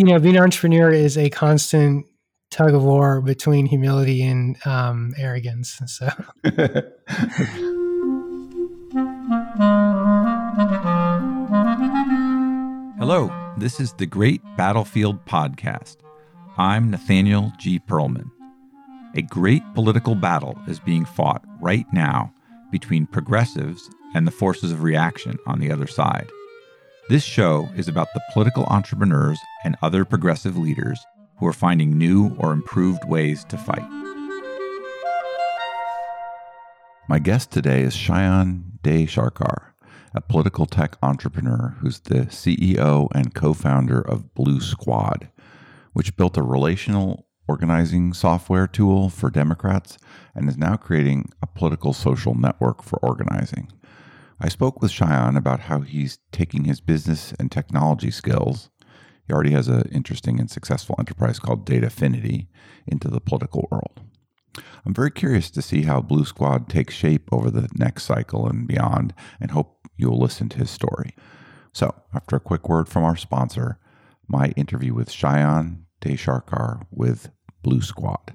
you 0.00 0.06
know, 0.06 0.18
being 0.18 0.34
an 0.34 0.42
entrepreneur 0.42 0.90
is 0.90 1.18
a 1.18 1.28
constant 1.28 2.06
tug 2.50 2.72
of 2.72 2.82
war 2.82 3.20
between 3.20 3.66
humility 3.66 4.22
and 4.22 4.56
um, 4.66 5.12
arrogance. 5.18 5.78
So. 5.88 6.08
Hello, 12.98 13.30
this 13.58 13.78
is 13.78 13.92
the 13.92 14.06
Great 14.06 14.40
Battlefield 14.56 15.22
Podcast. 15.26 15.98
I'm 16.56 16.90
Nathaniel 16.90 17.52
G. 17.58 17.78
Pearlman. 17.78 18.30
A 19.14 19.20
great 19.20 19.62
political 19.74 20.14
battle 20.14 20.56
is 20.66 20.80
being 20.80 21.04
fought 21.04 21.44
right 21.60 21.84
now 21.92 22.32
between 22.72 23.04
progressives 23.04 23.90
and 24.14 24.26
the 24.26 24.30
forces 24.32 24.72
of 24.72 24.82
reaction 24.82 25.36
on 25.46 25.58
the 25.58 25.70
other 25.70 25.86
side. 25.86 26.30
This 27.10 27.22
show 27.22 27.68
is 27.76 27.86
about 27.86 28.08
the 28.14 28.22
political 28.32 28.64
entrepreneurs 28.64 29.38
and 29.64 29.76
other 29.82 30.04
progressive 30.04 30.56
leaders 30.56 31.04
who 31.38 31.46
are 31.46 31.52
finding 31.52 31.96
new 31.96 32.34
or 32.38 32.52
improved 32.52 33.04
ways 33.04 33.44
to 33.44 33.56
fight. 33.56 33.88
My 37.08 37.18
guest 37.18 37.50
today 37.50 37.82
is 37.82 37.96
Shion 37.96 38.78
Deysarkar, 38.82 39.72
a 40.14 40.20
political 40.20 40.66
tech 40.66 40.96
entrepreneur 41.02 41.76
who's 41.80 42.00
the 42.00 42.26
CEO 42.26 43.08
and 43.14 43.34
co 43.34 43.52
founder 43.52 44.00
of 44.00 44.34
Blue 44.34 44.60
Squad, 44.60 45.28
which 45.92 46.16
built 46.16 46.36
a 46.36 46.42
relational 46.42 47.26
organizing 47.48 48.12
software 48.12 48.68
tool 48.68 49.08
for 49.08 49.28
Democrats 49.28 49.98
and 50.36 50.48
is 50.48 50.56
now 50.56 50.76
creating 50.76 51.32
a 51.42 51.48
political 51.48 51.92
social 51.92 52.36
network 52.36 52.80
for 52.80 53.00
organizing. 53.00 53.72
I 54.40 54.48
spoke 54.48 54.80
with 54.80 54.92
Shion 54.92 55.36
about 55.36 55.60
how 55.60 55.80
he's 55.80 56.20
taking 56.30 56.64
his 56.64 56.80
business 56.80 57.34
and 57.40 57.50
technology 57.50 58.12
skills. 58.12 58.70
He 59.30 59.32
already 59.32 59.52
has 59.52 59.68
an 59.68 59.88
interesting 59.92 60.40
and 60.40 60.50
successful 60.50 60.96
enterprise 60.98 61.38
called 61.38 61.64
Datafiniti 61.64 62.48
into 62.84 63.06
the 63.06 63.20
political 63.20 63.68
world. 63.70 64.00
I'm 64.84 64.92
very 64.92 65.12
curious 65.12 65.52
to 65.52 65.62
see 65.62 65.82
how 65.82 66.00
Blue 66.00 66.24
Squad 66.24 66.68
takes 66.68 66.96
shape 66.96 67.28
over 67.30 67.48
the 67.48 67.68
next 67.76 68.06
cycle 68.06 68.48
and 68.48 68.66
beyond, 68.66 69.14
and 69.38 69.52
hope 69.52 69.86
you'll 69.96 70.18
listen 70.18 70.48
to 70.48 70.58
his 70.58 70.68
story. 70.68 71.14
So, 71.72 71.94
after 72.12 72.34
a 72.34 72.40
quick 72.40 72.68
word 72.68 72.88
from 72.88 73.04
our 73.04 73.14
sponsor, 73.14 73.78
my 74.26 74.46
interview 74.56 74.94
with 74.94 75.10
Shion 75.10 75.82
Deysarkar 76.00 76.84
with 76.90 77.30
Blue 77.62 77.82
Squad. 77.82 78.34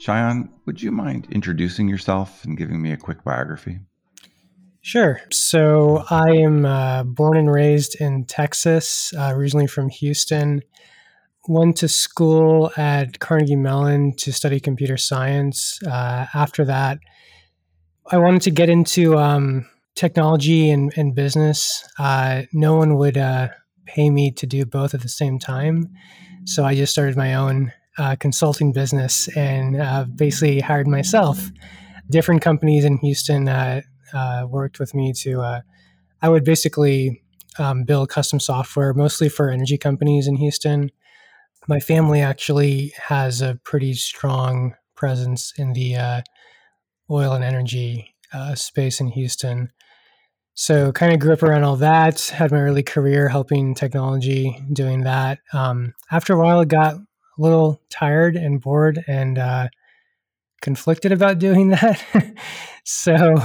Shion, 0.00 0.48
would 0.64 0.82
you 0.82 0.90
mind 0.90 1.28
introducing 1.30 1.88
yourself 1.88 2.44
and 2.44 2.56
giving 2.56 2.80
me 2.80 2.92
a 2.92 2.96
quick 2.96 3.22
biography? 3.22 3.80
Sure. 4.80 5.20
So 5.30 6.04
I 6.08 6.30
am 6.36 6.64
uh, 6.64 7.04
born 7.04 7.36
and 7.36 7.52
raised 7.52 8.00
in 8.00 8.24
Texas, 8.24 9.12
uh, 9.16 9.32
originally 9.34 9.66
from 9.66 9.90
Houston. 9.90 10.62
Went 11.46 11.76
to 11.78 11.88
school 11.88 12.72
at 12.78 13.18
Carnegie 13.18 13.56
Mellon 13.56 14.14
to 14.16 14.32
study 14.32 14.58
computer 14.58 14.96
science. 14.96 15.78
Uh, 15.86 16.26
after 16.32 16.64
that, 16.64 16.98
I 18.10 18.16
wanted 18.16 18.42
to 18.42 18.50
get 18.50 18.70
into 18.70 19.18
um, 19.18 19.68
technology 19.94 20.70
and, 20.70 20.92
and 20.96 21.14
business. 21.14 21.86
Uh, 21.98 22.42
no 22.54 22.76
one 22.76 22.96
would 22.96 23.18
uh, 23.18 23.48
pay 23.84 24.08
me 24.08 24.30
to 24.32 24.46
do 24.46 24.64
both 24.64 24.94
at 24.94 25.02
the 25.02 25.08
same 25.08 25.38
time. 25.38 25.90
So 26.46 26.64
I 26.64 26.74
just 26.74 26.92
started 26.92 27.16
my 27.16 27.34
own 27.34 27.72
uh, 27.98 28.16
consulting 28.16 28.72
business 28.72 29.28
and 29.36 29.80
uh, 29.80 30.04
basically 30.04 30.60
hired 30.60 30.86
myself. 30.86 31.50
Different 32.08 32.42
companies 32.42 32.84
in 32.84 32.98
Houston 32.98 33.48
uh, 33.48 33.82
uh 34.12 34.46
worked 34.48 34.78
with 34.78 34.94
me 34.94 35.12
to, 35.12 35.40
uh, 35.40 35.60
I 36.22 36.28
would 36.28 36.44
basically 36.44 37.22
um, 37.58 37.84
build 37.84 38.08
custom 38.08 38.40
software 38.40 38.94
mostly 38.94 39.28
for 39.28 39.50
energy 39.50 39.78
companies 39.78 40.26
in 40.26 40.36
Houston. 40.36 40.90
My 41.68 41.80
family 41.80 42.20
actually 42.20 42.92
has 42.96 43.42
a 43.42 43.58
pretty 43.64 43.94
strong 43.94 44.74
presence 44.96 45.52
in 45.56 45.72
the 45.72 46.22
oil 47.10 47.32
and 47.32 47.44
energy 47.44 48.14
space 48.54 49.00
in 49.00 49.08
Houston. 49.08 49.70
So, 50.54 50.92
kind 50.92 51.12
of 51.12 51.20
grew 51.20 51.32
up 51.32 51.42
around 51.42 51.64
all 51.64 51.76
that, 51.76 52.20
had 52.20 52.50
my 52.50 52.60
early 52.60 52.82
career 52.82 53.28
helping 53.28 53.74
technology, 53.74 54.58
doing 54.72 55.04
that. 55.04 55.38
Um, 55.52 55.94
after 56.10 56.34
a 56.34 56.38
while, 56.38 56.64
got 56.64 56.96
little 57.40 57.80
tired 57.90 58.36
and 58.36 58.60
bored 58.60 59.02
and 59.08 59.38
uh, 59.38 59.68
conflicted 60.60 61.12
about 61.12 61.38
doing 61.38 61.68
that. 61.70 62.02
so 62.84 63.36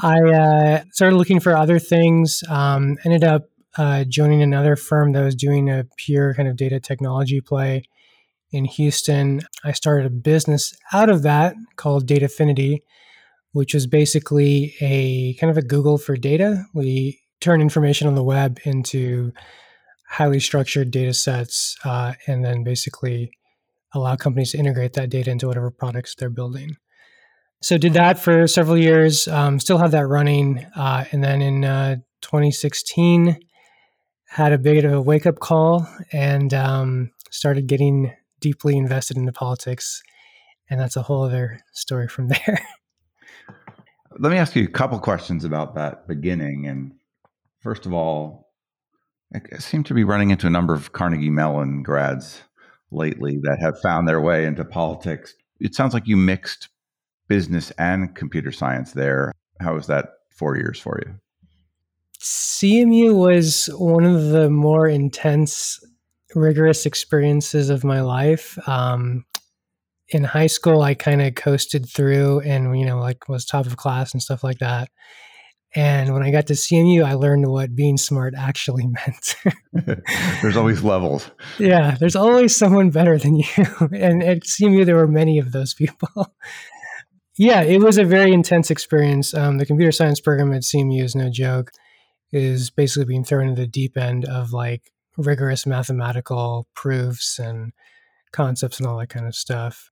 I 0.00 0.18
uh, 0.20 0.84
started 0.92 1.16
looking 1.16 1.40
for 1.40 1.56
other 1.56 1.78
things. 1.78 2.42
Um, 2.48 2.96
ended 3.04 3.24
up 3.24 3.44
uh, 3.76 4.04
joining 4.04 4.42
another 4.42 4.76
firm 4.76 5.12
that 5.12 5.22
was 5.22 5.34
doing 5.34 5.68
a 5.68 5.86
pure 5.96 6.34
kind 6.34 6.48
of 6.48 6.56
data 6.56 6.80
technology 6.80 7.40
play 7.40 7.82
in 8.52 8.64
Houston. 8.64 9.40
I 9.64 9.72
started 9.72 10.06
a 10.06 10.10
business 10.10 10.74
out 10.92 11.10
of 11.10 11.22
that 11.22 11.54
called 11.76 12.06
Datafiniti, 12.06 12.78
which 13.52 13.74
was 13.74 13.86
basically 13.86 14.74
a 14.80 15.34
kind 15.34 15.50
of 15.50 15.58
a 15.58 15.66
Google 15.66 15.98
for 15.98 16.16
data. 16.16 16.64
We 16.74 17.20
turn 17.40 17.60
information 17.60 18.06
on 18.06 18.14
the 18.14 18.24
web 18.24 18.58
into 18.64 19.32
highly 20.08 20.40
structured 20.40 20.90
data 20.90 21.12
sets 21.12 21.76
uh, 21.84 22.14
and 22.26 22.44
then 22.44 22.64
basically 22.64 23.30
allow 23.92 24.16
companies 24.16 24.52
to 24.52 24.58
integrate 24.58 24.92
that 24.94 25.10
data 25.10 25.30
into 25.30 25.46
whatever 25.46 25.70
products 25.70 26.14
they're 26.14 26.30
building. 26.30 26.76
So 27.62 27.78
did 27.78 27.94
that 27.94 28.18
for 28.18 28.46
several 28.46 28.76
years, 28.76 29.26
um, 29.28 29.58
still 29.58 29.78
have 29.78 29.90
that 29.92 30.06
running. 30.06 30.64
Uh, 30.76 31.04
and 31.10 31.24
then 31.24 31.42
in 31.42 31.64
uh, 31.64 31.96
2016, 32.20 33.38
had 34.28 34.52
a 34.52 34.58
bit 34.58 34.84
of 34.84 34.92
a 34.92 35.00
wake 35.00 35.26
up 35.26 35.38
call 35.38 35.88
and 36.12 36.52
um, 36.52 37.10
started 37.30 37.66
getting 37.66 38.12
deeply 38.40 38.76
invested 38.76 39.16
into 39.16 39.32
politics. 39.32 40.02
And 40.68 40.80
that's 40.80 40.96
a 40.96 41.02
whole 41.02 41.24
other 41.24 41.60
story 41.72 42.08
from 42.08 42.28
there. 42.46 42.60
Let 44.18 44.30
me 44.30 44.38
ask 44.38 44.56
you 44.56 44.64
a 44.64 44.68
couple 44.68 44.98
questions 44.98 45.44
about 45.44 45.74
that 45.74 46.06
beginning. 46.06 46.66
And 46.66 46.92
first 47.60 47.86
of 47.86 47.92
all, 47.92 48.45
I 49.34 49.58
seem 49.58 49.84
to 49.84 49.94
be 49.94 50.04
running 50.04 50.30
into 50.30 50.46
a 50.46 50.50
number 50.50 50.74
of 50.74 50.92
Carnegie 50.92 51.30
Mellon 51.30 51.82
grads 51.82 52.42
lately 52.90 53.38
that 53.42 53.58
have 53.60 53.80
found 53.80 54.08
their 54.08 54.20
way 54.20 54.44
into 54.44 54.64
politics. 54.64 55.34
It 55.60 55.74
sounds 55.74 55.94
like 55.94 56.06
you 56.06 56.16
mixed 56.16 56.68
business 57.28 57.72
and 57.72 58.14
computer 58.14 58.52
science 58.52 58.92
there. 58.92 59.32
How 59.60 59.74
was 59.74 59.88
that 59.88 60.06
four 60.30 60.56
years 60.56 60.78
for 60.78 61.00
you? 61.04 61.14
CMU 62.20 63.14
was 63.14 63.68
one 63.78 64.04
of 64.04 64.28
the 64.28 64.48
more 64.48 64.86
intense, 64.86 65.80
rigorous 66.34 66.86
experiences 66.86 67.68
of 67.68 67.84
my 67.84 68.00
life. 68.00 68.58
Um, 68.68 69.24
in 70.08 70.24
high 70.24 70.46
school, 70.46 70.82
I 70.82 70.94
kind 70.94 71.20
of 71.20 71.34
coasted 71.34 71.88
through 71.88 72.40
and, 72.40 72.78
you 72.78 72.86
know, 72.86 73.00
like 73.00 73.28
was 73.28 73.44
top 73.44 73.66
of 73.66 73.76
class 73.76 74.12
and 74.12 74.22
stuff 74.22 74.44
like 74.44 74.58
that. 74.58 74.88
And 75.76 76.14
when 76.14 76.22
I 76.22 76.30
got 76.30 76.46
to 76.46 76.54
CMU, 76.54 77.04
I 77.04 77.12
learned 77.12 77.46
what 77.48 77.76
being 77.76 77.98
smart 77.98 78.32
actually 78.34 78.86
meant. 79.06 79.36
there's 80.42 80.56
always 80.56 80.82
levels. 80.82 81.30
Yeah, 81.58 81.96
there's 82.00 82.16
always 82.16 82.56
someone 82.56 82.90
better 82.90 83.18
than 83.18 83.36
you. 83.36 83.44
And 83.92 84.22
at 84.22 84.44
CMU, 84.44 84.86
there 84.86 84.96
were 84.96 85.06
many 85.06 85.38
of 85.38 85.52
those 85.52 85.74
people. 85.74 86.34
yeah, 87.36 87.60
it 87.60 87.82
was 87.82 87.98
a 87.98 88.04
very 88.04 88.32
intense 88.32 88.70
experience. 88.70 89.34
Um, 89.34 89.58
the 89.58 89.66
computer 89.66 89.92
science 89.92 90.18
program 90.18 90.52
at 90.54 90.62
CMU 90.62 91.02
is 91.02 91.14
no 91.14 91.28
joke. 91.30 91.70
It 92.32 92.42
is 92.42 92.70
basically 92.70 93.04
being 93.04 93.24
thrown 93.24 93.48
into 93.48 93.60
the 93.60 93.68
deep 93.68 93.98
end 93.98 94.24
of 94.24 94.52
like 94.52 94.90
rigorous 95.18 95.66
mathematical 95.66 96.66
proofs 96.74 97.38
and 97.38 97.72
concepts 98.32 98.78
and 98.78 98.86
all 98.86 98.98
that 98.98 99.10
kind 99.10 99.26
of 99.26 99.34
stuff. 99.34 99.90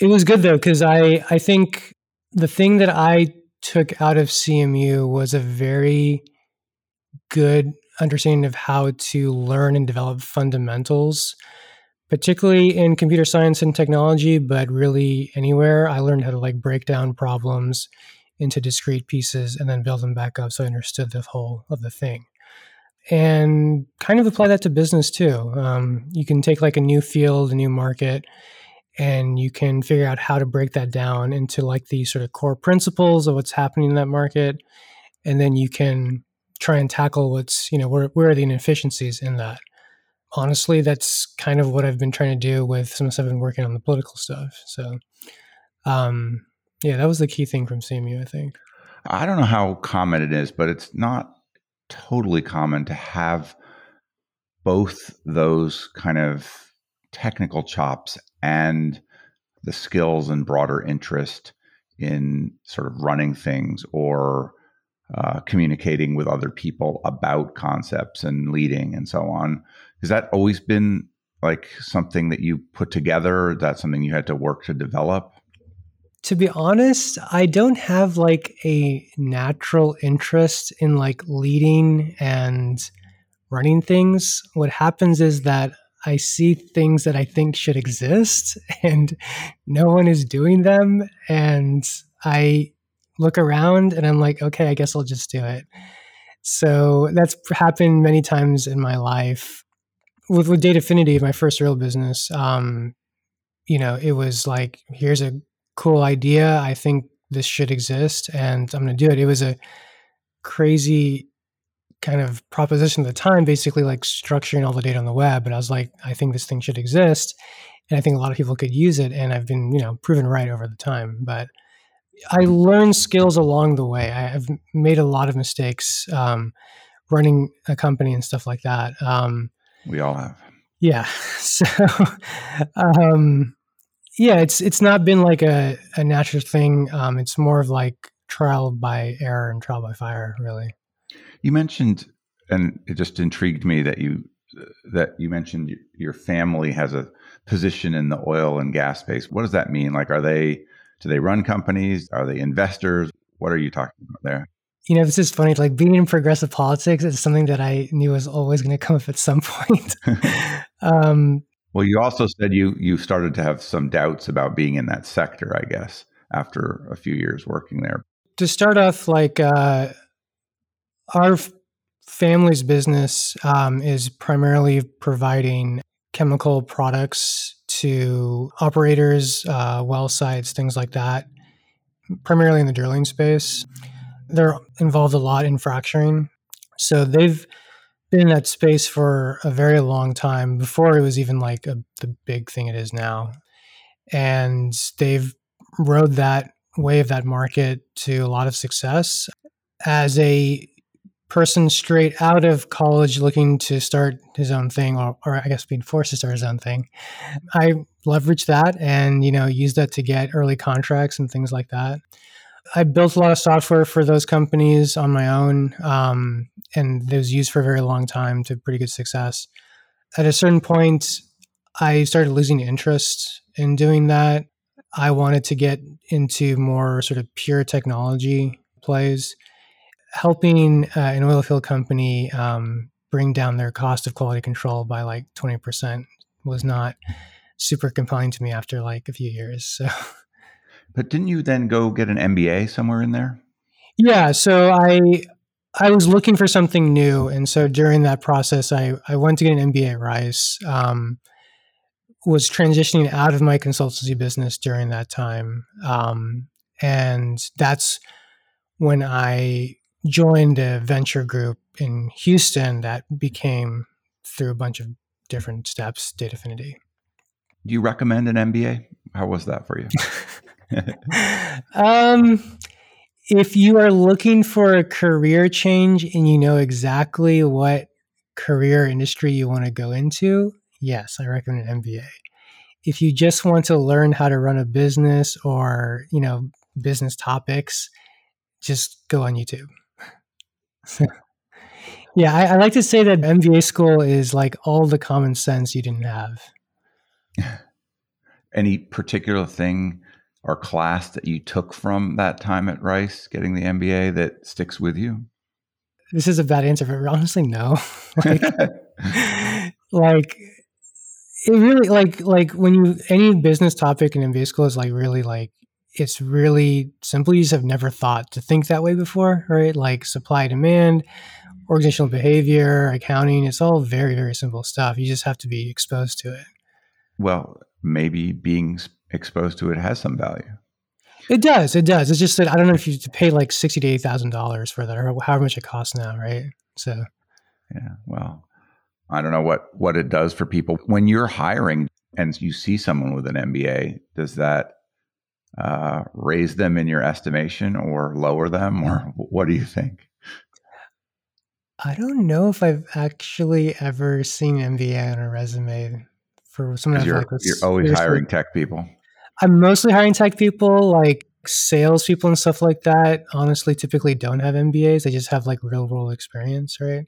It 0.00 0.06
was 0.06 0.24
good 0.24 0.42
though, 0.42 0.54
because 0.54 0.82
I, 0.82 1.24
I 1.30 1.38
think 1.38 1.94
the 2.32 2.48
thing 2.48 2.78
that 2.78 2.90
I 2.90 3.34
took 3.62 4.00
out 4.00 4.16
of 4.16 4.28
CMU 4.28 5.08
was 5.08 5.34
a 5.34 5.38
very 5.38 6.22
good 7.30 7.72
understanding 8.00 8.44
of 8.44 8.54
how 8.54 8.92
to 8.96 9.32
learn 9.32 9.76
and 9.76 9.86
develop 9.86 10.20
fundamentals 10.20 11.34
particularly 12.12 12.76
in 12.76 12.94
computer 12.94 13.24
science 13.24 13.62
and 13.62 13.74
technology, 13.74 14.36
but 14.36 14.70
really 14.70 15.32
anywhere. 15.34 15.88
I 15.88 16.00
learned 16.00 16.24
how 16.24 16.30
to 16.30 16.38
like 16.38 16.60
break 16.60 16.84
down 16.84 17.14
problems 17.14 17.88
into 18.38 18.60
discrete 18.60 19.06
pieces 19.06 19.56
and 19.56 19.66
then 19.66 19.82
build 19.82 20.02
them 20.02 20.12
back 20.12 20.38
up 20.38 20.52
so 20.52 20.62
I 20.62 20.66
understood 20.66 21.10
the 21.10 21.22
whole 21.22 21.64
of 21.70 21.80
the 21.80 21.88
thing. 21.88 22.26
And 23.10 23.86
kind 23.98 24.20
of 24.20 24.26
apply 24.26 24.48
that 24.48 24.60
to 24.60 24.68
business 24.68 25.10
too. 25.10 25.54
Um, 25.56 26.04
you 26.10 26.26
can 26.26 26.42
take 26.42 26.60
like 26.60 26.76
a 26.76 26.82
new 26.82 27.00
field, 27.00 27.50
a 27.50 27.54
new 27.54 27.70
market, 27.70 28.26
and 28.98 29.38
you 29.38 29.50
can 29.50 29.82
figure 29.82 30.06
out 30.06 30.18
how 30.18 30.38
to 30.38 30.46
break 30.46 30.72
that 30.72 30.90
down 30.90 31.32
into 31.32 31.64
like 31.64 31.86
the 31.86 32.04
sort 32.04 32.24
of 32.24 32.32
core 32.32 32.56
principles 32.56 33.26
of 33.26 33.34
what's 33.34 33.52
happening 33.52 33.90
in 33.90 33.96
that 33.96 34.08
market. 34.08 34.62
And 35.24 35.40
then 35.40 35.56
you 35.56 35.68
can 35.68 36.24
try 36.60 36.78
and 36.78 36.90
tackle 36.90 37.30
what's, 37.30 37.72
you 37.72 37.78
know, 37.78 37.88
where, 37.88 38.06
where 38.14 38.30
are 38.30 38.34
the 38.34 38.42
inefficiencies 38.42 39.22
in 39.22 39.36
that 39.36 39.60
honestly, 40.34 40.80
that's 40.80 41.26
kind 41.36 41.60
of 41.60 41.70
what 41.70 41.84
I've 41.84 41.98
been 41.98 42.12
trying 42.12 42.38
to 42.38 42.48
do 42.48 42.64
with 42.64 42.88
some 42.88 43.10
stuff 43.10 43.24
I've 43.24 43.30
been 43.30 43.38
working 43.38 43.64
on 43.64 43.74
the 43.74 43.80
political 43.80 44.16
stuff. 44.16 44.60
So, 44.66 44.98
um, 45.84 46.46
yeah, 46.82 46.96
that 46.96 47.06
was 47.06 47.18
the 47.18 47.26
key 47.26 47.44
thing 47.44 47.66
from 47.66 47.80
CMU, 47.80 48.20
I 48.20 48.24
think. 48.24 48.56
I 49.06 49.26
don't 49.26 49.36
know 49.36 49.44
how 49.44 49.74
common 49.74 50.22
it 50.22 50.32
is, 50.32 50.52
but 50.52 50.68
it's 50.68 50.94
not 50.94 51.34
totally 51.88 52.42
common 52.42 52.84
to 52.86 52.94
have 52.94 53.54
both 54.64 55.18
those 55.26 55.88
kind 55.96 56.18
of 56.18 56.72
technical 57.10 57.62
chops 57.62 58.16
and 58.42 59.00
the 59.62 59.72
skills 59.72 60.28
and 60.28 60.44
broader 60.44 60.82
interest 60.82 61.52
in 61.98 62.52
sort 62.64 62.86
of 62.86 63.00
running 63.00 63.34
things 63.34 63.84
or 63.92 64.52
uh, 65.14 65.40
communicating 65.40 66.14
with 66.14 66.26
other 66.26 66.50
people 66.50 67.00
about 67.04 67.54
concepts 67.54 68.24
and 68.24 68.50
leading 68.50 68.94
and 68.94 69.08
so 69.08 69.22
on. 69.28 69.62
Has 70.00 70.08
that 70.08 70.28
always 70.32 70.58
been 70.58 71.08
like 71.42 71.68
something 71.80 72.30
that 72.30 72.40
you 72.40 72.58
put 72.72 72.90
together? 72.90 73.56
That's 73.58 73.82
something 73.82 74.02
you 74.02 74.14
had 74.14 74.26
to 74.28 74.34
work 74.34 74.64
to 74.64 74.74
develop? 74.74 75.32
To 76.22 76.36
be 76.36 76.48
honest, 76.48 77.18
I 77.32 77.46
don't 77.46 77.78
have 77.78 78.16
like 78.16 78.54
a 78.64 79.06
natural 79.16 79.96
interest 80.02 80.72
in 80.78 80.96
like 80.96 81.22
leading 81.26 82.14
and 82.20 82.78
running 83.50 83.82
things. 83.82 84.42
What 84.54 84.70
happens 84.70 85.20
is 85.20 85.42
that 85.42 85.72
I 86.04 86.16
see 86.16 86.54
things 86.54 87.04
that 87.04 87.16
I 87.16 87.24
think 87.24 87.56
should 87.56 87.76
exist 87.76 88.58
and 88.82 89.16
no 89.66 89.86
one 89.86 90.08
is 90.08 90.24
doing 90.24 90.62
them. 90.62 91.08
And 91.28 91.88
I 92.24 92.72
look 93.18 93.38
around 93.38 93.92
and 93.92 94.06
I'm 94.06 94.18
like, 94.18 94.42
okay, 94.42 94.68
I 94.68 94.74
guess 94.74 94.96
I'll 94.96 95.02
just 95.02 95.30
do 95.30 95.44
it. 95.44 95.64
So 96.42 97.08
that's 97.12 97.36
happened 97.52 98.02
many 98.02 98.20
times 98.20 98.66
in 98.66 98.80
my 98.80 98.96
life 98.96 99.62
with 100.28 100.48
with 100.48 100.62
Datafiniti, 100.62 101.20
my 101.20 101.32
first 101.32 101.60
real 101.60 101.76
business, 101.76 102.30
um, 102.30 102.94
you 103.66 103.78
know, 103.78 103.96
it 104.00 104.12
was 104.12 104.46
like, 104.46 104.80
here's 104.88 105.22
a 105.22 105.40
cool 105.76 106.02
idea. 106.02 106.58
I 106.58 106.74
think 106.74 107.06
this 107.30 107.46
should 107.46 107.70
exist, 107.70 108.30
and 108.32 108.72
I'm 108.74 108.84
going 108.84 108.96
to 108.96 109.06
do 109.06 109.10
it. 109.10 109.18
It 109.18 109.26
was 109.26 109.42
a 109.42 109.56
crazy 110.42 111.28
kind 112.02 112.20
of 112.20 112.48
proposition 112.50 113.04
at 113.04 113.06
the 113.06 113.12
time, 113.12 113.44
basically 113.44 113.82
like 113.82 114.00
structuring 114.00 114.66
all 114.66 114.72
the 114.72 114.82
data 114.82 114.98
on 114.98 115.06
the 115.06 115.12
web. 115.12 115.44
But 115.44 115.52
I 115.52 115.56
was 115.56 115.70
like, 115.70 115.90
I 116.04 116.12
think 116.12 116.32
this 116.32 116.44
thing 116.44 116.60
should 116.60 116.78
exist, 116.78 117.34
and 117.90 117.96
I 117.96 118.00
think 118.00 118.16
a 118.16 118.18
lot 118.18 118.30
of 118.30 118.36
people 118.36 118.56
could 118.56 118.74
use 118.74 118.98
it. 118.98 119.12
And 119.12 119.32
I've 119.32 119.46
been, 119.46 119.72
you 119.72 119.80
know, 119.80 119.98
proven 120.02 120.26
right 120.26 120.48
over 120.48 120.68
the 120.68 120.76
time. 120.76 121.18
But 121.20 121.48
I 122.30 122.44
learned 122.44 122.96
skills 122.96 123.36
along 123.36 123.76
the 123.76 123.86
way. 123.86 124.10
I 124.10 124.28
have 124.28 124.46
made 124.74 124.98
a 124.98 125.04
lot 125.04 125.28
of 125.28 125.36
mistakes 125.36 126.06
um, 126.12 126.52
running 127.10 127.50
a 127.68 127.76
company 127.76 128.12
and 128.12 128.24
stuff 128.24 128.46
like 128.46 128.62
that. 128.62 128.94
Um, 129.00 129.50
we 129.86 130.00
all 130.00 130.14
have. 130.14 130.38
Yeah. 130.80 131.06
So, 131.42 131.66
um, 132.76 133.54
yeah, 134.16 134.36
it's 134.36 134.60
it's 134.60 134.80
not 134.80 135.04
been 135.04 135.22
like 135.22 135.42
a, 135.42 135.76
a 135.96 136.04
natural 136.04 136.40
thing. 136.40 136.88
Um, 136.92 137.18
it's 137.18 137.36
more 137.36 137.60
of 137.60 137.68
like 137.68 138.10
trial 138.28 138.70
by 138.70 139.16
error 139.20 139.50
and 139.50 139.60
trial 139.60 139.82
by 139.82 139.92
fire, 139.92 140.34
really. 140.40 140.74
You 141.42 141.52
mentioned, 141.52 142.06
and 142.50 142.80
it 142.86 142.94
just 142.94 143.18
intrigued 143.20 143.64
me 143.64 143.82
that 143.82 143.98
you 143.98 144.24
that 144.92 145.14
you 145.18 145.30
mentioned 145.30 145.74
your 145.96 146.12
family 146.12 146.72
has 146.72 146.92
a 146.92 147.10
position 147.46 147.94
in 147.94 148.10
the 148.10 148.22
oil 148.26 148.58
and 148.58 148.72
gas 148.72 149.00
space. 149.00 149.30
What 149.30 149.42
does 149.42 149.52
that 149.52 149.70
mean? 149.70 149.92
Like, 149.92 150.10
are 150.10 150.20
they 150.20 150.64
do 151.00 151.08
they 151.08 151.18
run 151.18 151.42
companies? 151.42 152.08
Are 152.12 152.26
they 152.26 152.38
investors? 152.38 153.10
What 153.38 153.52
are 153.52 153.58
you 153.58 153.70
talking 153.70 154.06
about 154.08 154.22
there? 154.22 154.48
you 154.88 154.96
know, 154.96 155.04
this 155.04 155.18
is 155.18 155.30
funny. 155.30 155.54
Like 155.54 155.76
being 155.76 155.94
in 155.94 156.06
progressive 156.06 156.50
politics 156.50 157.04
is 157.04 157.20
something 157.20 157.46
that 157.46 157.60
I 157.60 157.88
knew 157.92 158.10
was 158.10 158.26
always 158.26 158.62
going 158.62 158.76
to 158.76 158.84
come 158.84 158.96
up 158.96 159.08
at 159.08 159.16
some 159.16 159.40
point. 159.40 159.94
um, 160.82 161.42
well, 161.72 161.84
you 161.84 162.00
also 162.00 162.26
said 162.26 162.52
you 162.52 162.74
you 162.78 162.98
started 162.98 163.34
to 163.34 163.42
have 163.42 163.62
some 163.62 163.88
doubts 163.88 164.28
about 164.28 164.56
being 164.56 164.74
in 164.74 164.86
that 164.86 165.06
sector. 165.06 165.56
I 165.56 165.64
guess 165.68 166.04
after 166.32 166.86
a 166.90 166.96
few 166.96 167.14
years 167.14 167.46
working 167.46 167.82
there. 167.82 168.04
To 168.38 168.48
start 168.48 168.76
off, 168.76 169.06
like 169.06 169.38
uh, 169.38 169.88
our 171.14 171.36
family's 172.06 172.62
business 172.62 173.36
um, 173.44 173.82
is 173.82 174.08
primarily 174.08 174.82
providing 174.82 175.82
chemical 176.12 176.62
products 176.62 177.56
to 177.66 178.50
operators, 178.60 179.46
uh, 179.46 179.82
well 179.84 180.08
sites, 180.08 180.52
things 180.52 180.76
like 180.76 180.92
that, 180.92 181.26
primarily 182.24 182.60
in 182.60 182.66
the 182.66 182.72
drilling 182.72 183.04
space 183.04 183.64
they're 184.32 184.58
involved 184.80 185.14
a 185.14 185.18
lot 185.18 185.44
in 185.44 185.58
fracturing. 185.58 186.28
So 186.78 187.04
they've 187.04 187.46
been 188.10 188.20
in 188.20 188.28
that 188.28 188.46
space 188.46 188.88
for 188.88 189.38
a 189.44 189.50
very 189.50 189.80
long 189.80 190.14
time 190.14 190.58
before 190.58 190.96
it 190.96 191.02
was 191.02 191.18
even 191.18 191.38
like 191.38 191.66
a, 191.66 191.76
the 192.00 192.16
big 192.24 192.50
thing 192.50 192.66
it 192.66 192.74
is 192.74 192.92
now. 192.92 193.32
And 194.10 194.72
they've 194.98 195.34
rode 195.78 196.12
that 196.12 196.52
wave, 196.76 197.08
that 197.08 197.24
market 197.24 197.82
to 197.94 198.18
a 198.18 198.28
lot 198.28 198.46
of 198.46 198.56
success. 198.56 199.28
As 199.84 200.18
a 200.18 200.66
person 201.32 201.70
straight 201.70 202.20
out 202.20 202.44
of 202.44 202.68
college 202.68 203.18
looking 203.18 203.56
to 203.56 203.80
start 203.80 204.16
his 204.36 204.50
own 204.50 204.68
thing, 204.68 204.98
or, 204.98 205.16
or 205.24 205.36
I 205.36 205.48
guess 205.48 205.64
being 205.64 205.80
forced 205.80 206.10
to 206.10 206.18
start 206.18 206.34
his 206.34 206.42
own 206.42 206.58
thing, 206.58 206.90
I 207.54 207.72
leveraged 208.06 208.46
that 208.46 208.78
and, 208.78 209.24
you 209.24 209.32
know, 209.32 209.46
used 209.46 209.76
that 209.76 209.92
to 209.92 210.02
get 210.02 210.34
early 210.34 210.56
contracts 210.56 211.18
and 211.18 211.30
things 211.30 211.50
like 211.50 211.70
that. 211.70 212.00
I 212.74 212.84
built 212.84 213.16
a 213.16 213.18
lot 213.18 213.30
of 213.30 213.38
software 213.38 213.86
for 213.86 214.04
those 214.04 214.26
companies 214.26 214.98
on 214.98 215.10
my 215.10 215.26
own, 215.26 215.74
um, 215.82 216.50
and 216.76 217.10
it 217.10 217.16
was 217.16 217.32
used 217.32 217.50
for 217.50 217.60
a 217.60 217.64
very 217.64 217.80
long 217.80 218.06
time 218.06 218.44
to 218.44 218.58
pretty 218.58 218.78
good 218.78 218.90
success. 218.90 219.48
At 220.18 220.26
a 220.26 220.34
certain 220.34 220.60
point, 220.60 221.18
I 221.80 222.04
started 222.04 222.32
losing 222.32 222.60
interest 222.60 223.40
in 223.56 223.74
doing 223.74 224.08
that. 224.08 224.44
I 224.94 225.12
wanted 225.12 225.44
to 225.44 225.54
get 225.54 225.80
into 226.10 226.58
more 226.58 227.00
sort 227.00 227.16
of 227.16 227.34
pure 227.34 227.64
technology 227.64 228.60
plays. 228.82 229.34
Helping 230.12 230.84
uh, 230.96 231.00
an 231.00 231.24
oil 231.24 231.42
field 231.42 231.62
company 231.62 232.30
um, 232.32 232.90
bring 233.10 233.32
down 233.32 233.56
their 233.56 233.72
cost 233.72 234.06
of 234.06 234.14
quality 234.14 234.40
control 234.40 234.84
by 234.84 235.02
like 235.02 235.26
20% 235.34 236.04
was 236.44 236.64
not 236.64 236.96
super 237.56 237.90
compelling 237.90 238.30
to 238.30 238.42
me 238.42 238.52
after 238.52 238.80
like 238.80 239.08
a 239.08 239.12
few 239.12 239.30
years. 239.30 239.66
So 239.66 239.88
But 240.94 241.08
didn't 241.08 241.28
you 241.28 241.42
then 241.42 241.68
go 241.68 241.90
get 241.90 242.08
an 242.08 242.18
MBA 242.18 242.68
somewhere 242.68 243.02
in 243.02 243.12
there? 243.12 243.40
Yeah, 243.96 244.32
so 244.32 244.72
I 244.72 245.22
I 245.78 245.90
was 245.90 246.06
looking 246.06 246.36
for 246.36 246.46
something 246.46 246.92
new, 246.92 247.28
and 247.28 247.48
so 247.48 247.68
during 247.68 248.02
that 248.02 248.20
process, 248.20 248.72
I 248.72 248.94
I 249.08 249.16
went 249.16 249.38
to 249.38 249.44
get 249.44 249.56
an 249.56 249.72
MBA 249.72 249.92
at 249.92 250.00
Rice. 250.00 250.58
Um, 250.66 251.18
was 252.24 252.48
transitioning 252.48 253.12
out 253.12 253.34
of 253.34 253.40
my 253.40 253.58
consultancy 253.58 254.16
business 254.16 254.56
during 254.56 254.90
that 254.90 255.10
time, 255.10 255.64
um, 255.84 256.48
and 256.80 257.38
that's 257.56 257.98
when 258.78 259.02
I 259.02 259.76
joined 260.06 260.58
a 260.58 260.80
venture 260.80 261.24
group 261.24 261.58
in 261.78 262.10
Houston 262.16 262.80
that 262.80 263.04
became 263.18 263.86
through 264.26 264.50
a 264.50 264.54
bunch 264.54 264.80
of 264.80 264.88
different 265.28 265.66
steps 265.66 266.12
Datafiniti. 266.16 266.74
Do 267.66 267.72
you 267.72 267.80
recommend 267.80 268.28
an 268.28 268.36
MBA? 268.36 268.86
How 269.14 269.26
was 269.26 269.44
that 269.46 269.66
for 269.66 269.78
you? 269.78 269.88
um, 271.74 272.42
if 273.28 273.56
you 273.56 273.78
are 273.78 273.90
looking 273.90 274.42
for 274.42 274.74
a 274.74 274.84
career 274.84 275.48
change 275.48 276.04
and 276.04 276.28
you 276.28 276.38
know 276.38 276.56
exactly 276.56 277.44
what 277.44 277.88
career 278.34 278.86
industry 278.86 279.32
you 279.32 279.48
want 279.48 279.64
to 279.64 279.70
go 279.70 279.92
into, 279.92 280.52
yes, 280.80 281.18
I 281.20 281.26
recommend 281.26 281.68
an 281.68 281.82
MBA. 281.82 282.06
If 282.84 283.00
you 283.00 283.12
just 283.12 283.44
want 283.44 283.66
to 283.66 283.78
learn 283.78 284.10
how 284.10 284.28
to 284.28 284.38
run 284.38 284.58
a 284.58 284.64
business 284.64 285.36
or, 285.44 286.06
you 286.10 286.20
know, 286.20 286.50
business 286.80 287.14
topics, 287.14 287.88
just 288.60 288.98
go 289.08 289.22
on 289.22 289.34
YouTube. 289.34 289.68
Yeah, 292.16 292.34
I, 292.34 292.44
I, 292.46 292.56
like 292.56 292.72
to 292.74 292.82
say 292.82 293.02
that 293.04 293.20
MBA 293.20 293.62
school 293.62 294.00
is 294.00 294.34
like 294.34 294.56
all 294.64 294.86
the 294.86 294.98
common 294.98 295.34
sense 295.34 295.74
you 295.74 295.82
didn't 295.82 296.02
have. 296.02 296.42
Any 298.54 298.78
particular 298.78 299.46
thing 299.46 300.00
or 300.42 300.56
class 300.56 301.10
that 301.10 301.26
you 301.26 301.38
took 301.38 301.72
from 301.72 302.16
that 302.16 302.40
time 302.40 302.68
at 302.68 302.82
Rice, 302.82 303.28
getting 303.28 303.54
the 303.54 303.62
MBA 303.62 304.14
that 304.16 304.46
sticks 304.46 304.80
with 304.80 304.96
you? 304.96 305.24
This 306.12 306.26
is 306.26 306.38
a 306.38 306.44
bad 306.44 306.64
answer, 306.64 306.84
but 306.84 307.10
honestly, 307.10 307.42
no. 307.42 307.78
like, 308.24 308.42
like, 309.92 310.36
it 311.44 311.52
really 311.52 311.88
like 311.88 312.20
like 312.20 312.52
when 312.52 312.74
you 312.74 312.96
any 313.08 313.34
business 313.34 313.74
topic 313.74 314.14
in 314.14 314.32
MBA 314.32 314.46
school 314.46 314.66
is 314.66 314.76
like 314.76 314.92
really 314.92 315.22
like 315.22 315.50
it's 315.94 316.20
really 316.20 316.92
simple. 317.02 317.34
You 317.34 317.42
just 317.42 317.52
have 317.52 317.64
never 317.64 317.90
thought 317.90 318.30
to 318.32 318.40
think 318.40 318.66
that 318.66 318.82
way 318.82 318.94
before, 318.94 319.44
right? 319.48 319.76
Like 319.76 320.04
supply 320.04 320.48
demand, 320.48 321.04
organizational 321.68 322.08
behavior, 322.08 322.88
accounting. 322.88 323.44
It's 323.44 323.60
all 323.60 323.80
very 323.80 324.14
very 324.14 324.34
simple 324.34 324.62
stuff. 324.62 324.98
You 324.98 325.06
just 325.06 325.24
have 325.24 325.38
to 325.38 325.48
be 325.48 325.70
exposed 325.70 326.18
to 326.20 326.32
it. 326.34 326.46
Well, 327.18 327.60
maybe 327.82 328.32
being 328.32 328.78
exposed 329.10 329.58
to 329.58 329.70
it 329.70 329.78
has 329.78 329.98
some 329.98 330.16
value. 330.16 330.56
It 331.28 331.40
does. 331.40 331.76
It 331.76 331.84
does. 331.84 332.10
It's 332.10 332.18
just 332.18 332.36
that 332.38 332.50
I 332.50 332.56
don't 332.56 332.66
know 332.66 332.74
if 332.74 332.88
you 332.88 332.98
pay 333.12 333.30
like 333.30 333.52
sixty 333.52 333.80
to 333.80 333.86
eight 333.86 334.00
thousand 334.00 334.30
dollars 334.30 334.70
for 334.70 334.86
that, 334.86 334.96
or 334.96 335.14
however 335.22 335.44
much 335.44 335.56
it 335.56 335.62
costs 335.62 335.94
now, 335.94 336.16
right? 336.16 336.46
So, 336.76 337.04
yeah. 337.74 337.96
Well, 338.06 338.44
I 339.10 339.22
don't 339.22 339.32
know 339.32 339.42
what 339.42 339.68
what 339.74 339.96
it 339.96 340.08
does 340.08 340.32
for 340.32 340.46
people 340.46 340.78
when 340.86 341.06
you're 341.06 341.26
hiring 341.26 341.88
and 342.16 342.38
you 342.40 342.52
see 342.52 342.76
someone 342.76 343.14
with 343.14 343.26
an 343.26 343.36
MBA. 343.36 344.00
Does 344.16 344.34
that 344.36 344.74
uh, 345.58 346.04
raise 346.14 346.56
them 346.56 346.78
in 346.78 346.86
your 346.86 347.02
estimation 347.02 347.76
or 347.76 348.14
lower 348.16 348.48
them, 348.48 348.82
or 348.82 349.12
what 349.16 349.48
do 349.48 349.54
you 349.54 349.64
think? 349.64 350.08
I 351.84 351.94
don't 351.94 352.26
know 352.26 352.48
if 352.48 352.62
I've 352.62 352.86
actually 352.94 353.74
ever 353.80 354.22
seen 354.22 354.58
MBA 354.58 355.12
on 355.12 355.18
a 355.18 355.28
resume 355.28 356.06
for 356.44 356.76
someone. 356.76 357.04
You're, 357.04 357.18
like 357.18 357.26
you're 357.40 357.56
always 357.62 357.92
hiring 357.92 358.26
tech 358.26 358.54
people. 358.54 358.88
I'm 359.40 359.58
mostly 359.58 359.92
hiring 359.92 360.12
tech 360.12 360.38
people, 360.38 360.90
like 360.90 361.26
salespeople 361.46 362.28
and 362.28 362.38
stuff 362.38 362.62
like 362.62 362.82
that. 362.82 363.24
Honestly, 363.32 363.74
typically 363.74 364.14
don't 364.14 364.40
have 364.40 364.54
MBAs. 364.54 365.02
They 365.02 365.10
just 365.10 365.28
have 365.30 365.46
like 365.46 365.58
real 365.62 365.88
world 365.88 366.12
experience, 366.12 366.78
right? 366.80 367.04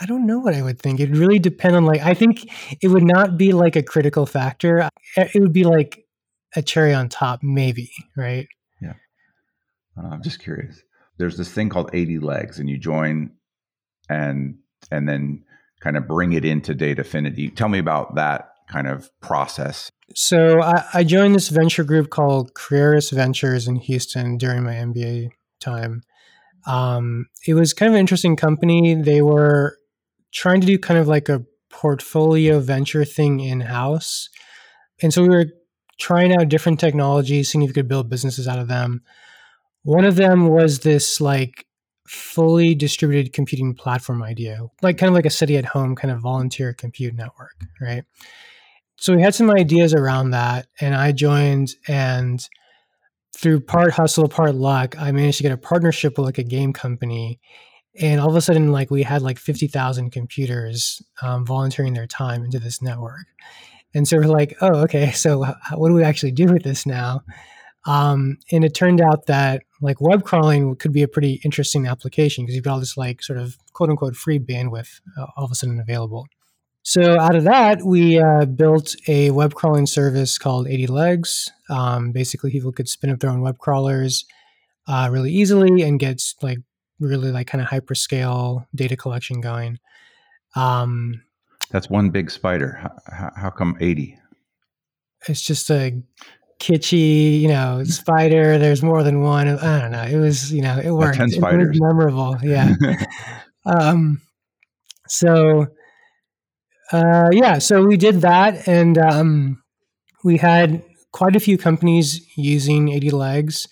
I 0.00 0.06
don't 0.06 0.26
know 0.26 0.38
what 0.38 0.54
I 0.54 0.62
would 0.62 0.78
think. 0.78 1.00
It 1.00 1.10
really 1.10 1.38
depend 1.38 1.76
on 1.76 1.84
like 1.84 2.00
I 2.00 2.14
think 2.14 2.50
it 2.80 2.88
would 2.88 3.02
not 3.02 3.36
be 3.36 3.52
like 3.52 3.76
a 3.76 3.82
critical 3.82 4.24
factor. 4.24 4.88
It 5.16 5.40
would 5.40 5.52
be 5.52 5.64
like 5.64 6.06
a 6.56 6.62
cherry 6.62 6.94
on 6.94 7.08
top, 7.08 7.40
maybe, 7.42 7.90
right? 8.16 8.46
Yeah. 8.80 8.94
Uh, 9.96 10.08
I'm 10.08 10.22
just 10.22 10.40
curious. 10.40 10.82
There's 11.18 11.36
this 11.36 11.52
thing 11.52 11.68
called 11.68 11.90
80 11.92 12.18
legs, 12.18 12.58
and 12.58 12.68
you 12.68 12.78
join 12.78 13.32
and 14.08 14.58
and 14.90 15.08
then 15.08 15.44
kind 15.80 15.96
of 15.96 16.06
bring 16.06 16.32
it 16.32 16.44
into 16.44 16.74
Datafiniti. 16.74 17.54
Tell 17.54 17.68
me 17.68 17.78
about 17.78 18.14
that 18.14 18.50
kind 18.68 18.86
of 18.86 19.10
process. 19.20 19.90
So 20.14 20.60
I, 20.60 20.84
I 20.94 21.04
joined 21.04 21.34
this 21.34 21.48
venture 21.48 21.84
group 21.84 22.10
called 22.10 22.54
Crearis 22.54 23.12
Ventures 23.12 23.68
in 23.68 23.76
Houston 23.76 24.38
during 24.38 24.62
my 24.62 24.74
MBA 24.74 25.30
time. 25.60 26.02
Um, 26.66 27.26
it 27.46 27.54
was 27.54 27.72
kind 27.72 27.88
of 27.88 27.94
an 27.94 28.00
interesting 28.00 28.36
company. 28.36 28.94
They 28.94 29.22
were 29.22 29.78
trying 30.32 30.60
to 30.60 30.66
do 30.66 30.78
kind 30.78 30.98
of 30.98 31.08
like 31.08 31.28
a 31.28 31.44
portfolio 31.70 32.60
venture 32.60 33.04
thing 33.04 33.40
in 33.40 33.60
house. 33.60 34.28
And 35.02 35.12
so 35.12 35.22
we 35.22 35.28
were 35.28 35.46
trying 35.98 36.34
out 36.34 36.48
different 36.48 36.80
technologies, 36.80 37.50
seeing 37.50 37.62
if 37.62 37.68
we 37.68 37.74
could 37.74 37.88
build 37.88 38.10
businesses 38.10 38.48
out 38.48 38.58
of 38.58 38.68
them. 38.68 39.02
One 39.82 40.04
of 40.04 40.16
them 40.16 40.48
was 40.48 40.80
this 40.80 41.20
like 41.20 41.66
fully 42.06 42.74
distributed 42.74 43.32
computing 43.32 43.74
platform 43.74 44.22
idea, 44.22 44.60
like 44.82 44.98
kind 44.98 45.08
of 45.08 45.14
like 45.14 45.26
a 45.26 45.30
SETI@home 45.30 45.96
kind 45.96 46.12
of 46.12 46.20
volunteer 46.20 46.72
compute 46.72 47.14
network, 47.14 47.56
right? 47.80 48.04
So 48.96 49.14
we 49.14 49.22
had 49.22 49.34
some 49.34 49.50
ideas 49.50 49.94
around 49.94 50.30
that, 50.30 50.66
and 50.80 50.94
I 50.94 51.12
joined 51.12 51.74
and 51.88 52.46
through 53.36 53.60
part 53.60 53.92
hustle, 53.92 54.28
part 54.28 54.54
luck, 54.54 54.94
I 55.00 55.10
managed 55.10 55.38
to 55.38 55.42
get 55.42 55.52
a 55.52 55.56
partnership 55.56 56.16
with 56.16 56.26
like 56.26 56.38
a 56.38 56.44
game 56.44 56.72
company. 56.72 57.40
And 58.00 58.20
all 58.20 58.28
of 58.28 58.36
a 58.36 58.40
sudden, 58.40 58.72
like 58.72 58.90
we 58.90 59.02
had 59.02 59.22
like 59.22 59.38
50,000 59.38 60.10
computers 60.10 61.02
um, 61.20 61.44
volunteering 61.44 61.94
their 61.94 62.06
time 62.06 62.44
into 62.44 62.58
this 62.58 62.80
network. 62.80 63.26
And 63.94 64.06
so 64.08 64.16
we're 64.16 64.24
like, 64.24 64.56
oh, 64.60 64.76
okay, 64.82 65.12
so 65.12 65.44
what 65.74 65.88
do 65.88 65.94
we 65.94 66.04
actually 66.04 66.32
do 66.32 66.46
with 66.46 66.62
this 66.62 66.86
now? 66.86 67.22
Um, 67.84 68.38
and 68.52 68.64
it 68.64 68.74
turned 68.74 69.00
out 69.00 69.26
that 69.26 69.64
like 69.80 70.00
web 70.00 70.24
crawling 70.24 70.76
could 70.76 70.92
be 70.92 71.02
a 71.02 71.08
pretty 71.08 71.40
interesting 71.44 71.86
application 71.86 72.44
because 72.44 72.54
you've 72.54 72.64
got 72.64 72.74
all 72.74 72.80
this 72.80 72.96
like 72.96 73.22
sort 73.22 73.38
of 73.38 73.56
quote 73.72 73.90
unquote 73.90 74.14
free 74.14 74.38
bandwidth 74.38 75.00
uh, 75.18 75.26
all 75.36 75.44
of 75.44 75.50
a 75.50 75.54
sudden 75.54 75.80
available. 75.80 76.26
So 76.84 77.18
out 77.20 77.36
of 77.36 77.44
that, 77.44 77.82
we 77.82 78.18
uh, 78.18 78.44
built 78.44 78.96
a 79.06 79.30
web 79.30 79.54
crawling 79.54 79.86
service 79.86 80.36
called 80.36 80.66
80 80.66 80.88
Legs. 80.88 81.50
Um, 81.70 82.10
basically, 82.10 82.50
people 82.50 82.72
could 82.72 82.88
spin 82.88 83.10
up 83.10 83.20
their 83.20 83.30
own 83.30 83.40
web 83.40 83.58
crawlers 83.58 84.24
uh, 84.88 85.08
really 85.10 85.32
easily 85.32 85.82
and 85.82 86.00
get 86.00 86.20
like 86.42 86.58
really 86.98 87.30
like 87.30 87.46
kind 87.46 87.62
of 87.62 87.68
hyperscale 87.68 88.66
data 88.74 88.96
collection 88.96 89.40
going. 89.40 89.78
Um, 90.56 91.22
That's 91.72 91.90
one 91.90 92.10
big 92.10 92.30
spider. 92.30 92.90
How, 93.06 93.30
how 93.36 93.50
come 93.50 93.76
80? 93.80 94.18
It's 95.28 95.42
just 95.42 95.70
a 95.70 96.00
kitschy, 96.60 97.40
you 97.40 97.48
know, 97.48 97.82
spider. 97.84 98.58
There's 98.58 98.82
more 98.82 99.02
than 99.02 99.22
one. 99.22 99.48
I 99.48 99.80
don't 99.80 99.92
know. 99.92 100.04
It 100.04 100.16
was, 100.16 100.52
you 100.52 100.62
know, 100.62 100.78
it 100.78 100.90
worked. 100.90 101.16
Ten 101.16 101.30
spiders. 101.30 101.66
It 101.66 101.70
was 101.70 101.80
memorable. 101.80 102.36
Yeah. 102.42 102.74
um, 103.66 104.20
so 105.08 105.66
uh, 106.92 107.30
yeah, 107.32 107.58
so 107.58 107.84
we 107.86 107.96
did 107.96 108.20
that, 108.20 108.68
and 108.68 108.98
um, 108.98 109.62
we 110.22 110.36
had 110.36 110.84
quite 111.10 111.34
a 111.34 111.40
few 111.40 111.56
companies 111.56 112.26
using 112.36 112.90
80 112.90 113.10
legs. 113.10 113.66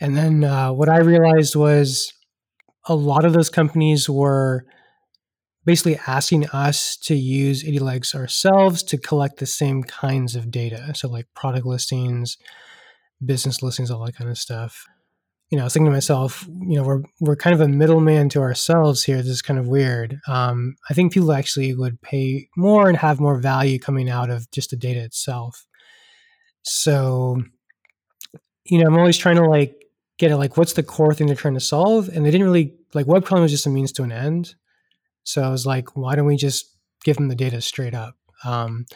And 0.00 0.16
then 0.16 0.44
uh, 0.44 0.72
what 0.72 0.88
I 0.88 0.98
realized 0.98 1.56
was 1.56 2.12
a 2.86 2.94
lot 2.94 3.24
of 3.24 3.32
those 3.32 3.50
companies 3.50 4.08
were 4.08 4.64
basically 5.64 5.98
asking 6.06 6.48
us 6.48 6.96
to 6.96 7.14
use 7.14 7.64
80 7.64 7.78
legs 7.78 8.14
ourselves 8.14 8.82
to 8.84 8.98
collect 8.98 9.38
the 9.38 9.46
same 9.46 9.82
kinds 9.82 10.36
of 10.36 10.50
data. 10.50 10.92
So, 10.94 11.08
like 11.08 11.26
product 11.34 11.66
listings, 11.66 12.36
business 13.24 13.62
listings, 13.62 13.90
all 13.90 14.04
that 14.04 14.16
kind 14.16 14.30
of 14.30 14.38
stuff 14.38 14.86
you 15.52 15.58
know, 15.58 15.64
I 15.64 15.66
was 15.66 15.74
thinking 15.74 15.88
to 15.88 15.92
myself, 15.92 16.48
you 16.48 16.76
know, 16.76 16.82
we're 16.82 17.02
we're 17.20 17.36
kind 17.36 17.52
of 17.52 17.60
a 17.60 17.68
middleman 17.68 18.30
to 18.30 18.40
ourselves 18.40 19.04
here. 19.04 19.18
This 19.18 19.26
is 19.26 19.42
kind 19.42 19.60
of 19.60 19.68
weird. 19.68 20.18
Um, 20.26 20.76
I 20.88 20.94
think 20.94 21.12
people 21.12 21.30
actually 21.30 21.74
would 21.74 22.00
pay 22.00 22.48
more 22.56 22.88
and 22.88 22.96
have 22.96 23.20
more 23.20 23.36
value 23.36 23.78
coming 23.78 24.08
out 24.08 24.30
of 24.30 24.50
just 24.50 24.70
the 24.70 24.76
data 24.76 25.00
itself. 25.00 25.66
So, 26.62 27.42
you 28.64 28.78
know, 28.78 28.86
I'm 28.86 28.96
always 28.96 29.18
trying 29.18 29.36
to 29.36 29.46
like 29.46 29.76
get 30.16 30.30
at 30.30 30.38
like 30.38 30.56
what's 30.56 30.72
the 30.72 30.82
core 30.82 31.12
thing 31.12 31.26
they're 31.26 31.36
trying 31.36 31.52
to 31.52 31.60
solve, 31.60 32.08
and 32.08 32.24
they 32.24 32.30
didn't 32.30 32.46
really 32.46 32.74
like 32.94 33.06
web 33.06 33.26
crawling 33.26 33.42
was 33.42 33.52
just 33.52 33.66
a 33.66 33.70
means 33.70 33.92
to 33.92 34.04
an 34.04 34.12
end. 34.12 34.54
So 35.24 35.42
I 35.42 35.48
was 35.48 35.66
like, 35.66 35.96
why 35.96 36.14
don't 36.14 36.26
we 36.26 36.36
just 36.36 36.76
give 37.04 37.16
them 37.16 37.28
the 37.28 37.34
data 37.34 37.60
straight 37.60 37.94
up? 37.94 38.16
Um, 38.44 38.86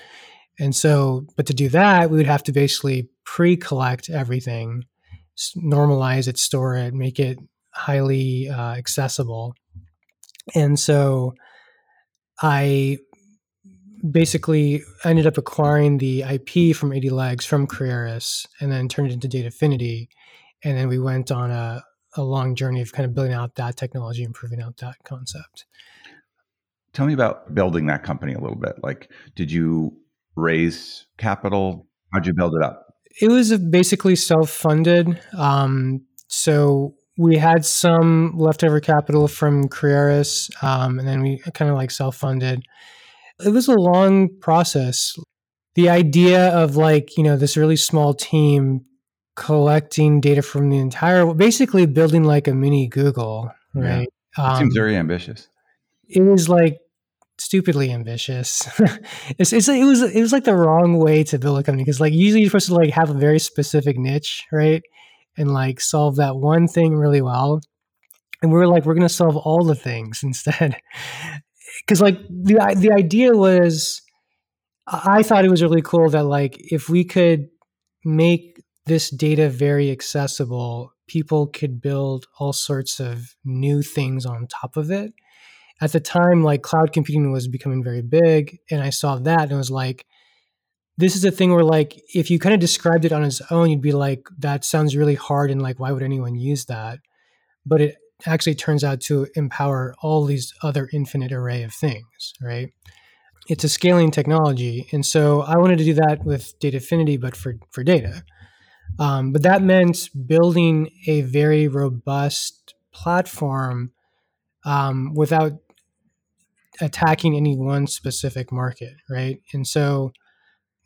and 0.58 0.74
so, 0.74 1.26
but 1.36 1.46
to 1.46 1.54
do 1.54 1.68
that, 1.70 2.10
we 2.10 2.16
would 2.16 2.26
have 2.26 2.42
to 2.44 2.52
basically 2.52 3.08
pre-collect 3.24 4.08
everything 4.10 4.84
normalize 5.56 6.28
it, 6.28 6.38
store 6.38 6.76
it, 6.76 6.94
make 6.94 7.18
it 7.18 7.38
highly 7.72 8.48
uh, 8.48 8.74
accessible. 8.74 9.54
And 10.54 10.78
so 10.78 11.34
I 12.40 12.98
basically 14.10 14.82
ended 15.04 15.26
up 15.26 15.36
acquiring 15.36 15.98
the 15.98 16.22
IP 16.22 16.74
from 16.76 16.92
80 16.92 17.10
Legs 17.10 17.44
from 17.44 17.66
Crearis 17.66 18.46
and 18.60 18.70
then 18.70 18.88
turned 18.88 19.10
it 19.10 19.14
into 19.14 19.28
Datafiniti. 19.28 20.08
And 20.64 20.76
then 20.78 20.88
we 20.88 20.98
went 20.98 21.30
on 21.30 21.50
a, 21.50 21.82
a 22.16 22.22
long 22.22 22.54
journey 22.54 22.80
of 22.80 22.92
kind 22.92 23.06
of 23.06 23.14
building 23.14 23.34
out 23.34 23.56
that 23.56 23.76
technology 23.76 24.24
and 24.24 24.34
proving 24.34 24.62
out 24.62 24.78
that 24.78 24.96
concept. 25.04 25.66
Tell 26.96 27.04
me 27.04 27.12
about 27.12 27.54
building 27.54 27.84
that 27.88 28.02
company 28.02 28.32
a 28.32 28.40
little 28.40 28.56
bit. 28.56 28.76
Like, 28.82 29.10
did 29.34 29.52
you 29.52 29.94
raise 30.34 31.04
capital? 31.18 31.86
How'd 32.14 32.26
you 32.26 32.32
build 32.32 32.54
it 32.58 32.64
up? 32.64 32.86
It 33.20 33.28
was 33.28 33.58
basically 33.58 34.16
self 34.16 34.48
funded. 34.48 35.20
Um, 35.36 36.06
so 36.28 36.94
we 37.18 37.36
had 37.36 37.66
some 37.66 38.32
leftover 38.38 38.80
capital 38.80 39.28
from 39.28 39.68
Crearis, 39.68 40.50
um, 40.64 40.98
and 40.98 41.06
then 41.06 41.20
we 41.20 41.38
kind 41.52 41.70
of 41.70 41.76
like 41.76 41.90
self 41.90 42.16
funded. 42.16 42.62
It 43.44 43.50
was 43.50 43.68
a 43.68 43.74
long 43.74 44.30
process. 44.40 45.14
The 45.74 45.90
idea 45.90 46.48
of 46.48 46.76
like, 46.76 47.18
you 47.18 47.22
know, 47.22 47.36
this 47.36 47.58
really 47.58 47.76
small 47.76 48.14
team 48.14 48.86
collecting 49.34 50.22
data 50.22 50.40
from 50.40 50.70
the 50.70 50.78
entire, 50.78 51.26
basically 51.34 51.84
building 51.84 52.24
like 52.24 52.48
a 52.48 52.54
mini 52.54 52.88
Google, 52.88 53.50
right? 53.74 54.08
Yeah. 54.38 54.52
Um, 54.52 54.56
seems 54.60 54.74
very 54.74 54.96
ambitious. 54.96 55.48
It 56.08 56.22
was 56.22 56.48
like 56.48 56.78
stupidly 57.38 57.92
ambitious. 57.92 58.68
it's, 59.38 59.52
it's 59.52 59.68
it 59.68 59.84
was 59.84 60.02
it 60.02 60.20
was 60.20 60.32
like 60.32 60.44
the 60.44 60.56
wrong 60.56 60.98
way 60.98 61.22
to 61.24 61.38
build 61.38 61.58
a 61.58 61.62
company 61.62 61.84
because 61.84 62.00
like 62.00 62.12
usually 62.12 62.42
you're 62.42 62.50
supposed 62.50 62.68
to 62.68 62.74
like 62.74 62.90
have 62.90 63.10
a 63.10 63.14
very 63.14 63.38
specific 63.38 63.98
niche, 63.98 64.44
right? 64.52 64.82
And 65.36 65.52
like 65.52 65.80
solve 65.80 66.16
that 66.16 66.36
one 66.36 66.66
thing 66.66 66.96
really 66.96 67.22
well. 67.22 67.60
And 68.42 68.52
we 68.52 68.58
were 68.58 68.66
like, 68.66 68.84
we're 68.84 68.94
gonna 68.94 69.08
solve 69.08 69.36
all 69.36 69.64
the 69.64 69.74
things 69.74 70.20
instead. 70.22 70.76
Because 71.84 72.00
like 72.00 72.18
the 72.28 72.74
the 72.76 72.92
idea 72.92 73.36
was, 73.36 74.02
I 74.86 75.22
thought 75.22 75.44
it 75.44 75.50
was 75.50 75.62
really 75.62 75.82
cool 75.82 76.08
that 76.10 76.24
like 76.24 76.56
if 76.58 76.88
we 76.88 77.04
could 77.04 77.48
make 78.04 78.62
this 78.86 79.10
data 79.10 79.50
very 79.50 79.90
accessible, 79.90 80.92
people 81.08 81.48
could 81.48 81.80
build 81.80 82.26
all 82.38 82.52
sorts 82.52 83.00
of 83.00 83.34
new 83.44 83.82
things 83.82 84.24
on 84.24 84.46
top 84.46 84.76
of 84.76 84.90
it 84.90 85.12
at 85.80 85.92
the 85.92 86.00
time 86.00 86.42
like 86.42 86.62
cloud 86.62 86.92
computing 86.92 87.30
was 87.30 87.48
becoming 87.48 87.82
very 87.82 88.02
big 88.02 88.58
and 88.70 88.82
i 88.82 88.90
saw 88.90 89.16
that 89.16 89.42
and 89.42 89.52
it 89.52 89.56
was 89.56 89.70
like 89.70 90.06
this 90.98 91.14
is 91.14 91.24
a 91.24 91.30
thing 91.30 91.52
where 91.52 91.64
like 91.64 92.00
if 92.14 92.30
you 92.30 92.38
kind 92.38 92.54
of 92.54 92.60
described 92.60 93.04
it 93.04 93.12
on 93.12 93.22
its 93.22 93.42
own, 93.50 93.70
you'd 93.70 93.82
be 93.82 93.92
like, 93.92 94.28
that 94.38 94.64
sounds 94.64 94.96
really 94.96 95.14
hard 95.14 95.50
and 95.50 95.60
like 95.60 95.78
why 95.78 95.92
would 95.92 96.02
anyone 96.02 96.34
use 96.34 96.64
that? 96.66 97.00
But 97.64 97.80
it 97.80 97.96
actually 98.24 98.54
turns 98.54 98.82
out 98.82 99.00
to 99.02 99.26
empower 99.34 99.94
all 100.00 100.24
these 100.24 100.54
other 100.62 100.88
infinite 100.92 101.32
array 101.32 101.62
of 101.62 101.74
things, 101.74 102.32
right? 102.40 102.72
It's 103.48 103.64
a 103.64 103.68
scaling 103.68 104.10
technology. 104.10 104.88
And 104.92 105.04
so 105.04 105.42
I 105.42 105.58
wanted 105.58 105.78
to 105.78 105.84
do 105.84 105.94
that 105.94 106.24
with 106.24 106.58
Datafiniti, 106.60 107.20
but 107.20 107.36
for, 107.36 107.56
for 107.70 107.84
data. 107.84 108.24
Um, 108.98 109.32
but 109.32 109.42
that 109.42 109.62
meant 109.62 110.08
building 110.26 110.90
a 111.06 111.20
very 111.20 111.68
robust 111.68 112.74
platform 112.92 113.92
um, 114.64 115.12
without 115.14 115.52
attacking 116.80 117.36
any 117.36 117.56
one 117.56 117.86
specific 117.86 118.52
market, 118.52 118.94
right? 119.10 119.40
And 119.52 119.66
so 119.66 120.12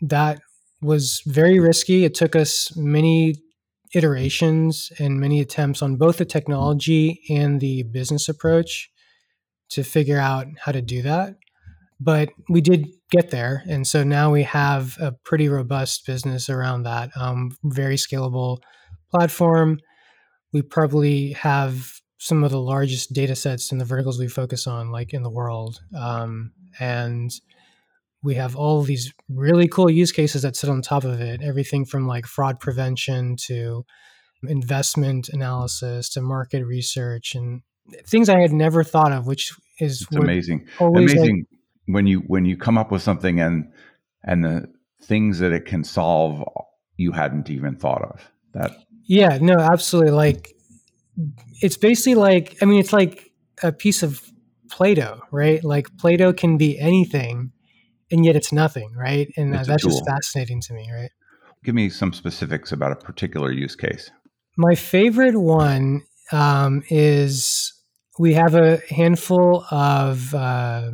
that 0.01 0.41
was 0.81 1.23
very 1.27 1.59
risky. 1.59 2.05
It 2.05 2.15
took 2.15 2.35
us 2.35 2.75
many 2.77 3.35
iterations 3.95 4.91
and 4.99 5.21
many 5.21 5.41
attempts 5.41 5.83
on 5.83 5.97
both 5.97 6.19
the 6.19 6.25
technology 6.25 7.21
and 7.29 7.61
the 7.61 7.83
business 7.83 8.29
approach 8.29 8.91
to 9.71 9.83
figure 9.83 10.19
out 10.19 10.47
how 10.59 10.73
to 10.73 10.83
do 10.83 11.03
that. 11.03 11.37
But 11.99 12.31
we 12.49 12.61
did 12.61 12.87
get 13.11 13.31
there. 13.31 13.63
And 13.69 13.87
so 13.87 14.03
now 14.03 14.33
we 14.33 14.45
have 14.45 14.97
a 15.01 15.13
pretty 15.13 15.49
robust 15.49 16.07
business 16.07 16.49
around 16.49 16.85
that, 16.85 17.11
um, 17.17 17.51
very 17.65 17.97
scalable 17.97 18.59
platform. 19.11 19.79
We 20.53 20.63
probably 20.63 21.33
have 21.33 22.00
some 22.23 22.45
of 22.45 22.51
the 22.51 22.61
largest 22.61 23.13
data 23.13 23.35
sets 23.35 23.73
in 23.73 23.79
the 23.79 23.85
verticals 23.85 24.19
we 24.19 24.29
focus 24.29 24.67
on, 24.67 24.91
like 24.91 25.15
in 25.15 25.23
the 25.23 25.31
world. 25.31 25.81
Um, 25.99 26.53
and 26.79 27.33
we 28.23 28.35
have 28.35 28.55
all 28.55 28.83
these 28.83 29.13
really 29.31 29.67
cool 29.67 29.89
use 29.89 30.13
cases 30.13 30.43
that 30.43 30.55
sit 30.55 30.69
on 30.69 30.83
top 30.83 31.05
of 31.05 31.21
it 31.23 31.41
everything 31.43 31.87
from 31.87 32.07
like 32.07 32.27
fraud 32.27 32.61
prevention 32.61 33.35
to 33.35 33.85
investment 34.43 35.31
analysis 35.31 36.11
to 36.11 36.21
market 36.21 36.65
research 36.65 37.35
and 37.35 37.63
things 38.07 38.29
i 38.29 38.39
had 38.39 38.53
never 38.53 38.85
thought 38.85 39.11
of 39.11 39.27
which 39.27 39.53
is 39.79 40.07
amazing. 40.15 40.67
amazing 40.81 41.39
like, 41.39 41.95
when 41.95 42.07
you 42.07 42.19
when 42.27 42.45
you 42.45 42.59
come 42.59 42.77
up 42.77 42.91
with 42.91 43.01
something 43.01 43.41
and 43.41 43.73
and 44.23 44.45
the 44.45 44.71
things 45.03 45.39
that 45.39 45.51
it 45.53 45.65
can 45.65 45.83
solve 45.83 46.45
you 47.01 47.13
hadn't 47.13 47.49
even 47.49 47.75
thought 47.75 48.03
of. 48.03 48.31
That 48.53 48.73
yeah 49.05 49.39
no 49.41 49.59
absolutely. 49.59 50.13
Like 50.13 50.55
it's 51.63 51.77
basically 51.77 52.15
like 52.15 52.57
i 52.63 52.65
mean 52.65 52.79
it's 52.79 52.93
like 52.93 53.31
a 53.63 53.73
piece 53.73 54.03
of 54.03 54.21
play-doh 54.71 55.21
right 55.31 55.65
like 55.65 55.97
play-doh 55.99 56.33
can 56.33 56.57
be 56.57 56.79
anything 56.79 57.53
and 58.11 58.25
yet 58.25 58.37
it's 58.37 58.53
nothing, 58.53 58.93
right? 58.95 59.29
And 59.37 59.55
uh, 59.55 59.63
that's 59.65 59.85
just 59.85 60.05
fascinating 60.05 60.61
to 60.63 60.75
me, 60.75 60.91
right? 60.93 61.11
Give 61.65 61.75
me 61.75 61.91
some 61.91 62.13
specifics 62.13 62.73
about 62.73 62.93
a 62.93 62.97
particular 62.97 63.53
use 63.53 63.77
case. 63.77 64.11
My 64.57 64.75
favorite 64.75 65.39
one 65.39 66.03
um, 66.33 66.83
is 66.89 67.73
we 68.19 68.35
have 68.35 68.55
a 68.55 68.81
handful 68.89 69.65
of 69.71 70.35
uh, 70.35 70.93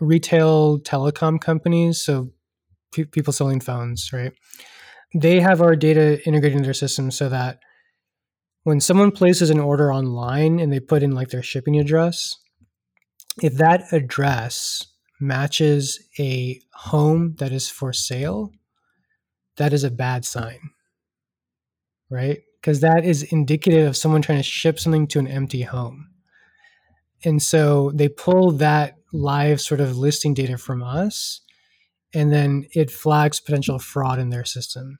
retail 0.00 0.78
telecom 0.80 1.40
companies, 1.40 2.02
so 2.02 2.30
pe- 2.92 3.04
people 3.04 3.32
selling 3.32 3.60
phones, 3.60 4.12
right? 4.12 4.32
They 5.14 5.40
have 5.40 5.60
our 5.60 5.76
data 5.76 6.24
integrated 6.26 6.56
into 6.56 6.66
their 6.66 6.74
system 6.74 7.10
so 7.10 7.28
that 7.28 7.58
when 8.64 8.80
someone 8.80 9.12
places 9.12 9.50
an 9.50 9.60
order 9.60 9.92
online 9.92 10.58
and 10.58 10.72
they 10.72 10.80
put 10.80 11.02
in 11.02 11.12
like 11.12 11.28
their 11.28 11.42
shipping 11.42 11.78
address, 11.78 12.34
if 13.42 13.54
that 13.54 13.92
address 13.92 14.86
matches 15.20 16.02
a 16.18 16.60
home 16.72 17.34
that 17.38 17.52
is 17.52 17.68
for 17.68 17.92
sale, 17.92 18.52
that 19.56 19.72
is 19.72 19.84
a 19.84 19.90
bad 19.90 20.24
sign, 20.24 20.58
right? 22.10 22.40
Because 22.60 22.80
that 22.80 23.04
is 23.04 23.22
indicative 23.22 23.86
of 23.86 23.96
someone 23.96 24.22
trying 24.22 24.38
to 24.38 24.42
ship 24.42 24.80
something 24.80 25.06
to 25.08 25.18
an 25.18 25.28
empty 25.28 25.62
home. 25.62 26.08
And 27.24 27.42
so 27.42 27.90
they 27.94 28.08
pull 28.08 28.52
that 28.52 28.96
live 29.12 29.60
sort 29.60 29.80
of 29.80 29.96
listing 29.96 30.34
data 30.34 30.58
from 30.58 30.82
us, 30.82 31.40
and 32.14 32.32
then 32.32 32.66
it 32.72 32.90
flags 32.90 33.40
potential 33.40 33.78
fraud 33.78 34.18
in 34.18 34.30
their 34.30 34.44
system. 34.44 34.98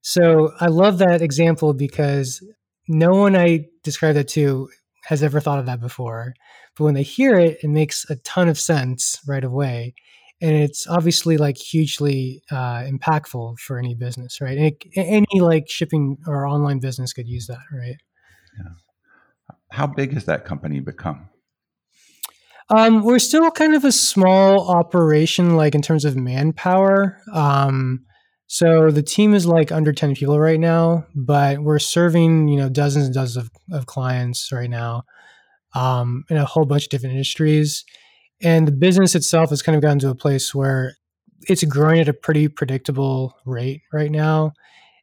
So 0.00 0.52
I 0.60 0.66
love 0.66 0.98
that 0.98 1.22
example 1.22 1.72
because 1.72 2.40
no 2.88 3.10
one 3.10 3.36
I 3.36 3.66
describe 3.82 4.14
that 4.14 4.28
to 4.28 4.68
has 5.04 5.22
ever 5.22 5.40
thought 5.40 5.58
of 5.58 5.66
that 5.66 5.80
before. 5.80 6.34
But 6.76 6.84
when 6.84 6.94
they 6.94 7.02
hear 7.02 7.38
it, 7.38 7.58
it 7.62 7.68
makes 7.68 8.08
a 8.10 8.16
ton 8.16 8.48
of 8.48 8.58
sense 8.58 9.20
right 9.26 9.44
away. 9.44 9.94
And 10.40 10.54
it's 10.54 10.86
obviously 10.86 11.38
like 11.38 11.56
hugely 11.56 12.42
uh, 12.50 12.82
impactful 12.82 13.58
for 13.58 13.78
any 13.78 13.94
business, 13.94 14.40
right? 14.40 14.58
Any, 14.58 14.76
any 14.96 15.40
like 15.40 15.68
shipping 15.68 16.18
or 16.26 16.46
online 16.46 16.78
business 16.78 17.12
could 17.12 17.28
use 17.28 17.46
that, 17.46 17.62
right? 17.72 17.96
Yeah. 18.58 18.72
How 19.70 19.86
big 19.86 20.12
has 20.12 20.26
that 20.26 20.44
company 20.44 20.80
become? 20.80 21.28
Um, 22.68 23.02
we're 23.02 23.20
still 23.20 23.50
kind 23.50 23.74
of 23.74 23.84
a 23.84 23.92
small 23.92 24.68
operation, 24.68 25.56
like 25.56 25.74
in 25.74 25.82
terms 25.82 26.04
of 26.04 26.16
manpower. 26.16 27.20
Um, 27.32 28.04
so 28.46 28.90
the 28.90 29.02
team 29.02 29.34
is 29.34 29.46
like 29.46 29.72
under 29.72 29.92
10 29.92 30.14
people 30.14 30.38
right 30.38 30.60
now, 30.60 31.06
but 31.14 31.58
we're 31.58 31.78
serving, 31.78 32.48
you 32.48 32.56
know, 32.56 32.68
dozens 32.68 33.06
and 33.06 33.14
dozens 33.14 33.36
of, 33.44 33.50
of 33.72 33.86
clients 33.86 34.52
right 34.52 34.70
now 34.70 35.02
um, 35.74 36.24
in 36.30 36.36
a 36.36 36.44
whole 36.44 36.64
bunch 36.64 36.84
of 36.84 36.90
different 36.90 37.12
industries. 37.12 37.84
And 38.42 38.68
the 38.68 38.72
business 38.72 39.14
itself 39.14 39.50
has 39.50 39.62
kind 39.62 39.74
of 39.76 39.82
gotten 39.82 39.98
to 40.00 40.10
a 40.10 40.14
place 40.14 40.54
where 40.54 40.94
it's 41.48 41.64
growing 41.64 42.00
at 42.00 42.08
a 42.08 42.12
pretty 42.12 42.48
predictable 42.48 43.34
rate 43.44 43.82
right 43.92 44.10
now. 44.10 44.52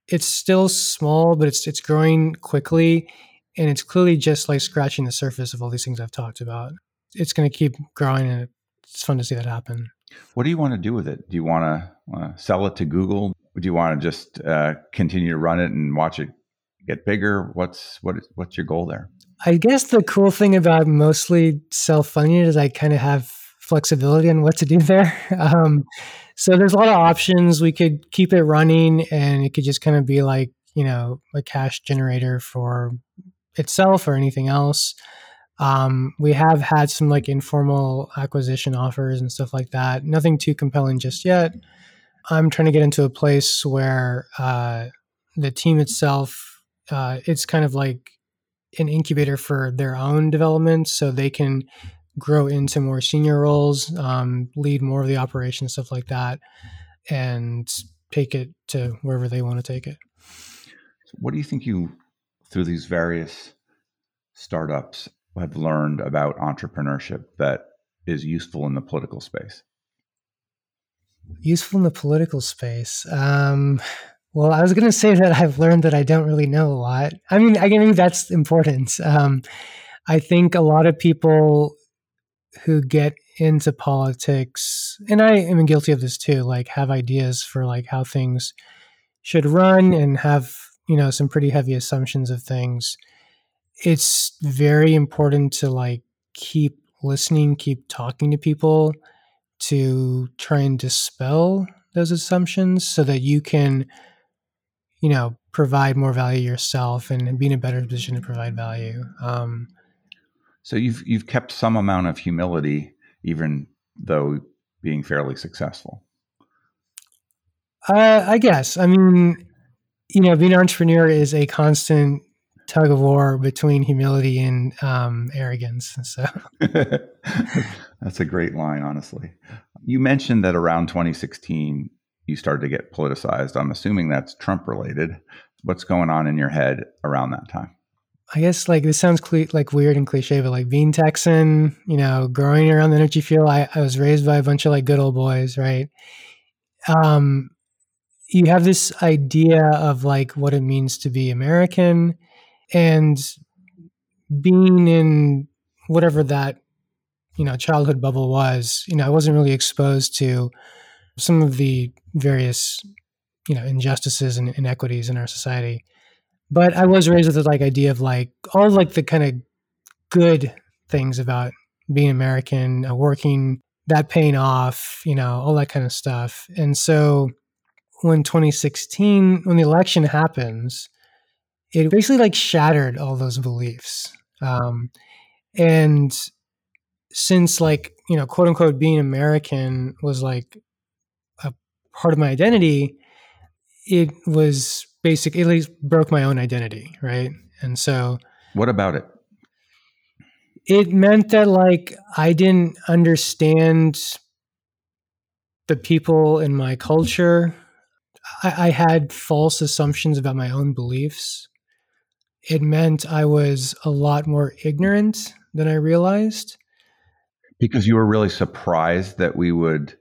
It's 0.08 0.26
still 0.26 0.70
small, 0.70 1.36
but 1.36 1.48
it's 1.48 1.66
it's 1.66 1.80
growing 1.80 2.36
quickly, 2.36 3.08
and 3.58 3.70
it's 3.70 3.84
clearly 3.84 4.18
just 4.18 4.50
like 4.50 4.62
scratching 4.62 5.06
the 5.06 5.12
surface 5.12 5.54
of 5.54 5.62
all 5.62 5.70
these 5.70 5.86
things 5.86 6.00
I've 6.00 6.12
talked 6.12 6.42
about. 6.42 6.74
It's 7.16 7.34
going 7.34 7.50
to 7.50 7.58
keep 7.58 7.76
growing, 7.96 8.30
and 8.30 8.50
it's 8.84 9.04
fun 9.04 9.18
to 9.18 9.24
see 9.24 9.36
that 9.36 9.46
happen. 9.46 9.90
What 10.34 10.44
do 10.44 10.50
you 10.50 10.58
want 10.58 10.74
to 10.74 10.80
do 10.80 10.94
with 10.94 11.08
it? 11.08 11.30
Do 11.30 11.36
you 11.36 11.44
want 11.44 11.64
to 11.64 12.18
uh, 12.18 12.36
sell 12.36 12.66
it 12.68 12.76
to 12.78 12.86
Google? 12.86 13.34
Do 13.60 13.66
you 13.66 13.74
want 13.74 14.00
to 14.00 14.08
just 14.08 14.42
uh, 14.42 14.76
continue 14.92 15.32
to 15.32 15.38
run 15.38 15.60
it 15.60 15.72
and 15.72 15.96
watch 15.96 16.20
it 16.20 16.30
get 16.88 17.06
bigger? 17.06 17.52
What's 17.54 18.00
what 18.02 18.18
is, 18.18 18.28
what's 18.36 18.58
your 18.58 18.66
goal 18.66 18.86
there? 18.86 19.10
I 19.46 19.58
guess 19.58 19.86
the 19.86 20.02
cool 20.02 20.32
thing 20.32 20.56
about 20.56 20.88
mostly 20.88 21.62
self 21.72 22.08
funding 22.08 22.38
is 22.38 22.58
I 22.58 22.70
kind 22.70 22.94
of 22.94 23.00
have 23.00 23.32
flexibility 23.60 24.30
on 24.30 24.42
what 24.42 24.58
to 24.58 24.66
do 24.66 24.78
there. 24.80 25.18
Um, 25.38 25.84
so 26.36 26.58
there's 26.58 26.74
a 26.74 26.78
lot 26.78 26.88
of 26.88 26.96
options. 26.96 27.62
We 27.62 27.72
could 27.72 28.12
keep 28.12 28.34
it 28.34 28.44
running 28.44 29.06
and 29.12 29.46
it 29.46 29.54
could 29.54 29.64
just 29.64 29.82
kind 29.82 29.96
of 29.96 30.06
be 30.06 30.24
like, 30.24 30.52
you 30.76 30.84
know, 30.84 31.22
a 31.36 31.44
cash 31.44 31.82
generator 31.82 32.40
for 32.40 32.92
itself 33.56 34.08
or 34.08 34.16
anything 34.16 34.48
else. 34.48 34.96
Um, 35.60 36.14
we 36.20 36.34
have 36.34 36.62
had 36.62 36.90
some 36.90 37.10
like 37.10 37.30
informal 37.30 38.12
acquisition 38.18 38.76
offers 38.76 39.22
and 39.22 39.32
stuff 39.32 39.54
like 39.54 39.70
that. 39.72 40.04
Nothing 40.04 40.38
too 40.38 40.56
compelling 40.56 41.00
just 41.00 41.24
yet. 41.26 41.54
I'm 42.30 42.50
trying 42.50 42.66
to 42.68 42.72
get 42.72 42.82
into 42.82 43.04
a 43.04 43.10
place 43.10 43.66
where 43.66 44.28
uh, 44.38 44.88
the 45.36 45.52
team 45.52 45.80
itself, 45.80 46.62
uh, 46.90 47.20
it's 47.26 47.46
kind 47.46 47.66
of 47.66 47.76
like 47.76 48.10
an 48.80 48.90
incubator 48.90 49.38
for 49.38 49.72
their 49.76 49.96
own 49.96 50.32
development 50.32 50.88
so 50.88 51.12
they 51.12 51.30
can 51.30 51.64
grow 52.18 52.48
into 52.48 52.80
more 52.80 53.02
senior 53.02 53.42
roles, 53.42 53.96
um, 53.98 54.50
lead 54.56 54.82
more 54.82 55.02
of 55.02 55.08
the 55.08 55.18
operation, 55.18 55.68
stuff 55.68 55.92
like 55.92 56.08
that, 56.08 56.40
and 57.10 57.68
take 58.12 58.36
it 58.36 58.50
to 58.68 58.98
wherever 59.02 59.28
they 59.28 59.42
want 59.42 59.58
to 59.58 59.64
take 59.64 59.88
it. 59.88 59.98
What 61.16 61.32
do 61.32 61.38
you 61.38 61.44
think 61.44 61.66
you, 61.66 61.92
through 62.50 62.66
these 62.66 62.86
various 62.86 63.54
startups, 64.34 65.10
have 65.42 65.56
learned 65.56 66.00
about 66.00 66.38
entrepreneurship 66.38 67.26
that 67.38 67.66
is 68.06 68.24
useful 68.24 68.66
in 68.66 68.76
the 68.76 68.82
political 68.82 69.22
space? 69.22 69.64
Useful 71.40 71.80
in 71.80 71.84
the 71.84 71.92
political 71.92 72.42
space. 72.42 73.06
Um, 73.12 73.82
well, 74.34 74.52
I 74.52 74.62
was 74.62 74.74
going 74.74 74.86
to 74.86 74.92
say 74.92 75.14
that 75.14 75.32
I've 75.32 75.60
learned 75.60 75.84
that 75.84 75.94
I 75.94 76.04
don't 76.04 76.28
really 76.28 76.48
know 76.48 76.72
a 76.72 76.74
lot. 76.74 77.14
I 77.30 77.40
mean, 77.40 77.58
I 77.58 77.70
think 77.70 77.96
that's 77.96 78.32
important. 78.32 79.00
Um, 79.04 79.44
I 80.08 80.20
think 80.20 80.56
a 80.56 80.62
lot 80.62 80.86
of 80.86 81.00
people 81.00 81.76
who 82.66 82.82
get 82.82 83.14
into 83.38 83.72
politics, 83.72 84.98
and 85.10 85.22
I 85.22 85.38
am 85.38 85.66
guilty 85.66 85.92
of 85.92 86.02
this 86.02 86.18
too, 86.18 86.44
like 86.44 86.68
have 86.70 86.92
ideas 86.92 87.44
for 87.44 87.66
like 87.66 87.86
how 87.88 88.04
things 88.04 88.54
should 89.22 89.46
run 89.46 89.94
and 89.94 90.18
have, 90.18 90.56
you 90.88 90.98
know, 90.98 91.10
some 91.10 91.30
pretty 91.30 91.50
heavy 91.50 91.74
assumptions 91.74 92.30
of 92.30 92.44
things. 92.44 92.98
It's 93.84 94.38
very 94.42 94.94
important 94.94 95.54
to 95.54 95.70
like 95.70 96.04
keep 96.34 96.80
listening, 97.02 97.56
keep 97.56 97.88
talking 97.88 98.32
to 98.32 98.38
people 98.38 98.94
to 99.60 100.28
try 100.38 100.60
and 100.60 100.78
dispel 100.78 101.68
those 101.94 102.12
assumptions 102.12 102.88
so 102.88 103.04
that 103.04 103.22
you 103.22 103.42
can 103.42 103.86
you 105.00 105.10
know 105.10 105.36
provide 105.52 105.96
more 105.96 106.14
value 106.14 106.42
yourself 106.42 107.12
and, 107.12 107.28
and 107.28 107.38
be 107.38 107.46
in 107.46 107.52
a 107.52 107.58
better 107.58 107.82
position 107.82 108.16
to 108.16 108.22
provide 108.22 108.56
value 108.56 109.04
um, 109.22 109.68
so 110.64 110.76
you've 110.76 111.04
you've 111.06 111.28
kept 111.28 111.52
some 111.52 111.76
amount 111.76 112.08
of 112.08 112.18
humility 112.18 112.96
even 113.24 113.68
though 113.96 114.40
being 114.82 115.04
fairly 115.04 115.36
successful 115.36 116.04
Uh, 117.88 118.26
I 118.28 118.38
guess. 118.38 118.78
I 118.78 118.88
mean, 118.88 119.46
you 120.10 120.22
know, 120.22 120.36
being 120.36 120.54
an 120.54 120.60
entrepreneur 120.60 121.08
is 121.08 121.34
a 121.34 121.46
constant 121.46 122.24
tug 122.68 122.92
of 122.92 123.00
war 123.00 123.38
between 123.38 123.84
humility 123.84 124.40
and 124.40 124.74
um, 124.82 125.30
arrogance. 125.34 125.98
So 126.04 126.26
that's 128.02 128.20
a 128.20 128.26
great 128.26 128.56
line, 128.56 128.84
honestly. 128.84 129.32
You 129.86 130.00
mentioned 130.00 130.44
that 130.46 130.56
around 130.56 130.88
2016 130.88 131.90
you 132.26 132.36
started 132.36 132.62
to 132.62 132.70
get 132.70 132.94
politicized. 132.94 133.56
I'm 133.56 133.72
assuming 133.72 134.10
that's 134.10 134.36
Trump 134.36 134.68
related. 134.68 135.20
What's 135.64 135.84
going 135.84 136.10
on 136.10 136.28
in 136.28 136.38
your 136.38 136.50
head 136.50 136.86
around 137.04 137.32
that 137.32 137.50
time? 137.50 137.76
I 138.34 138.40
guess 138.40 138.68
like 138.68 138.84
this 138.84 138.98
sounds 138.98 139.22
like 139.54 139.74
weird 139.74 139.98
and 139.98 140.08
cliche, 140.08 140.42
but 140.42 140.50
like 140.50 140.70
being 140.70 140.92
Texan, 140.92 141.76
you 141.86 141.98
know, 141.98 142.28
growing 142.28 142.72
around 142.72 142.90
the 142.90 142.96
energy 142.96 143.22
field, 143.22 143.50
I, 143.50 143.70
I 143.76 143.82
was 143.82 144.00
raised 144.00 144.26
by 144.26 144.38
a 144.38 144.44
bunch 144.44 144.66
of 144.66 144.72
like 144.72 144.86
good 144.86 145.00
old 145.00 145.16
boys, 145.16 145.58
right? 145.58 145.90
Um, 146.88 147.50
you 148.30 148.48
have 148.48 148.64
this 148.64 148.92
idea 149.04 149.66
of 149.66 150.04
like 150.04 150.32
what 150.32 150.54
it 150.54 150.62
means 150.62 150.98
to 151.00 151.10
be 151.10 151.30
American 151.30 152.18
and 152.74 153.18
being 154.42 154.88
in 154.88 155.48
whatever 155.88 156.24
that 156.24 156.58
you 157.38 157.46
know 157.46 157.56
childhood 157.56 158.00
bubble 158.02 158.30
was 158.30 158.84
you 158.88 158.96
know 158.96 159.06
i 159.06 159.10
wasn't 159.10 159.36
really 159.36 159.52
exposed 159.52 160.18
to 160.18 160.50
some 161.18 161.42
of 161.42 161.58
the 161.58 161.92
various 162.16 162.80
you 163.48 163.56
know 163.56 163.64
injustices 163.64 164.38
and 164.38 164.50
inequities 164.50 165.10
in 165.10 165.18
our 165.18 165.28
society. 165.28 165.84
But 166.52 166.74
i 166.76 166.86
was 166.86 167.10
raised 167.10 167.28
with 167.28 167.36
the 167.36 167.44
like 167.44 167.62
idea 167.62 167.92
of 167.92 168.02
like 168.02 168.32
all 168.54 168.70
like 168.70 168.94
the 168.94 169.04
kind 169.04 169.24
of 169.24 169.34
good 170.10 170.54
things 170.90 171.18
about 171.20 171.52
being 171.92 172.10
american 172.10 172.86
uh, 172.86 172.96
working 172.96 173.60
that 173.88 174.10
paying 174.10 174.36
off 174.36 175.02
you 175.06 175.16
know 175.16 175.42
all 175.42 175.56
that 175.56 175.70
kind 175.70 175.86
of 175.86 175.92
stuff. 175.92 176.48
And 176.56 176.78
so 176.78 177.30
when 178.02 178.24
2016 178.24 179.44
when 179.44 179.58
the 179.58 179.64
election 179.64 180.04
happens 180.04 180.90
it 181.74 181.90
basically 181.90 182.18
like 182.18 182.36
shattered 182.36 182.98
all 182.98 183.16
those 183.16 183.40
beliefs. 183.40 184.14
Um, 184.42 184.92
and 185.58 186.18
since 187.12 187.62
like 187.62 187.94
you 188.10 188.18
know 188.18 188.26
quote 188.26 188.48
unquote 188.48 188.80
being 188.80 189.00
american 189.00 189.96
was 190.02 190.24
like 190.24 190.58
a 191.44 191.54
part 191.94 192.12
of 192.12 192.18
my 192.18 192.30
identity 192.30 192.98
it 193.86 194.10
was 194.26 194.88
basic 195.04 195.36
at 195.36 195.46
least 195.46 195.70
broke 195.82 196.12
my 196.12 196.24
own 196.24 196.40
identity 196.40 196.98
right? 197.02 197.32
And 197.62 197.78
so 197.78 198.20
what 198.54 198.70
about 198.70 198.96
it? 198.96 199.06
It 200.66 200.92
meant 200.92 201.30
that 201.30 201.48
like 201.48 201.96
i 202.18 202.34
didn't 202.34 202.78
understand 202.88 204.00
the 205.68 205.76
people 205.78 206.40
in 206.40 206.54
my 206.56 206.76
culture. 206.76 207.56
I, 208.44 208.68
I 208.68 208.70
had 208.70 209.14
false 209.14 209.62
assumptions 209.62 210.18
about 210.18 210.36
my 210.36 210.50
own 210.50 210.74
beliefs 210.74 211.48
it 212.50 212.62
meant 212.62 213.06
I 213.06 213.26
was 213.26 213.76
a 213.86 213.90
lot 213.90 214.28
more 214.28 214.54
ignorant 214.64 215.34
than 215.54 215.68
I 215.68 215.76
realized. 215.76 216.58
Because 217.60 217.88
you 217.88 217.96
were 217.96 218.06
really 218.06 218.30
surprised 218.30 219.18
that 219.20 219.36
we 219.36 219.52
would, 219.52 219.96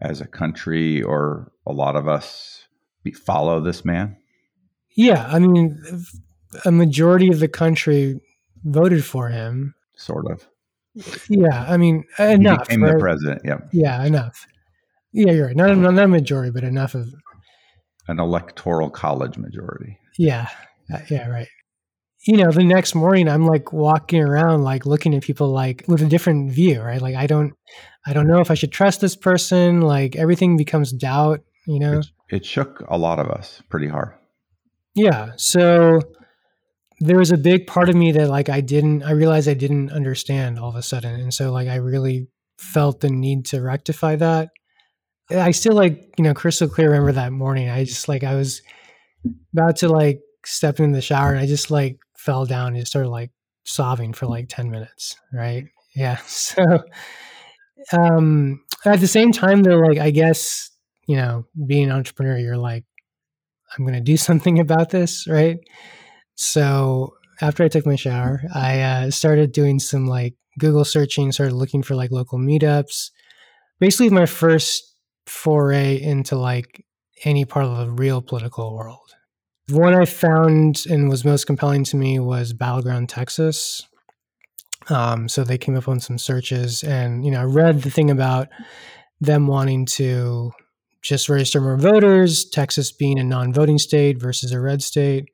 as 0.00 0.20
a 0.20 0.26
country 0.26 1.02
or 1.02 1.52
a 1.66 1.72
lot 1.72 1.96
of 1.96 2.08
us, 2.08 2.66
be, 3.02 3.12
follow 3.12 3.60
this 3.60 3.84
man? 3.84 4.16
Yeah. 4.96 5.26
I 5.28 5.38
mean, 5.38 5.78
a 6.64 6.72
majority 6.72 7.28
of 7.28 7.40
the 7.40 7.48
country 7.48 8.20
voted 8.64 9.04
for 9.04 9.28
him. 9.28 9.74
Sort 9.96 10.30
of. 10.30 10.48
Yeah. 11.28 11.66
I 11.68 11.76
mean, 11.76 12.04
enough. 12.18 12.68
He 12.68 12.76
became 12.76 12.84
right? 12.84 12.94
the 12.94 13.00
president. 13.00 13.42
Yeah. 13.44 13.58
Yeah. 13.72 14.04
Enough. 14.04 14.46
Yeah, 15.12 15.32
you're 15.32 15.46
right. 15.48 15.56
Not, 15.56 15.76
not 15.76 15.98
a 15.98 16.08
majority, 16.08 16.50
but 16.50 16.64
enough 16.64 16.94
of 16.94 17.08
an 18.08 18.18
electoral 18.18 18.90
college 18.90 19.36
majority. 19.36 19.98
Yeah. 20.16 20.48
Uh, 20.92 21.00
yeah, 21.10 21.28
right 21.28 21.48
you 22.26 22.38
know, 22.38 22.50
the 22.50 22.64
next 22.64 22.94
morning 22.94 23.28
I'm 23.28 23.46
like 23.46 23.72
walking 23.72 24.22
around, 24.22 24.62
like 24.62 24.86
looking 24.86 25.14
at 25.14 25.22
people 25.22 25.48
like 25.48 25.84
with 25.86 26.00
a 26.00 26.06
different 26.06 26.52
view, 26.52 26.80
right? 26.80 27.00
Like 27.00 27.16
I 27.16 27.26
don't, 27.26 27.52
I 28.06 28.12
don't 28.12 28.26
know 28.26 28.40
if 28.40 28.50
I 28.50 28.54
should 28.54 28.72
trust 28.72 29.00
this 29.00 29.16
person. 29.16 29.82
Like 29.82 30.16
everything 30.16 30.56
becomes 30.56 30.92
doubt, 30.92 31.40
you 31.66 31.78
know? 31.78 31.98
It, 31.98 32.06
it 32.30 32.46
shook 32.46 32.82
a 32.88 32.96
lot 32.96 33.18
of 33.18 33.28
us 33.28 33.62
pretty 33.68 33.88
hard. 33.88 34.14
Yeah. 34.94 35.32
So 35.36 36.00
there 37.00 37.18
was 37.18 37.30
a 37.30 37.36
big 37.36 37.66
part 37.66 37.90
of 37.90 37.94
me 37.94 38.12
that 38.12 38.30
like 38.30 38.48
I 38.48 38.62
didn't, 38.62 39.02
I 39.02 39.10
realized 39.10 39.48
I 39.48 39.54
didn't 39.54 39.92
understand 39.92 40.58
all 40.58 40.70
of 40.70 40.76
a 40.76 40.82
sudden. 40.82 41.20
And 41.20 41.34
so 41.34 41.52
like 41.52 41.68
I 41.68 41.76
really 41.76 42.28
felt 42.58 43.00
the 43.00 43.10
need 43.10 43.44
to 43.46 43.60
rectify 43.60 44.16
that. 44.16 44.48
I 45.30 45.50
still 45.50 45.74
like, 45.74 46.14
you 46.16 46.24
know, 46.24 46.32
crystal 46.32 46.68
clear 46.68 46.88
remember 46.88 47.12
that 47.12 47.32
morning. 47.32 47.68
I 47.68 47.84
just 47.84 48.08
like, 48.08 48.24
I 48.24 48.34
was 48.34 48.62
about 49.52 49.76
to 49.76 49.88
like 49.88 50.20
step 50.46 50.80
in 50.80 50.92
the 50.92 51.02
shower 51.02 51.30
and 51.30 51.38
I 51.38 51.46
just 51.46 51.70
like 51.70 51.98
fell 52.24 52.46
down 52.46 52.74
and 52.74 52.86
started 52.86 53.10
like 53.10 53.30
sobbing 53.64 54.12
for 54.12 54.26
like 54.26 54.48
10 54.48 54.70
minutes 54.70 55.16
right? 55.32 55.64
Yeah 55.94 56.16
so 56.26 56.62
um 57.92 58.62
at 58.86 59.00
the 59.00 59.06
same 59.06 59.30
time 59.30 59.62
though 59.62 59.78
like 59.78 59.98
i 59.98 60.10
guess 60.10 60.70
you 61.06 61.16
know 61.16 61.44
being 61.66 61.84
an 61.84 61.92
entrepreneur 61.92 62.38
you're 62.38 62.56
like 62.56 62.84
i'm 63.76 63.84
going 63.84 63.94
to 63.94 64.00
do 64.00 64.16
something 64.28 64.58
about 64.58 64.90
this 64.90 65.26
right? 65.28 65.58
So 66.36 67.14
after 67.40 67.62
i 67.64 67.68
took 67.68 67.86
my 67.86 67.96
shower 67.96 68.42
i 68.54 68.80
uh, 68.80 69.10
started 69.10 69.52
doing 69.52 69.78
some 69.78 70.06
like 70.06 70.34
google 70.58 70.84
searching 70.84 71.32
started 71.32 71.54
looking 71.54 71.82
for 71.82 71.94
like 71.94 72.10
local 72.10 72.38
meetups. 72.38 73.10
Basically 73.80 74.10
my 74.10 74.26
first 74.26 74.94
foray 75.26 76.00
into 76.00 76.36
like 76.36 76.84
any 77.24 77.44
part 77.44 77.66
of 77.66 77.76
the 77.76 77.90
real 77.90 78.20
political 78.22 78.74
world 78.74 79.14
one 79.68 79.94
I 79.94 80.04
found 80.04 80.84
and 80.88 81.08
was 81.08 81.24
most 81.24 81.46
compelling 81.46 81.84
to 81.84 81.96
me 81.96 82.18
was 82.18 82.52
Battleground, 82.52 83.08
Texas. 83.08 83.86
Um, 84.90 85.28
so 85.28 85.44
they 85.44 85.56
came 85.56 85.76
up 85.76 85.88
on 85.88 86.00
some 86.00 86.18
searches, 86.18 86.82
and 86.82 87.24
you 87.24 87.30
know, 87.30 87.40
I 87.40 87.44
read 87.44 87.82
the 87.82 87.90
thing 87.90 88.10
about 88.10 88.48
them 89.20 89.46
wanting 89.46 89.86
to 89.86 90.52
just 91.02 91.28
register 91.28 91.60
more 91.60 91.78
voters, 91.78 92.44
Texas 92.44 92.92
being 92.92 93.18
a 93.18 93.24
non-voting 93.24 93.78
state 93.78 94.20
versus 94.20 94.52
a 94.52 94.60
red 94.60 94.82
state. 94.82 95.26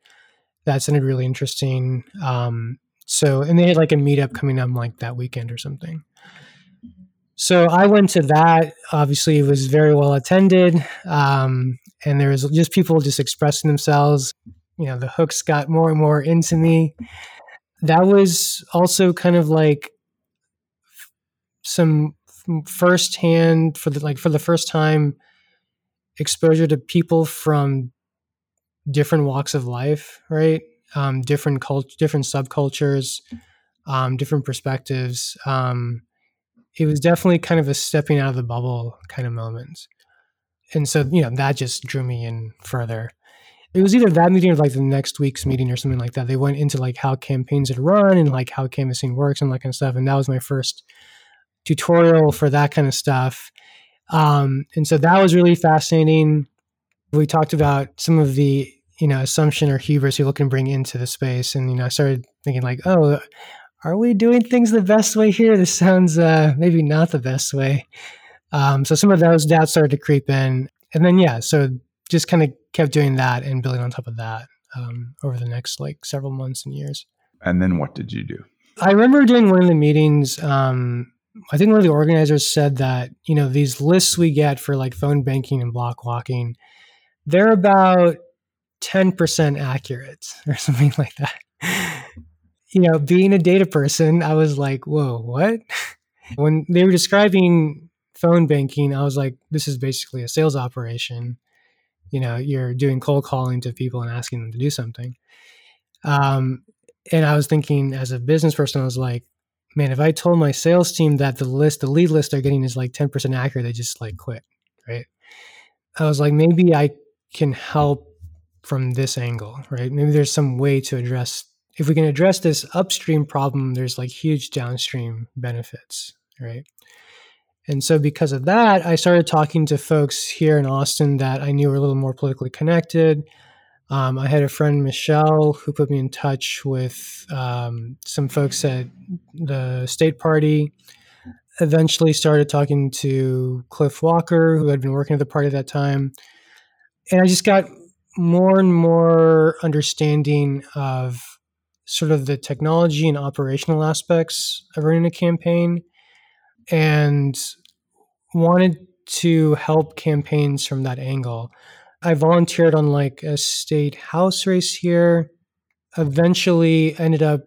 That 0.65 0.83
sounded 0.83 1.03
really 1.05 1.25
interesting. 1.25 2.05
Um, 2.23 2.79
so, 3.07 3.43
and 3.43 3.59
they 3.59 3.67
had 3.67 3.77
like 3.77 3.93
a 3.93 3.97
meetup 3.97 4.35
coming 4.35 4.61
up 4.61 4.71
like 4.71 4.99
that 4.99 5.17
weekend 5.17 5.51
or 5.51 5.59
something. 5.59 6.05
So 7.41 7.65
I 7.71 7.87
went 7.87 8.11
to 8.11 8.23
that. 8.25 8.75
Obviously, 8.93 9.39
it 9.39 9.45
was 9.45 9.67
very 9.69 9.95
well 9.95 10.13
attended. 10.13 10.75
Um, 11.07 11.79
and 12.05 12.21
there 12.21 12.29
was 12.29 12.45
just 12.51 12.71
people 12.71 13.01
just 13.01 13.19
expressing 13.19 13.67
themselves. 13.67 14.35
You 14.77 14.85
know, 14.85 14.99
the 14.99 15.09
hooks 15.09 15.41
got 15.41 15.67
more 15.67 15.89
and 15.89 15.99
more 15.99 16.21
into 16.21 16.55
me. 16.57 16.95
That 17.81 18.07
was 18.07 18.63
also 18.75 19.15
kind 19.15 19.37
of 19.37 19.49
like 19.49 19.91
some 21.63 22.15
firsthand 22.67 23.79
for 23.79 23.89
the 23.89 24.01
like 24.01 24.19
for 24.19 24.29
the 24.29 24.39
first 24.39 24.69
time 24.69 25.17
exposure 26.19 26.67
to 26.67 26.77
people 26.77 27.25
from 27.25 27.91
different 28.91 29.25
walks 29.25 29.55
of 29.55 29.67
life, 29.67 30.21
right? 30.29 30.61
Um, 30.95 31.23
different 31.23 31.63
cult, 31.63 31.87
different 31.99 32.27
subcultures, 32.27 33.23
um, 33.87 34.19
different 34.19 34.45
perspectives. 34.45 35.39
Um, 35.47 36.03
it 36.79 36.87
was 36.87 37.01
definitely 37.01 37.39
kind 37.39 37.61
of 37.61 37.69
a 37.69 37.75
stepping 37.75 38.19
out 38.19 38.31
of 38.31 38.37
the 38.37 38.43
bubble 38.43 38.99
kind 39.09 39.27
of 39.27 39.33
moment. 39.33 39.87
And 40.73 40.89
so 40.89 41.05
you 41.11 41.23
know 41.23 41.31
that 41.31 41.57
just 41.57 41.85
drew 41.85 42.03
me 42.03 42.25
in 42.25 42.53
further. 42.65 43.11
It 43.73 43.83
was 43.83 43.95
either 43.95 44.11
that 44.11 44.33
meeting 44.33 44.51
or 44.51 44.57
like 44.57 44.73
the 44.73 44.83
next 44.83 45.21
week's 45.21 45.47
meeting 45.47 45.71
or 45.71 45.77
something 45.77 45.99
like 45.99 46.13
that. 46.15 46.27
They 46.27 46.37
went 46.37 46.57
into 46.57 46.79
like 46.79 46.97
how 46.97 47.15
campaigns 47.15 47.69
had 47.69 47.79
run 47.79 48.19
and 48.19 48.33
like 48.33 48.51
how 48.51 48.67
canvassing 48.67 49.15
works 49.15 49.41
and 49.41 49.53
that 49.53 49.63
kind 49.63 49.71
of 49.71 49.77
stuff 49.77 49.95
and 49.95 50.07
that 50.09 50.15
was 50.15 50.29
my 50.29 50.41
first 50.41 50.85
tutorial 51.65 52.33
for 52.33 52.51
that 52.51 52.73
kind 52.73 52.89
of 52.89 52.95
stuff. 52.95 53.51
Um, 54.11 54.65
and 54.75 54.87
so 54.87 54.99
that 54.99 55.23
was 55.23 55.35
really 55.35 55.55
fascinating. 55.55 56.49
We 57.13 57.27
talked 57.27 57.53
about 57.53 58.01
some 58.01 58.19
of 58.19 58.35
the 58.35 58.73
you 59.01 59.09
know 59.09 59.21
assumption 59.21 59.71
or 59.71 59.79
hubris 59.79 60.19
people 60.19 60.33
can 60.33 60.49
bring 60.49 60.67
into 60.67 60.99
the 60.99 61.07
space 61.07 61.55
and 61.55 61.71
you 61.71 61.77
know 61.77 61.87
i 61.87 61.89
started 61.89 62.27
thinking 62.45 62.63
like 62.63 62.81
oh 62.85 63.19
are 63.85 63.97
we 63.97 64.15
doing 64.15 64.43
things 64.43 64.71
the 64.71 64.83
best 64.83 65.17
way 65.17 65.31
here 65.31 65.57
this 65.57 65.75
sounds 65.75 66.19
uh, 66.19 66.55
maybe 66.57 66.83
not 66.83 67.11
the 67.11 67.19
best 67.19 67.55
way 67.55 67.87
um, 68.53 68.85
so 68.85 68.95
some 68.95 69.11
of 69.11 69.21
those 69.21 69.47
doubts 69.47 69.71
started 69.73 69.91
to 69.93 69.99
creep 69.99 70.29
in, 70.29 70.69
and 70.95 71.05
then 71.05 71.19
yeah, 71.19 71.41
so 71.41 71.69
just 72.09 72.29
kind 72.29 72.43
of 72.43 72.53
kept 72.73 72.93
doing 72.93 73.17
that 73.17 73.45
and 73.45 73.63
building 73.63 73.81
on 73.81 73.91
top 73.91 74.07
of 74.07 74.17
that 74.17 74.49
um, 74.77 75.15
over 75.23 75.37
the 75.37 75.49
next 75.49 75.79
like 75.79 76.05
several 76.05 76.33
months 76.33 76.67
and 76.67 76.75
years. 76.75 77.07
And 77.43 77.63
then 77.63 77.79
what 77.79 77.95
did 77.95 78.13
you 78.13 78.25
do? 78.25 78.45
I 78.81 78.91
remember 78.91 79.25
during 79.25 79.51
one 79.51 79.63
of 79.63 79.69
the 79.69 79.75
meetings, 79.75 80.43
um, 80.43 81.13
I 81.53 81.59
think 81.59 81.69
one 81.69 81.79
of 81.79 81.85
the 81.85 81.91
organizers 81.91 82.51
said 82.51 82.79
that 82.79 83.11
you 83.25 83.35
know 83.35 83.49
these 83.49 83.81
lists 83.81 84.19
we 84.19 84.33
get 84.33 84.59
for 84.59 84.77
like 84.77 84.95
phone 84.95 85.23
banking 85.23 85.63
and 85.63 85.73
block 85.73 86.05
walking, 86.05 86.57
they're 87.27 87.53
about 87.53 88.17
ten 88.81 89.13
percent 89.13 89.59
accurate 89.59 90.27
or 90.49 90.57
something 90.57 90.93
like 90.99 91.15
that. 91.17 92.05
You 92.73 92.81
know, 92.81 92.99
being 92.99 93.33
a 93.33 93.39
data 93.39 93.67
person, 93.67 94.23
I 94.23 94.35
was 94.35 94.57
like, 94.57 94.87
whoa, 94.87 95.19
what? 95.19 95.61
when 96.37 96.67
they 96.69 96.85
were 96.85 96.91
describing 96.91 97.91
phone 98.15 98.47
banking, 98.47 98.95
I 98.95 99.03
was 99.03 99.17
like, 99.17 99.37
this 99.51 99.67
is 99.67 99.79
basically 99.79 100.23
a 100.23 100.29
sales 100.29 100.57
operation. 100.57 101.39
you 102.11 102.21
know, 102.21 102.37
you're 102.37 102.75
doing 102.75 102.99
cold 102.99 103.25
calling 103.25 103.61
to 103.61 103.73
people 103.73 104.03
and 104.03 104.11
asking 104.11 104.41
them 104.41 104.53
to 104.53 104.59
do 104.59 104.69
something. 104.69 105.15
Um, 106.05 106.65
and 107.13 107.25
I 107.25 107.37
was 107.37 107.47
thinking 107.47 107.95
as 107.95 108.11
a 108.11 108.19
business 108.19 108.55
person, 108.55 108.81
I 108.81 108.85
was 108.85 108.99
like, 108.99 109.25
man, 109.77 109.93
if 109.93 110.01
I 110.01 110.11
told 110.11 110.39
my 110.39 110.51
sales 110.51 110.93
team 110.93 111.19
that 111.19 111.39
the 111.39 111.45
list, 111.45 111.81
the 111.81 111.91
lead 111.91 112.11
list 112.11 112.33
they're 112.33 112.41
getting 112.41 112.65
is 112.65 112.77
like 112.77 112.93
10% 112.93 113.37
accurate, 113.37 113.65
they 113.65 113.73
just 113.73 114.01
like 114.01 114.17
quit. 114.17 114.43
Right. 114.89 115.07
I 115.97 116.07
was 116.07 116.19
like, 116.19 116.33
maybe 116.33 116.75
I 116.75 116.91
can 117.33 117.53
help 117.53 118.09
from 118.63 118.93
this 118.93 119.17
angle, 119.17 119.61
right? 119.71 119.91
Maybe 119.91 120.11
there's 120.11 120.33
some 120.33 120.59
way 120.59 120.81
to 120.83 120.97
address 120.97 121.45
if 121.77 121.89
we 121.89 121.95
can 121.95 122.05
address 122.05 122.41
this 122.41 122.67
upstream 122.75 123.25
problem, 123.25 123.75
there's 123.75 123.99
like 123.99 124.11
huge 124.11 124.51
downstream 124.51 125.29
benefits, 125.37 126.13
right? 126.41 126.65
And 127.69 127.85
so 127.85 127.99
because 127.99 128.33
of 128.33 128.47
that, 128.47 128.85
I 128.85 128.97
started 128.97 129.27
talking 129.27 129.67
to 129.67 129.79
folks 129.79 130.27
here 130.27 130.59
in 130.59 130.67
Austin 130.67 131.19
that 131.19 131.41
I 131.41 131.53
knew 131.53 131.69
were 131.69 131.77
a 131.77 131.81
little 131.81 131.95
more 131.95 132.15
politically 132.15 132.51
connected. 132.51 133.23
Um, 133.91 134.19
I 134.19 134.29
had 134.29 134.43
a 134.43 134.49
friend, 134.49 134.83
Michelle, 134.85 135.53
who 135.53 135.73
put 135.73 135.91
me 135.91 135.99
in 135.99 136.09
touch 136.11 136.65
with 136.65 137.27
um, 137.31 137.97
some 138.05 138.29
folks 138.29 138.65
at 138.65 138.87
the 139.35 139.87
state 139.87 140.19
party. 140.19 140.73
Eventually, 141.61 142.13
started 142.13 142.49
talking 142.49 142.91
to 142.93 143.65
Cliff 143.69 144.03
Walker, 144.03 144.57
who 144.57 144.69
had 144.69 144.81
been 144.81 144.93
working 144.93 145.15
at 145.15 145.19
the 145.19 145.27
party 145.27 145.47
at 145.47 145.53
that 145.53 145.67
time. 145.67 146.13
And 147.11 147.21
I 147.21 147.27
just 147.27 147.45
got 147.45 147.69
more 148.17 148.59
and 148.59 148.75
more 148.75 149.57
understanding 149.63 150.65
of 150.75 151.30
sort 151.91 152.13
of 152.13 152.27
the 152.27 152.37
technology 152.37 153.09
and 153.09 153.19
operational 153.19 153.83
aspects 153.83 154.65
of 154.77 154.85
running 154.85 155.05
a 155.05 155.11
campaign 155.11 155.83
and 156.71 157.37
wanted 158.33 158.77
to 159.07 159.55
help 159.57 159.97
campaigns 159.97 160.65
from 160.65 160.85
that 160.85 161.01
angle. 161.01 161.51
I 162.01 162.15
volunteered 162.15 162.77
on 162.77 162.91
like 162.91 163.25
a 163.25 163.37
state 163.37 163.97
house 163.97 164.47
race 164.47 164.77
here. 164.77 165.33
Eventually 165.99 166.97
ended 166.97 167.25
up 167.25 167.41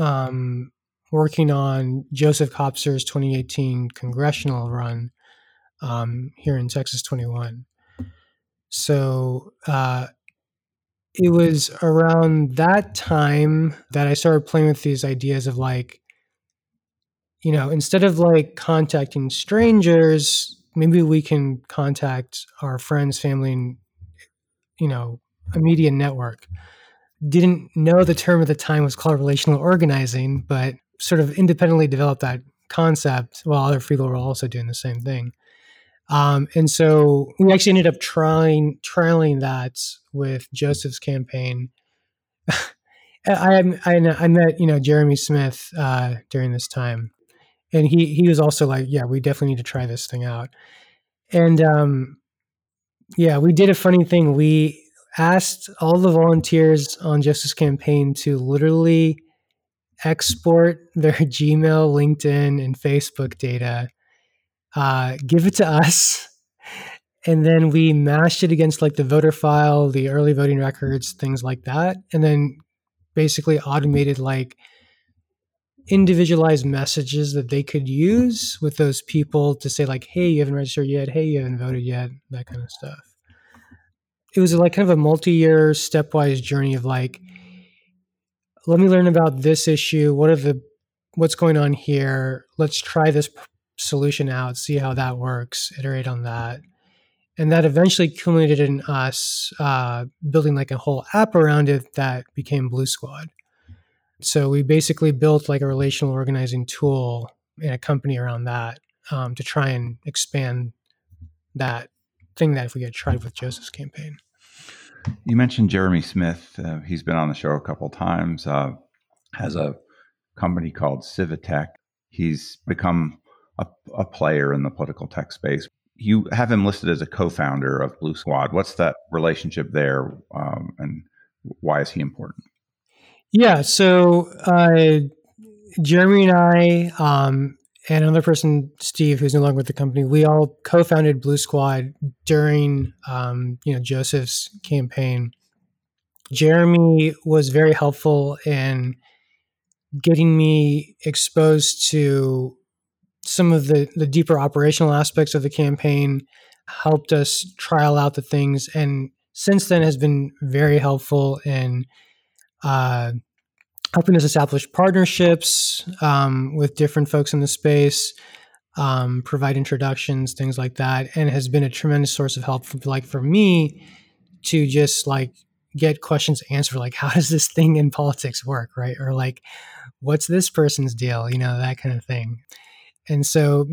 um, 0.00 0.72
working 1.12 1.52
on 1.52 2.04
Joseph 2.12 2.50
Kopser's 2.50 3.04
2018 3.04 3.90
congressional 3.94 4.72
run 4.72 5.12
um, 5.82 6.30
here 6.36 6.58
in 6.58 6.66
Texas 6.66 7.00
21. 7.04 7.64
So 8.70 9.52
uh, 9.68 10.08
it 11.18 11.30
was 11.30 11.70
around 11.82 12.56
that 12.56 12.94
time 12.94 13.74
that 13.90 14.06
I 14.06 14.14
started 14.14 14.46
playing 14.46 14.68
with 14.68 14.82
these 14.82 15.04
ideas 15.04 15.48
of 15.48 15.58
like, 15.58 16.00
you 17.42 17.50
know, 17.50 17.70
instead 17.70 18.04
of 18.04 18.20
like 18.20 18.54
contacting 18.54 19.28
strangers, 19.28 20.62
maybe 20.76 21.02
we 21.02 21.20
can 21.20 21.60
contact 21.68 22.46
our 22.62 22.78
friends, 22.78 23.18
family, 23.18 23.52
and, 23.52 23.76
you 24.78 24.86
know, 24.86 25.20
a 25.54 25.58
media 25.58 25.90
network. 25.90 26.46
Didn't 27.28 27.70
know 27.74 28.04
the 28.04 28.14
term 28.14 28.40
at 28.40 28.46
the 28.46 28.54
time 28.54 28.84
was 28.84 28.94
called 28.94 29.18
relational 29.18 29.58
organizing, 29.58 30.44
but 30.46 30.76
sort 31.00 31.20
of 31.20 31.36
independently 31.36 31.88
developed 31.88 32.20
that 32.20 32.42
concept 32.68 33.40
while 33.42 33.64
other 33.64 33.80
people 33.80 34.06
were 34.06 34.14
also 34.14 34.46
doing 34.46 34.68
the 34.68 34.74
same 34.74 35.00
thing. 35.00 35.32
Um, 36.10 36.48
and 36.54 36.70
so 36.70 37.32
we 37.38 37.52
actually 37.52 37.70
ended 37.70 37.86
up 37.86 38.00
trying 38.00 38.78
trialing 38.82 39.40
that 39.40 39.78
with 40.12 40.48
Joseph's 40.52 40.98
campaign. 40.98 41.70
I, 43.26 43.62
I, 43.84 43.96
I 44.18 44.28
met 44.28 44.58
you 44.58 44.66
know 44.66 44.78
Jeremy 44.78 45.16
Smith 45.16 45.68
uh, 45.76 46.14
during 46.30 46.52
this 46.52 46.66
time, 46.66 47.10
and 47.72 47.86
he 47.86 48.14
he 48.14 48.28
was 48.28 48.40
also 48.40 48.66
like, 48.66 48.86
yeah, 48.88 49.04
we 49.04 49.20
definitely 49.20 49.48
need 49.48 49.58
to 49.58 49.64
try 49.64 49.86
this 49.86 50.06
thing 50.06 50.24
out. 50.24 50.48
And 51.30 51.60
um, 51.60 52.16
yeah, 53.18 53.38
we 53.38 53.52
did 53.52 53.68
a 53.68 53.74
funny 53.74 54.04
thing. 54.04 54.32
We 54.32 54.82
asked 55.18 55.68
all 55.80 55.98
the 55.98 56.10
volunteers 56.10 56.96
on 56.98 57.20
Joseph's 57.20 57.52
campaign 57.52 58.14
to 58.14 58.38
literally 58.38 59.18
export 60.04 60.80
their 60.94 61.12
Gmail, 61.12 61.92
LinkedIn, 61.92 62.64
and 62.64 62.80
Facebook 62.80 63.36
data 63.36 63.88
uh, 64.78 65.16
give 65.26 65.44
it 65.44 65.56
to 65.56 65.66
us. 65.66 66.28
And 67.26 67.44
then 67.44 67.70
we 67.70 67.92
mashed 67.92 68.44
it 68.44 68.52
against 68.52 68.80
like 68.80 68.94
the 68.94 69.02
voter 69.02 69.32
file, 69.32 69.90
the 69.90 70.08
early 70.08 70.32
voting 70.32 70.60
records, 70.60 71.14
things 71.14 71.42
like 71.42 71.64
that. 71.64 71.96
And 72.12 72.22
then 72.22 72.56
basically 73.16 73.58
automated 73.58 74.20
like 74.20 74.56
individualized 75.88 76.64
messages 76.64 77.32
that 77.32 77.50
they 77.50 77.64
could 77.64 77.88
use 77.88 78.58
with 78.62 78.76
those 78.76 79.02
people 79.02 79.56
to 79.56 79.68
say 79.68 79.84
like, 79.84 80.06
hey, 80.12 80.28
you 80.28 80.38
haven't 80.42 80.54
registered 80.54 80.86
yet. 80.86 81.08
Hey, 81.08 81.24
you 81.24 81.38
haven't 81.40 81.58
voted 81.58 81.82
yet. 81.82 82.10
That 82.30 82.46
kind 82.46 82.62
of 82.62 82.70
stuff. 82.70 83.00
It 84.36 84.40
was 84.40 84.54
like 84.54 84.74
kind 84.74 84.88
of 84.88 84.96
a 84.96 85.02
multi-year 85.02 85.72
stepwise 85.72 86.40
journey 86.40 86.74
of 86.74 86.84
like, 86.84 87.20
let 88.68 88.78
me 88.78 88.88
learn 88.88 89.08
about 89.08 89.42
this 89.42 89.66
issue. 89.66 90.14
What 90.14 90.30
are 90.30 90.36
the 90.36 90.62
what's 91.14 91.34
going 91.34 91.56
on 91.56 91.72
here? 91.72 92.44
Let's 92.58 92.80
try 92.80 93.10
this 93.10 93.28
solution 93.78 94.28
out, 94.28 94.56
see 94.56 94.76
how 94.76 94.94
that 94.94 95.16
works, 95.16 95.72
iterate 95.78 96.06
on 96.06 96.22
that. 96.24 96.60
And 97.38 97.52
that 97.52 97.64
eventually 97.64 98.08
culminated 98.08 98.58
in 98.58 98.80
us 98.82 99.52
uh, 99.60 100.06
building 100.28 100.56
like 100.56 100.72
a 100.72 100.76
whole 100.76 101.06
app 101.14 101.34
around 101.34 101.68
it 101.68 101.94
that 101.94 102.24
became 102.34 102.68
Blue 102.68 102.86
Squad. 102.86 103.30
So 104.20 104.48
we 104.48 104.62
basically 104.62 105.12
built 105.12 105.48
like 105.48 105.60
a 105.60 105.66
relational 105.66 106.12
organizing 106.12 106.66
tool 106.66 107.30
in 107.60 107.72
a 107.72 107.78
company 107.78 108.18
around 108.18 108.44
that 108.44 108.80
um, 109.12 109.36
to 109.36 109.44
try 109.44 109.68
and 109.68 109.98
expand 110.04 110.72
that 111.54 111.90
thing 112.36 112.54
that 112.54 112.66
if 112.66 112.74
we 112.74 112.82
had 112.82 112.92
tried 112.92 113.22
with 113.22 113.34
Joseph's 113.34 113.70
campaign. 113.70 114.18
You 115.24 115.36
mentioned 115.36 115.70
Jeremy 115.70 116.00
Smith. 116.00 116.58
Uh, 116.62 116.80
he's 116.80 117.04
been 117.04 117.16
on 117.16 117.28
the 117.28 117.34
show 117.34 117.50
a 117.50 117.60
couple 117.60 117.88
times. 117.88 118.46
Uh, 118.46 118.72
has 119.34 119.54
a 119.54 119.76
company 120.36 120.70
called 120.70 121.00
Civitech. 121.00 121.68
He's 122.08 122.58
become 122.66 123.20
a, 123.58 123.66
a 123.96 124.04
player 124.04 124.52
in 124.52 124.62
the 124.62 124.70
political 124.70 125.06
tech 125.06 125.32
space. 125.32 125.68
You 125.96 126.26
have 126.32 126.50
him 126.50 126.64
listed 126.64 126.88
as 126.90 127.02
a 127.02 127.06
co-founder 127.06 127.78
of 127.78 127.98
Blue 127.98 128.14
Squad. 128.14 128.52
What's 128.52 128.74
that 128.74 128.94
relationship 129.10 129.68
there, 129.72 130.16
um, 130.34 130.70
and 130.78 131.02
why 131.60 131.80
is 131.80 131.90
he 131.90 132.00
important? 132.00 132.44
Yeah, 133.32 133.62
so 133.62 134.30
uh, 134.46 135.00
Jeremy 135.82 136.28
and 136.28 136.36
I, 136.36 136.92
um, 136.98 137.56
and 137.88 138.04
another 138.04 138.22
person, 138.22 138.70
Steve, 138.80 139.18
who's 139.18 139.34
no 139.34 139.40
longer 139.40 139.56
with 139.56 139.66
the 139.66 139.72
company, 139.72 140.04
we 140.04 140.24
all 140.24 140.58
co-founded 140.64 141.20
Blue 141.20 141.36
Squad 141.36 141.94
during, 142.24 142.92
um, 143.08 143.58
you 143.64 143.72
know, 143.72 143.80
Joseph's 143.80 144.50
campaign. 144.62 145.32
Jeremy 146.30 147.14
was 147.24 147.48
very 147.48 147.72
helpful 147.72 148.38
in 148.44 148.94
getting 150.02 150.36
me 150.36 150.96
exposed 151.04 151.90
to 151.90 152.56
some 153.28 153.52
of 153.52 153.66
the, 153.66 153.88
the 153.94 154.06
deeper 154.06 154.38
operational 154.38 154.92
aspects 154.92 155.34
of 155.34 155.42
the 155.42 155.50
campaign, 155.50 156.22
helped 156.68 157.12
us 157.12 157.54
trial 157.56 157.96
out 157.96 158.14
the 158.14 158.22
things, 158.22 158.68
and 158.74 159.10
since 159.32 159.68
then 159.68 159.82
has 159.82 159.96
been 159.96 160.30
very 160.42 160.78
helpful 160.78 161.40
in 161.44 161.86
uh, 162.64 163.12
helping 163.94 164.16
us 164.16 164.24
establish 164.24 164.70
partnerships 164.72 165.88
um, 166.02 166.56
with 166.56 166.74
different 166.74 167.08
folks 167.08 167.32
in 167.32 167.40
the 167.40 167.46
space, 167.46 168.12
um, 168.76 169.22
provide 169.24 169.56
introductions, 169.56 170.34
things 170.34 170.58
like 170.58 170.74
that, 170.74 171.08
and 171.14 171.30
has 171.30 171.48
been 171.48 171.64
a 171.64 171.70
tremendous 171.70 172.12
source 172.12 172.36
of 172.36 172.44
help. 172.44 172.66
For, 172.66 172.78
like 172.84 173.04
for 173.04 173.22
me, 173.22 173.86
to 174.44 174.66
just 174.66 175.06
like 175.06 175.32
get 175.76 176.00
questions 176.00 176.42
answered, 176.50 176.78
like 176.78 176.94
how 176.94 177.10
does 177.10 177.28
this 177.28 177.48
thing 177.48 177.76
in 177.76 177.90
politics 177.90 178.44
work, 178.44 178.70
right? 178.76 178.96
Or 179.00 179.14
like, 179.14 179.42
what's 180.00 180.26
this 180.26 180.50
person's 180.50 180.94
deal, 180.94 181.28
you 181.30 181.38
know, 181.38 181.58
that 181.58 181.78
kind 181.78 181.96
of 181.96 182.04
thing. 182.04 182.40
And 183.08 183.26
so, 183.26 183.66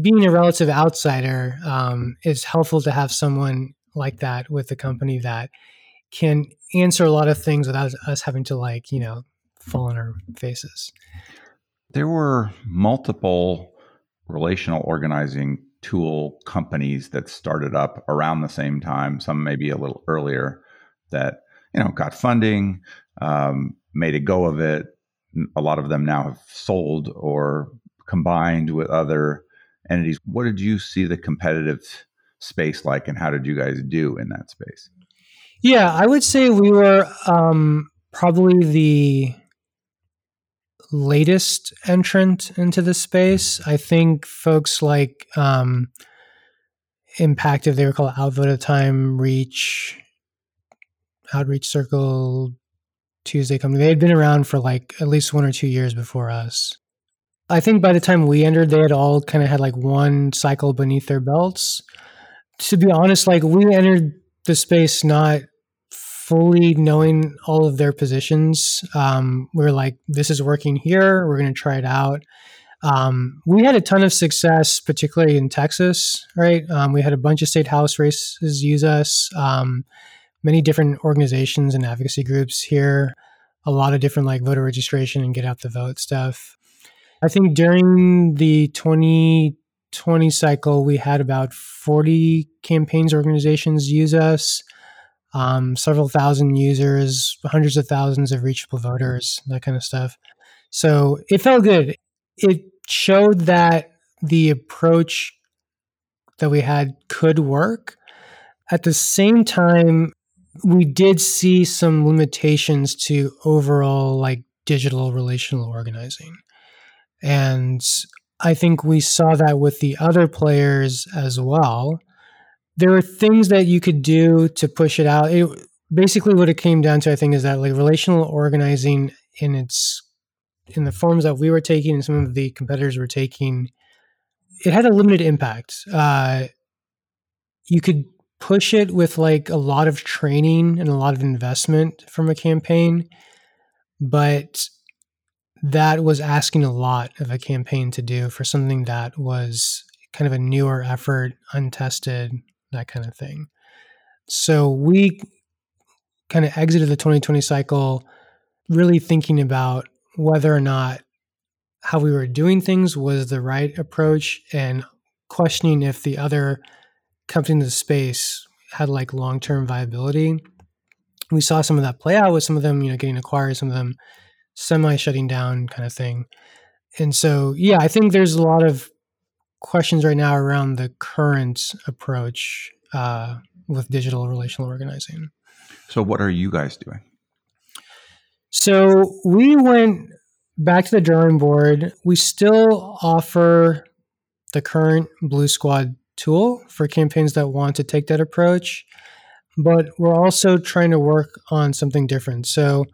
being 0.00 0.24
a 0.24 0.30
relative 0.30 0.68
outsider, 0.68 1.56
um, 1.64 2.16
helpful 2.44 2.80
to 2.82 2.90
have 2.90 3.10
someone 3.10 3.74
like 3.94 4.20
that 4.20 4.50
with 4.50 4.68
the 4.68 4.76
company 4.76 5.18
that 5.20 5.50
can 6.10 6.46
answer 6.74 7.04
a 7.04 7.10
lot 7.10 7.28
of 7.28 7.42
things 7.42 7.66
without 7.66 7.92
us 8.06 8.22
having 8.22 8.44
to, 8.44 8.56
like, 8.56 8.92
you 8.92 9.00
know, 9.00 9.24
fall 9.60 9.90
on 9.90 9.96
our 9.96 10.14
faces. 10.36 10.92
There 11.92 12.08
were 12.08 12.50
multiple 12.66 13.72
relational 14.28 14.82
organizing 14.84 15.64
tool 15.80 16.38
companies 16.44 17.10
that 17.10 17.28
started 17.28 17.74
up 17.74 18.04
around 18.08 18.40
the 18.40 18.48
same 18.48 18.80
time, 18.80 19.20
some 19.20 19.42
maybe 19.42 19.70
a 19.70 19.76
little 19.76 20.02
earlier, 20.06 20.62
that 21.10 21.40
you 21.74 21.80
know 21.80 21.90
got 21.90 22.14
funding, 22.14 22.80
um, 23.20 23.74
made 23.94 24.14
a 24.14 24.20
go 24.20 24.44
of 24.44 24.60
it. 24.60 24.86
A 25.56 25.60
lot 25.60 25.78
of 25.78 25.88
them 25.88 26.04
now 26.04 26.24
have 26.24 26.40
sold 26.48 27.10
or 27.14 27.68
combined 28.08 28.74
with 28.74 28.88
other 28.88 29.42
entities. 29.90 30.18
What 30.24 30.44
did 30.44 30.60
you 30.60 30.78
see 30.78 31.04
the 31.04 31.16
competitive 31.16 31.80
space 32.40 32.84
like, 32.84 33.08
and 33.08 33.18
how 33.18 33.30
did 33.30 33.46
you 33.46 33.56
guys 33.56 33.82
do 33.88 34.16
in 34.16 34.28
that 34.28 34.50
space? 34.50 34.90
Yeah, 35.62 35.92
I 35.92 36.06
would 36.06 36.22
say 36.22 36.50
we 36.50 36.70
were 36.70 37.06
um, 37.26 37.90
probably 38.12 38.64
the 38.64 39.34
latest 40.92 41.74
entrant 41.86 42.56
into 42.56 42.80
the 42.80 42.94
space. 42.94 43.60
I 43.66 43.76
think 43.76 44.24
folks 44.24 44.80
like 44.82 45.26
um, 45.36 45.88
Impactive. 47.18 47.74
They 47.74 47.84
were 47.84 47.92
called 47.92 48.12
Outvote 48.16 48.46
the 48.46 48.56
time, 48.56 49.20
Reach, 49.20 49.98
Outreach 51.34 51.66
Circle, 51.66 52.52
Tuesday 53.24 53.58
Company. 53.58 53.82
They 53.82 53.88
had 53.88 53.98
been 53.98 54.12
around 54.12 54.46
for 54.46 54.60
like 54.60 54.94
at 55.00 55.08
least 55.08 55.34
one 55.34 55.44
or 55.44 55.50
two 55.50 55.66
years 55.66 55.94
before 55.94 56.30
us. 56.30 56.76
I 57.50 57.60
think 57.60 57.82
by 57.82 57.92
the 57.92 58.00
time 58.00 58.26
we 58.26 58.44
entered, 58.44 58.70
they 58.70 58.80
had 58.80 58.92
all 58.92 59.22
kind 59.22 59.42
of 59.42 59.48
had 59.48 59.60
like 59.60 59.76
one 59.76 60.32
cycle 60.32 60.72
beneath 60.72 61.06
their 61.06 61.20
belts. 61.20 61.82
To 62.58 62.76
be 62.76 62.90
honest, 62.90 63.26
like 63.26 63.42
we 63.42 63.72
entered 63.74 64.12
the 64.44 64.54
space 64.54 65.02
not 65.02 65.42
fully 65.90 66.74
knowing 66.74 67.34
all 67.46 67.64
of 67.64 67.78
their 67.78 67.92
positions. 67.92 68.84
Um, 68.94 69.48
we 69.54 69.64
are 69.64 69.72
like, 69.72 69.96
this 70.08 70.28
is 70.28 70.42
working 70.42 70.76
here. 70.76 71.26
We're 71.26 71.38
going 71.38 71.54
to 71.54 71.58
try 71.58 71.76
it 71.76 71.86
out. 71.86 72.22
Um, 72.82 73.40
we 73.46 73.64
had 73.64 73.74
a 73.74 73.80
ton 73.80 74.02
of 74.04 74.12
success, 74.12 74.78
particularly 74.78 75.38
in 75.38 75.48
Texas, 75.48 76.26
right? 76.36 76.68
Um, 76.70 76.92
we 76.92 77.00
had 77.00 77.14
a 77.14 77.16
bunch 77.16 77.40
of 77.40 77.48
state 77.48 77.66
house 77.66 77.98
races 77.98 78.62
use 78.62 78.84
us, 78.84 79.30
um, 79.36 79.84
many 80.42 80.60
different 80.60 81.02
organizations 81.02 81.74
and 81.74 81.84
advocacy 81.84 82.22
groups 82.22 82.60
here, 82.60 83.14
a 83.64 83.70
lot 83.70 83.94
of 83.94 84.00
different 84.00 84.26
like 84.26 84.42
voter 84.42 84.62
registration 84.62 85.24
and 85.24 85.34
get 85.34 85.46
out 85.46 85.60
the 85.60 85.70
vote 85.70 85.98
stuff. 85.98 86.57
I 87.22 87.28
think 87.28 87.54
during 87.54 88.34
the 88.34 88.68
2020 88.68 90.30
cycle, 90.30 90.84
we 90.84 90.96
had 90.96 91.20
about 91.20 91.52
40 91.52 92.48
campaigns 92.62 93.12
organizations 93.12 93.90
use 93.90 94.14
us, 94.14 94.62
um, 95.34 95.76
several 95.76 96.08
thousand 96.08 96.56
users, 96.56 97.36
hundreds 97.44 97.76
of 97.76 97.86
thousands 97.86 98.32
of 98.32 98.42
reachable 98.44 98.78
voters, 98.78 99.40
that 99.46 99.62
kind 99.62 99.76
of 99.76 99.82
stuff. 99.82 100.16
So 100.70 101.18
it 101.28 101.40
felt 101.40 101.64
good. 101.64 101.96
It 102.36 102.62
showed 102.88 103.40
that 103.40 103.90
the 104.22 104.50
approach 104.50 105.32
that 106.38 106.50
we 106.50 106.60
had 106.60 106.94
could 107.08 107.38
work. 107.38 107.96
At 108.70 108.82
the 108.82 108.94
same 108.94 109.44
time, 109.44 110.12
we 110.64 110.84
did 110.84 111.20
see 111.20 111.64
some 111.64 112.06
limitations 112.06 112.94
to 112.94 113.32
overall 113.44 114.18
like 114.18 114.42
digital 114.66 115.12
relational 115.12 115.68
organizing. 115.68 116.36
And 117.22 117.82
I 118.40 118.54
think 118.54 118.84
we 118.84 119.00
saw 119.00 119.34
that 119.34 119.58
with 119.58 119.80
the 119.80 119.96
other 119.98 120.28
players 120.28 121.06
as 121.14 121.40
well. 121.40 121.98
There 122.76 122.90
were 122.90 123.02
things 123.02 123.48
that 123.48 123.66
you 123.66 123.80
could 123.80 124.02
do 124.02 124.48
to 124.50 124.68
push 124.68 125.00
it 125.00 125.06
out. 125.06 125.32
It, 125.32 125.48
basically, 125.92 126.34
what 126.34 126.48
it 126.48 126.56
came 126.56 126.80
down 126.80 127.00
to, 127.00 127.12
I 127.12 127.16
think, 127.16 127.34
is 127.34 127.42
that 127.42 127.58
like 127.58 127.72
relational 127.72 128.24
organizing 128.24 129.12
in 129.40 129.54
its 129.54 130.02
in 130.68 130.84
the 130.84 130.92
forms 130.92 131.24
that 131.24 131.38
we 131.38 131.50
were 131.50 131.62
taking 131.62 131.94
and 131.94 132.04
some 132.04 132.24
of 132.24 132.34
the 132.34 132.50
competitors 132.50 132.98
were 132.98 133.06
taking, 133.06 133.70
it 134.64 134.72
had 134.72 134.84
a 134.84 134.92
limited 134.92 135.22
impact. 135.22 135.76
Uh, 135.92 136.44
you 137.68 137.80
could 137.80 138.04
push 138.38 138.74
it 138.74 138.90
with 138.90 139.18
like 139.18 139.48
a 139.48 139.56
lot 139.56 139.88
of 139.88 140.04
training 140.04 140.78
and 140.78 140.88
a 140.88 140.94
lot 140.94 141.14
of 141.14 141.22
investment 141.22 142.04
from 142.08 142.28
a 142.28 142.34
campaign, 142.34 143.08
but 144.00 144.68
that 145.62 146.04
was 146.04 146.20
asking 146.20 146.64
a 146.64 146.72
lot 146.72 147.12
of 147.20 147.30
a 147.30 147.38
campaign 147.38 147.90
to 147.92 148.02
do 148.02 148.30
for 148.30 148.44
something 148.44 148.84
that 148.84 149.18
was 149.18 149.84
kind 150.12 150.26
of 150.26 150.32
a 150.32 150.38
newer 150.38 150.82
effort, 150.82 151.34
untested, 151.52 152.32
that 152.72 152.88
kind 152.88 153.06
of 153.06 153.16
thing. 153.16 153.46
So 154.28 154.70
we 154.70 155.20
kind 156.28 156.44
of 156.44 156.56
exited 156.56 156.88
the 156.88 156.96
2020 156.96 157.40
cycle 157.40 158.04
really 158.68 158.98
thinking 158.98 159.40
about 159.40 159.88
whether 160.16 160.54
or 160.54 160.60
not 160.60 161.02
how 161.82 161.98
we 161.98 162.10
were 162.10 162.26
doing 162.26 162.60
things 162.60 162.96
was 162.96 163.30
the 163.30 163.40
right 163.40 163.76
approach 163.78 164.40
and 164.52 164.84
questioning 165.28 165.82
if 165.82 166.02
the 166.02 166.18
other 166.18 166.60
companies 167.28 167.50
in 167.50 167.58
the 167.60 167.70
space 167.70 168.46
had 168.72 168.88
like 168.88 169.14
long-term 169.14 169.66
viability. 169.66 170.38
We 171.30 171.40
saw 171.40 171.60
some 171.60 171.76
of 171.78 171.84
that 171.84 172.00
play 172.00 172.16
out 172.16 172.32
with 172.32 172.44
some 172.44 172.56
of 172.56 172.62
them, 172.62 172.82
you 172.82 172.90
know, 172.90 172.96
getting 172.96 173.16
acquired, 173.16 173.56
some 173.56 173.68
of 173.68 173.74
them 173.74 173.94
semi 174.58 174.96
shutting 174.96 175.28
down 175.28 175.68
kind 175.68 175.86
of 175.86 175.92
thing. 175.92 176.26
And 176.98 177.14
so, 177.14 177.54
yeah, 177.56 177.78
I 177.80 177.86
think 177.86 178.12
there's 178.12 178.34
a 178.34 178.42
lot 178.42 178.64
of 178.64 178.90
questions 179.60 180.04
right 180.04 180.16
now 180.16 180.34
around 180.34 180.76
the 180.76 180.92
current 180.98 181.74
approach 181.86 182.72
uh, 182.92 183.38
with 183.68 183.88
digital 183.88 184.28
relational 184.28 184.68
organizing. 184.68 185.30
So, 185.88 186.02
what 186.02 186.20
are 186.20 186.30
you 186.30 186.50
guys 186.50 186.76
doing? 186.76 187.00
So, 188.50 189.20
we 189.24 189.54
went 189.54 190.10
back 190.56 190.86
to 190.86 190.90
the 190.90 191.00
drawing 191.00 191.38
board. 191.38 191.92
We 192.04 192.16
still 192.16 192.98
offer 193.00 193.84
the 194.52 194.62
current 194.62 195.08
Blue 195.22 195.46
Squad 195.46 195.94
tool 196.16 196.64
for 196.68 196.88
campaigns 196.88 197.34
that 197.34 197.48
want 197.48 197.76
to 197.76 197.84
take 197.84 198.08
that 198.08 198.20
approach, 198.20 198.84
but 199.56 199.90
we're 199.98 200.16
also 200.16 200.58
trying 200.58 200.90
to 200.90 200.98
work 200.98 201.40
on 201.48 201.72
something 201.72 202.08
different. 202.08 202.46
So, 202.46 202.86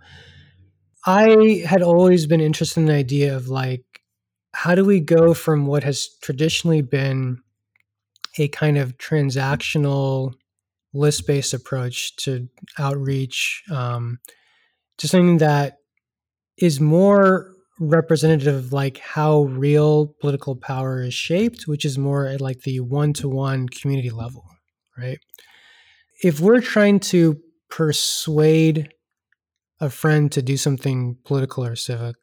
I 1.07 1.65
had 1.67 1.83
always 1.83 2.27
been 2.27 2.41
interested 2.41 2.81
in 2.81 2.87
the 2.87 2.95
idea 2.95 3.37
of 3.37 3.49
like, 3.49 3.85
how 4.53 4.75
do 4.75 4.85
we 4.85 5.01
go 5.01 5.35
from 5.35 5.67
what 5.67 5.85
has 5.85 6.09
traditionally 6.23 6.81
been 6.81 7.41
a 8.39 8.49
kind 8.49 8.79
of 8.79 8.97
transactional 8.99 10.33
list 10.93 11.27
based 11.27 11.53
approach 11.53 12.17
to 12.17 12.49
outreach 12.79 13.63
um, 13.71 14.19
to 14.99 15.09
something 15.09 15.39
that 15.39 15.79
is 16.57 16.81
more 16.81 17.51
representative 17.81 18.55
of 18.55 18.73
like 18.73 18.99
how 18.99 19.43
real 19.43 20.15
political 20.21 20.55
power 20.55 21.03
is 21.03 21.13
shaped, 21.13 21.67
which 21.67 21.85
is 21.85 21.99
more 21.99 22.27
at 22.27 22.41
like 22.41 22.61
the 22.61 22.81
one 22.81 23.13
to 23.13 23.29
one 23.29 23.69
community 23.69 24.11
level, 24.11 24.45
right? 24.97 25.19
If 26.23 26.41
we're 26.41 26.61
trying 26.61 27.01
to 27.01 27.41
persuade 27.69 28.94
a 29.81 29.91
friend 29.91 30.31
to 30.33 30.43
do 30.43 30.57
something 30.57 31.17
political 31.25 31.65
or 31.65 31.77
civic, 31.77 32.17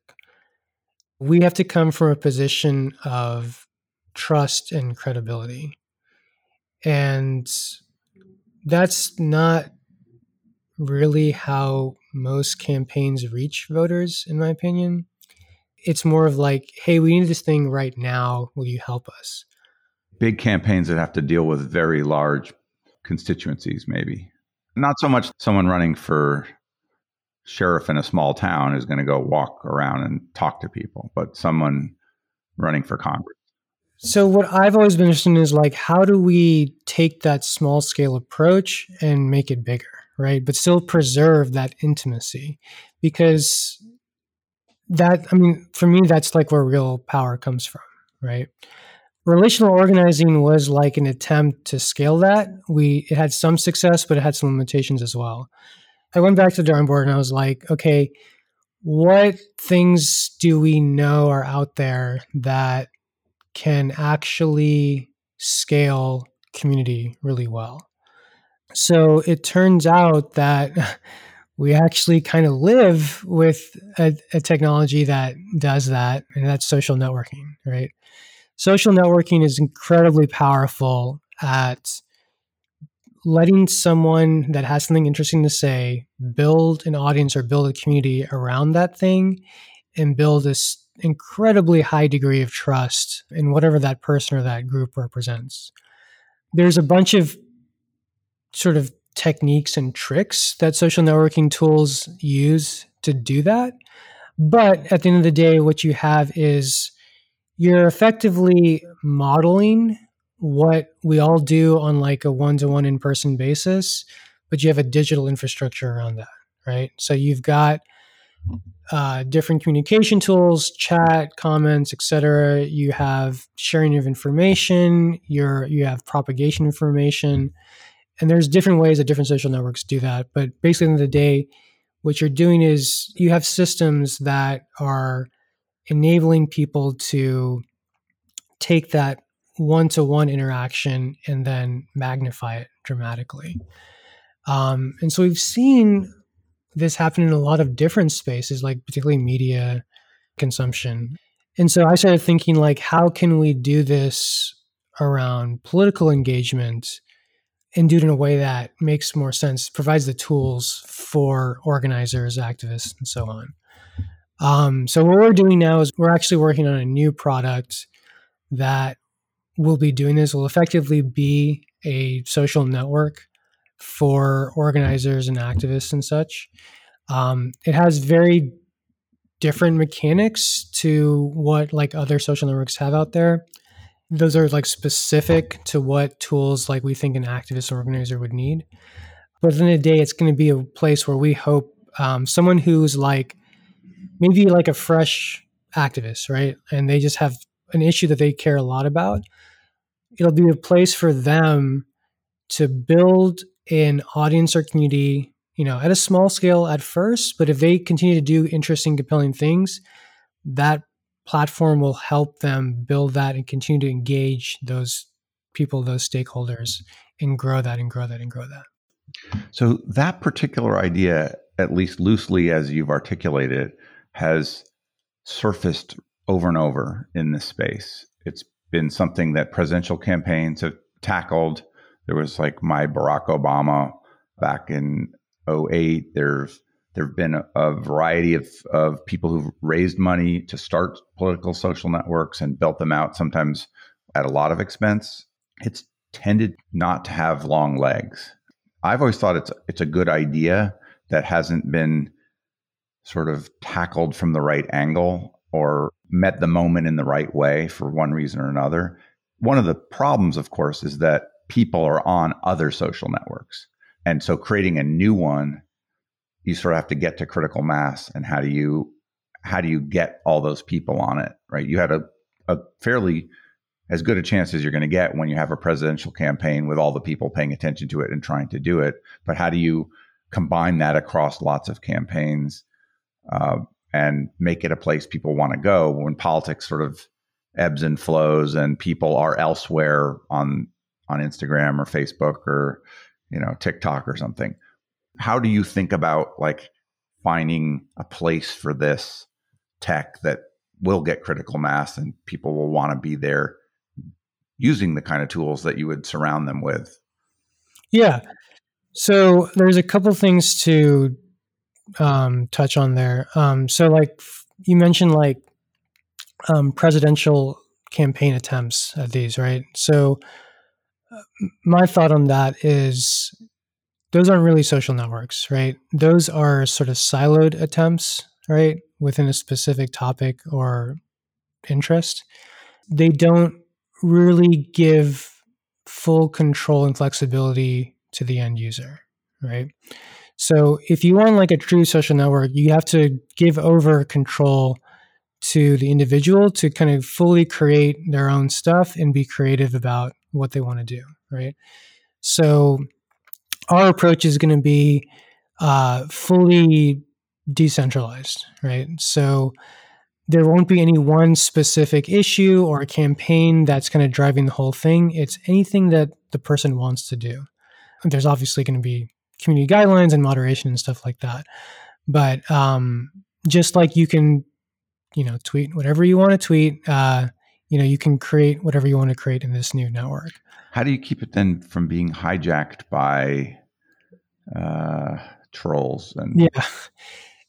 we 1.20 1.42
have 1.42 1.54
to 1.56 1.64
come 1.64 1.92
from 1.92 2.10
a 2.10 2.16
position 2.16 2.94
of 3.06 3.68
trust 4.14 4.72
and 4.72 4.98
credibility. 4.98 5.78
And 6.84 7.48
that's 8.66 9.20
not 9.20 9.66
really 10.78 11.32
how 11.32 11.96
most 12.14 12.56
campaigns 12.56 13.32
reach 13.32 13.68
voters, 13.70 14.26
in 14.28 14.40
my 14.40 14.50
opinion. 14.50 15.06
It's 15.84 16.06
more 16.06 16.26
of 16.26 16.38
like, 16.38 16.72
hey, 16.84 17.00
we 17.00 17.20
need 17.20 17.28
this 17.28 17.42
thing 17.42 17.70
right 17.70 17.94
now. 17.98 18.50
Will 18.56 18.66
you 18.66 18.80
help 18.84 19.08
us? 19.10 19.46
Big 20.20 20.38
campaigns 20.38 20.88
that 20.88 20.98
have 20.98 21.14
to 21.14 21.22
deal 21.22 21.44
with 21.46 21.72
very 21.72 22.04
large 22.04 22.54
constituencies, 23.04 23.86
maybe. 23.88 24.32
Not 24.76 24.96
so 25.00 25.10
much 25.10 25.32
someone 25.40 25.68
running 25.68 25.96
for 25.96 26.48
sheriff 27.44 27.90
in 27.90 27.98
a 27.98 28.04
small 28.04 28.34
town 28.34 28.76
is 28.76 28.86
going 28.86 29.00
to 29.00 29.04
go 29.04 29.20
walk 29.20 29.66
around 29.66 30.04
and 30.04 30.22
talk 30.34 30.62
to 30.62 30.70
people, 30.70 31.12
but 31.16 31.36
someone 31.36 31.96
running 32.58 32.84
for 32.84 32.98
Congress. 32.98 33.38
So 34.04 34.28
what 34.28 34.52
I've 34.52 34.76
always 34.76 34.96
been 34.96 35.08
interested 35.08 35.30
in 35.30 35.38
is 35.38 35.54
like 35.54 35.76
how 35.76 36.04
do 36.04 36.20
we 36.20 36.76
take 36.86 37.22
that 37.22 37.46
small 37.46 37.82
scale 37.82 38.16
approach 38.16 38.88
and 39.00 39.30
make 39.30 39.52
it 39.52 39.64
bigger, 39.64 39.86
right? 40.18 40.44
But 40.44 40.56
still 40.56 40.82
preserve 40.82 41.54
that 41.54 41.76
intimacy 41.82 42.58
because 43.00 43.78
that 44.90 45.28
I 45.32 45.36
mean 45.36 45.68
for 45.74 45.86
me 45.86 46.02
that's 46.06 46.34
like 46.34 46.52
where 46.52 46.64
real 46.64 46.98
power 46.98 47.38
comes 47.38 47.68
from, 47.68 47.82
right? 48.24 48.48
Relational 49.26 49.72
organizing 49.72 50.42
was 50.42 50.68
like 50.68 50.98
an 50.98 51.06
attempt 51.06 51.66
to 51.66 51.80
scale 51.80 52.18
that. 52.20 52.50
We 52.68 53.06
it 53.12 53.18
had 53.18 53.32
some 53.34 53.60
success 53.60 54.04
but 54.04 54.18
it 54.18 54.22
had 54.22 54.36
some 54.36 54.50
limitations 54.50 55.04
as 55.04 55.16
well. 55.16 55.52
I 56.14 56.20
went 56.20 56.36
back 56.36 56.54
to 56.54 56.62
the 56.62 56.72
drawing 56.72 56.86
board 56.86 57.08
and 57.08 57.14
I 57.14 57.18
was 57.18 57.32
like, 57.32 57.70
okay, 57.72 58.12
what 58.84 59.36
things 59.60 60.36
do 60.40 60.60
we 60.60 60.80
know 60.80 61.30
are 61.30 61.44
out 61.44 61.76
there 61.76 62.20
that 62.34 62.90
can 63.54 63.92
actually 63.98 65.10
scale 65.38 66.26
community 66.54 67.16
really 67.22 67.48
well? 67.48 67.80
So 68.74 69.20
it 69.20 69.44
turns 69.44 69.86
out 69.86 70.34
that 70.34 71.00
we 71.58 71.74
actually 71.74 72.22
kind 72.22 72.46
of 72.46 72.54
live 72.54 73.24
with 73.26 73.62
a, 74.00 74.16
a, 74.34 74.40
technology 74.40 75.04
that 75.04 75.36
does 75.60 75.88
that, 75.88 76.24
and 76.36 76.46
that's 76.46 76.66
social 76.66 76.96
networking, 76.96 77.44
right? 77.66 77.92
Social 78.56 78.94
networking 78.94 79.46
is 79.46 79.60
incredibly 79.60 80.26
powerful 80.26 81.22
at 81.42 82.02
letting 83.24 83.68
someone 83.68 84.52
that 84.52 84.66
has 84.66 84.86
something 84.86 85.06
interesting 85.06 85.44
to 85.44 85.50
say 85.50 86.08
build 86.34 86.86
an 86.86 86.96
audience 86.96 87.36
or 87.36 87.44
build 87.44 87.68
a 87.68 87.74
community 87.74 88.26
around 88.32 88.72
that 88.72 88.98
thing 88.98 89.40
and 89.96 90.18
build 90.18 90.44
this 90.44 90.86
incredibly 91.00 91.82
high 91.82 92.08
degree 92.08 92.42
of 92.42 92.52
trust 92.52 93.24
in 93.32 93.52
whatever 93.52 93.80
that 93.80 94.02
person 94.02 94.38
or 94.38 94.44
that 94.44 94.68
group 94.68 94.98
represents. 94.98 95.72
There's 96.54 96.78
a 96.78 96.84
bunch 96.84 97.14
of 97.14 97.38
sort 98.54 98.78
of 98.78 98.92
techniques 99.16 99.78
and 99.78 99.94
tricks 99.94 100.56
that 100.56 100.76
social 100.76 101.04
networking 101.04 101.50
tools 101.50 102.10
use 102.20 102.86
to 103.04 103.14
do 103.14 103.42
that. 103.44 103.74
But 104.38 104.92
at 104.92 105.04
the 105.04 105.10
end 105.10 105.18
of 105.18 105.24
the 105.24 105.32
day, 105.32 105.60
what 105.60 105.84
you 105.84 105.94
have 105.94 106.32
is 106.36 106.92
you're 107.58 107.88
effectively 107.88 108.84
modeling 109.04 109.98
what 110.42 110.88
we 111.04 111.20
all 111.20 111.40
do 111.40 111.80
on 111.80 112.00
like 112.00 112.26
a 112.26 112.32
one-to-one 112.32 112.86
in-person 112.86 113.38
basis 113.38 114.06
but 114.50 114.62
you 114.62 114.70
have 114.70 114.78
a 114.78 114.84
digital 114.84 115.28
infrastructure 115.28 115.92
around 115.92 116.16
that 116.16 116.28
right? 116.68 116.92
So 117.00 117.16
you've 117.16 117.42
got 117.42 117.80
uh, 118.92 119.24
different 119.24 119.64
communication 119.64 120.20
tools 120.20 120.72
chat 120.72 121.36
comments 121.36 121.94
etc 121.94 122.64
you 122.64 122.92
have 122.92 123.48
sharing 123.56 123.98
of 123.98 124.08
information 124.08 125.20
you 125.28 125.66
you 125.66 125.86
have 125.86 126.06
propagation 126.06 126.66
information 126.66 127.54
and 128.22 128.30
there's 128.30 128.48
different 128.48 128.80
ways 128.80 129.00
that 129.00 129.06
different 129.06 129.28
social 129.28 129.50
networks 129.50 129.84
do 129.84 130.00
that. 130.00 130.28
But 130.34 130.62
basically 130.62 130.88
in 130.88 130.96
the, 130.96 131.04
the 131.04 131.08
day 131.08 131.48
what 132.04 132.22
you're 132.22 132.30
doing 132.30 132.62
is 132.62 133.12
you 133.16 133.32
have 133.32 133.46
systems 133.46 134.20
that 134.20 134.68
are 134.80 135.28
enabling 135.88 136.48
people 136.48 136.94
to 136.94 137.62
take 138.60 138.92
that 138.92 139.24
one 139.62 139.88
to 139.90 140.04
one 140.04 140.28
interaction 140.28 141.16
and 141.28 141.46
then 141.46 141.88
magnify 141.96 142.58
it 142.58 142.68
dramatically. 142.84 143.58
Um, 144.48 144.96
and 145.02 145.14
so 145.14 145.22
we've 145.22 145.38
seen 145.38 146.12
this 146.74 146.96
happen 146.96 147.24
in 147.24 147.32
a 147.32 147.38
lot 147.38 147.60
of 147.60 147.76
different 147.76 148.12
spaces, 148.12 148.64
like 148.64 148.86
particularly 148.86 149.18
media 149.18 149.84
consumption. 150.38 151.16
And 151.58 151.70
so 151.70 151.86
I 151.86 151.96
started 151.96 152.22
thinking, 152.22 152.56
like, 152.56 152.80
how 152.80 153.10
can 153.10 153.38
we 153.38 153.54
do 153.54 153.84
this 153.84 154.56
around 155.00 155.64
political 155.64 156.10
engagement 156.10 157.02
and 157.76 157.90
do 157.90 157.98
it 157.98 158.04
in 158.04 158.10
a 158.10 158.16
way 158.16 158.38
that 158.38 158.72
makes 158.82 159.16
more 159.16 159.32
sense, 159.32 159.70
provides 159.70 160.06
the 160.06 160.14
tools 160.14 160.84
for 160.88 161.60
organizers, 161.64 162.38
activists, 162.38 162.94
and 162.98 163.08
so 163.08 163.30
on. 163.30 163.54
Um, 164.40 164.88
so 164.88 165.06
what 165.06 165.18
we're 165.18 165.34
doing 165.34 165.60
now 165.60 165.80
is 165.82 165.92
we're 165.98 166.10
actually 166.14 166.38
working 166.38 166.68
on 166.68 166.74
a 166.74 166.86
new 166.86 167.12
product 167.12 167.88
that 168.50 168.98
will 169.58 169.78
be 169.78 169.92
doing 169.92 170.16
this. 170.16 170.34
Will 170.34 170.46
effectively 170.46 171.02
be 171.02 171.64
a 171.86 172.24
social 172.26 172.66
network 172.66 173.28
for 173.78 174.52
organizers 174.56 175.28
and 175.28 175.38
activists 175.38 175.92
and 175.92 176.04
such. 176.04 176.50
Um, 177.10 177.52
it 177.66 177.74
has 177.74 177.98
very 177.98 178.54
different 179.40 179.78
mechanics 179.78 180.70
to 180.72 181.32
what 181.34 181.74
like 181.74 181.96
other 181.96 182.20
social 182.20 182.48
networks 182.48 182.78
have 182.78 182.94
out 182.94 183.12
there. 183.12 183.46
Those 184.10 184.36
are 184.36 184.48
like 184.50 184.66
specific 184.66 185.64
to 185.66 185.82
what 185.82 186.20
tools 186.20 186.70
like 186.70 186.84
we 186.84 186.94
think 186.94 187.16
an 187.16 187.26
activist 187.26 187.72
organizer 187.72 188.20
would 188.20 188.34
need. 188.34 188.66
But 189.42 189.54
of 189.54 189.58
the 189.58 189.78
day, 189.78 190.00
it's 190.00 190.14
going 190.14 190.32
to 190.32 190.38
be 190.38 190.50
a 190.50 190.64
place 190.64 191.08
where 191.08 191.18
we 191.18 191.34
hope 191.34 191.74
um, 191.98 192.28
someone 192.28 192.60
who's 192.60 192.96
like 192.96 193.36
maybe 194.20 194.46
like 194.46 194.68
a 194.68 194.74
fresh 194.74 195.44
activist, 195.76 196.30
right? 196.30 196.56
And 196.72 196.90
they 196.90 197.00
just 197.00 197.18
have 197.18 197.36
an 197.74 197.82
issue 197.82 198.08
that 198.08 198.20
they 198.20 198.34
care 198.34 198.58
a 198.58 198.62
lot 198.62 198.86
about. 198.86 199.22
It'll 200.20 200.32
be 200.32 200.50
a 200.50 200.56
place 200.56 200.94
for 200.94 201.14
them 201.14 201.86
to 202.50 202.68
build 202.68 203.42
an 203.70 204.02
audience 204.16 204.56
or 204.56 204.64
community, 204.64 205.34
you 205.56 205.66
know, 205.66 205.80
at 205.80 205.92
a 205.92 205.96
small 205.96 206.30
scale 206.30 206.68
at 206.68 206.82
first, 206.82 207.38
but 207.38 207.50
if 207.50 207.60
they 207.60 207.80
continue 207.80 208.16
to 208.16 208.22
do 208.22 208.48
interesting, 208.52 208.98
compelling 208.98 209.34
things, 209.34 209.80
that 210.44 210.84
platform 211.26 211.80
will 211.80 211.94
help 211.94 212.40
them 212.40 212.84
build 212.86 213.14
that 213.14 213.36
and 213.36 213.48
continue 213.48 213.80
to 213.80 213.90
engage 213.90 214.58
those 214.62 215.06
people, 215.54 215.84
those 215.84 216.08
stakeholders, 216.08 216.82
and 217.20 217.38
grow 217.38 217.62
that 217.62 217.80
and 217.80 217.92
grow 217.92 218.08
that 218.08 218.22
and 218.22 218.32
grow 218.32 218.48
that. 218.48 218.64
So 219.52 219.80
that 219.88 220.22
particular 220.22 220.80
idea, 220.80 221.36
at 221.58 221.74
least 221.74 222.00
loosely 222.00 222.52
as 222.52 222.72
you've 222.72 222.90
articulated, 222.90 223.72
has 224.14 224.64
surfaced 225.26 225.98
over 226.28 226.48
and 226.48 226.58
over 226.58 227.10
in 227.14 227.32
this 227.32 227.46
space. 227.46 228.06
It's 228.26 228.44
been 228.72 228.90
something 228.90 229.34
that 229.34 229.52
presidential 229.52 229.98
campaigns 229.98 230.62
have 230.62 230.76
tackled. 231.02 231.64
There 232.08 232.16
was 232.16 232.40
like 232.40 232.64
my 232.64 232.88
Barack 232.88 233.28
Obama 233.28 233.92
back 234.40 234.70
in 234.70 235.10
08. 235.50 236.14
There's 236.14 236.60
there 236.94 237.06
have 237.06 237.16
been 237.16 237.36
a, 237.36 237.46
a, 237.56 237.74
variety 237.74 238.34
of, 238.34 238.48
of 238.74 239.06
people 239.06 239.30
who've 239.30 239.54
raised 239.62 239.98
money 239.98 240.42
to 240.42 240.58
start 240.58 241.00
political 241.18 241.54
social 241.54 241.90
networks 241.90 242.42
and 242.42 242.60
built 242.60 242.80
them 242.80 242.92
out, 242.92 243.16
sometimes 243.16 243.68
at 244.14 244.26
a 244.26 244.32
lot 244.32 244.52
of 244.52 244.60
expense. 244.60 245.26
It's 245.62 245.86
tended 246.12 246.56
not 246.74 247.06
to 247.06 247.12
have 247.12 247.46
long 247.46 247.78
legs. 247.78 248.36
I've 248.84 249.00
always 249.00 249.18
thought 249.18 249.38
it's 249.38 249.52
it's 249.68 249.82
a 249.82 249.86
good 249.86 250.10
idea 250.10 250.76
that 251.10 251.24
hasn't 251.24 251.72
been 251.72 252.12
sort 253.04 253.30
of 253.30 253.50
tackled 253.62 254.16
from 254.16 254.34
the 254.34 254.42
right 254.42 254.66
angle 254.74 255.40
or 255.52 255.92
met 256.10 256.40
the 256.40 256.48
moment 256.48 256.88
in 256.88 256.96
the 256.96 257.04
right 257.04 257.34
way 257.34 257.68
for 257.68 257.90
one 257.90 258.12
reason 258.12 258.40
or 258.40 258.50
another. 258.50 258.98
One 259.40 259.58
of 259.58 259.66
the 259.66 259.76
problems, 259.76 260.38
of 260.38 260.50
course, 260.50 260.84
is 260.84 261.00
that 261.00 261.24
people 261.48 261.84
are 261.84 262.06
on 262.08 262.34
other 262.44 262.72
social 262.72 263.10
networks. 263.10 263.68
And 264.06 264.24
so 264.24 264.38
creating 264.38 264.78
a 264.78 264.84
new 264.84 265.14
one, 265.14 265.62
you 266.44 266.56
sort 266.56 266.74
of 266.74 266.78
have 266.78 266.88
to 266.88 266.96
get 266.96 267.18
to 267.18 267.26
critical 267.26 267.62
mass. 267.62 268.10
And 268.14 268.26
how 268.26 268.42
do 268.42 268.50
you 268.50 268.94
how 269.44 269.60
do 269.60 269.68
you 269.68 269.80
get 269.80 270.22
all 270.26 270.40
those 270.40 270.62
people 270.62 271.00
on 271.00 271.20
it? 271.20 271.32
Right. 271.50 271.68
You 271.68 271.80
had 271.80 271.92
a, 271.92 272.02
a 272.48 272.58
fairly 272.80 273.28
as 273.90 274.04
good 274.04 274.18
a 274.18 274.22
chance 274.22 274.54
as 274.54 274.64
you're 274.64 274.72
going 274.72 274.82
to 274.82 274.88
get 274.88 275.16
when 275.16 275.28
you 275.28 275.36
have 275.36 275.52
a 275.52 275.58
presidential 275.58 276.12
campaign 276.12 276.68
with 276.68 276.78
all 276.78 276.92
the 276.92 277.02
people 277.02 277.30
paying 277.30 277.52
attention 277.52 277.88
to 277.90 278.02
it 278.02 278.12
and 278.12 278.24
trying 278.24 278.48
to 278.50 278.60
do 278.60 278.80
it. 278.80 278.96
But 279.26 279.38
how 279.38 279.50
do 279.50 279.58
you 279.58 279.90
combine 280.32 280.78
that 280.78 280.96
across 280.96 281.42
lots 281.42 281.68
of 281.68 281.82
campaigns? 281.82 282.64
uh, 283.30 283.58
and 283.94 284.30
make 284.40 284.64
it 284.64 284.72
a 284.72 284.78
place 284.78 285.06
people 285.06 285.36
want 285.36 285.54
to 285.54 285.60
go 285.60 285.90
when 285.92 286.16
politics 286.16 286.68
sort 286.68 286.82
of 286.82 287.06
ebbs 287.58 287.84
and 287.84 288.00
flows 288.00 288.56
and 288.56 288.80
people 288.80 289.18
are 289.18 289.38
elsewhere 289.38 290.18
on 290.30 290.68
on 291.10 291.20
Instagram 291.20 291.80
or 291.80 291.86
Facebook 291.86 292.48
or 292.48 292.82
you 293.30 293.40
know 293.40 293.56
TikTok 293.60 294.08
or 294.08 294.16
something. 294.16 294.56
How 295.18 295.40
do 295.40 295.50
you 295.50 295.64
think 295.64 295.92
about 295.92 296.40
like 296.40 296.70
finding 297.24 297.86
a 297.98 298.04
place 298.04 298.52
for 298.52 298.74
this 298.74 299.28
tech 299.82 300.22
that 300.24 300.40
will 300.82 301.02
get 301.02 301.24
critical 301.24 301.60
mass 301.60 301.98
and 301.98 302.14
people 302.26 302.56
will 302.56 302.70
want 302.70 302.92
to 302.92 302.98
be 302.98 303.16
there 303.16 303.58
using 304.58 304.96
the 304.96 305.02
kind 305.02 305.22
of 305.22 305.30
tools 305.30 305.64
that 305.64 305.78
you 305.78 305.88
would 305.88 306.06
surround 306.06 306.48
them 306.48 306.62
with? 306.62 306.98
Yeah. 307.92 308.22
So 308.94 309.50
there's 309.56 309.78
a 309.78 309.84
couple 309.84 310.14
things 310.14 310.62
to 310.64 311.16
um, 312.00 312.48
touch 312.48 312.78
on 312.78 312.96
there. 312.96 313.28
Um, 313.36 313.70
so, 313.70 313.88
like 313.88 314.20
you 314.66 314.76
mentioned, 314.76 315.14
like 315.14 315.38
um, 316.54 316.72
presidential 316.72 317.60
campaign 317.92 318.34
attempts 318.34 318.98
at 318.98 319.12
these, 319.12 319.38
right? 319.38 319.64
So, 319.76 320.20
uh, 321.12 321.48
my 321.66 321.86
thought 321.86 322.12
on 322.12 322.26
that 322.26 322.64
is 322.64 323.32
those 324.12 324.30
aren't 324.30 324.44
really 324.44 324.64
social 324.64 324.94
networks, 324.94 325.50
right? 325.50 325.76
Those 325.94 326.30
are 326.30 326.66
sort 326.66 326.90
of 326.90 326.96
siloed 326.96 327.60
attempts, 327.60 328.24
right, 328.50 328.78
within 329.00 329.28
a 329.28 329.34
specific 329.34 329.92
topic 329.92 330.40
or 330.52 330.96
interest. 331.70 332.24
They 332.90 333.10
don't 333.10 333.62
really 334.04 334.70
give 334.74 335.32
full 335.86 336.30
control 336.30 336.86
and 336.86 336.98
flexibility 336.98 337.96
to 338.14 338.24
the 338.24 338.40
end 338.40 338.60
user, 338.60 339.02
right? 339.42 339.68
So 340.42 340.80
if 340.88 341.04
you 341.04 341.14
want 341.14 341.36
like 341.36 341.52
a 341.52 341.56
true 341.56 341.86
social 341.86 342.16
network, 342.16 342.50
you 342.52 342.72
have 342.72 342.86
to 342.86 343.20
give 343.38 343.60
over 343.60 344.04
control 344.04 344.76
to 345.42 345.78
the 345.78 345.92
individual 345.92 346.50
to 346.50 346.72
kind 346.72 346.90
of 346.90 347.06
fully 347.06 347.46
create 347.46 347.98
their 348.10 348.28
own 348.28 348.50
stuff 348.50 348.96
and 348.96 349.14
be 349.14 349.24
creative 349.24 349.76
about 349.76 350.14
what 350.32 350.50
they 350.50 350.60
want 350.60 350.80
to 350.80 350.84
do, 350.84 351.04
right? 351.32 351.56
So 352.22 352.80
our 353.70 353.88
approach 353.88 354.26
is 354.26 354.40
going 354.40 354.56
to 354.56 354.64
be 354.64 355.08
uh, 355.60 356.08
fully 356.10 357.04
decentralized, 357.54 358.44
right? 358.64 358.88
So 358.98 359.54
there 360.28 360.50
won't 360.50 360.68
be 360.68 360.82
any 360.82 360.98
one 360.98 361.36
specific 361.36 362.10
issue 362.10 362.66
or 362.66 362.82
a 362.82 362.88
campaign 362.88 363.66
that's 363.66 363.90
kind 363.90 364.04
of 364.04 364.10
driving 364.10 364.48
the 364.48 364.54
whole 364.54 364.74
thing. 364.74 365.12
It's 365.12 365.38
anything 365.46 365.90
that 365.90 366.10
the 366.32 366.40
person 366.40 366.78
wants 366.78 367.08
to 367.10 367.16
do. 367.16 367.44
There's 368.04 368.26
obviously 368.26 368.64
going 368.64 368.80
to 368.80 368.82
be 368.82 369.08
community 369.42 369.72
guidelines 369.72 370.14
and 370.14 370.24
moderation 370.24 370.70
and 370.70 370.80
stuff 370.80 371.06
like 371.06 371.20
that. 371.20 371.46
But 372.08 372.50
um, 372.50 373.12
just 373.48 373.76
like 373.76 373.96
you 373.96 374.08
can, 374.08 374.46
you 375.16 375.24
know, 375.24 375.38
tweet 375.44 375.76
whatever 375.76 376.04
you 376.04 376.18
want 376.18 376.32
to 376.32 376.38
tweet, 376.38 376.88
uh, 376.88 377.28
you 377.70 377.78
know, 377.78 377.84
you 377.84 377.98
can 377.98 378.18
create 378.18 378.64
whatever 378.64 378.88
you 378.88 378.98
want 378.98 379.10
to 379.10 379.16
create 379.16 379.44
in 379.44 379.54
this 379.54 379.74
new 379.74 379.90
network. 379.90 380.32
How 380.72 380.84
do 380.84 380.92
you 380.92 381.00
keep 381.00 381.22
it 381.22 381.34
then 381.34 381.62
from 381.62 381.88
being 381.88 382.12
hijacked 382.12 382.84
by 382.90 383.58
uh, 384.56 385.18
trolls? 385.52 386.14
And 386.16 386.40
yeah, 386.40 386.64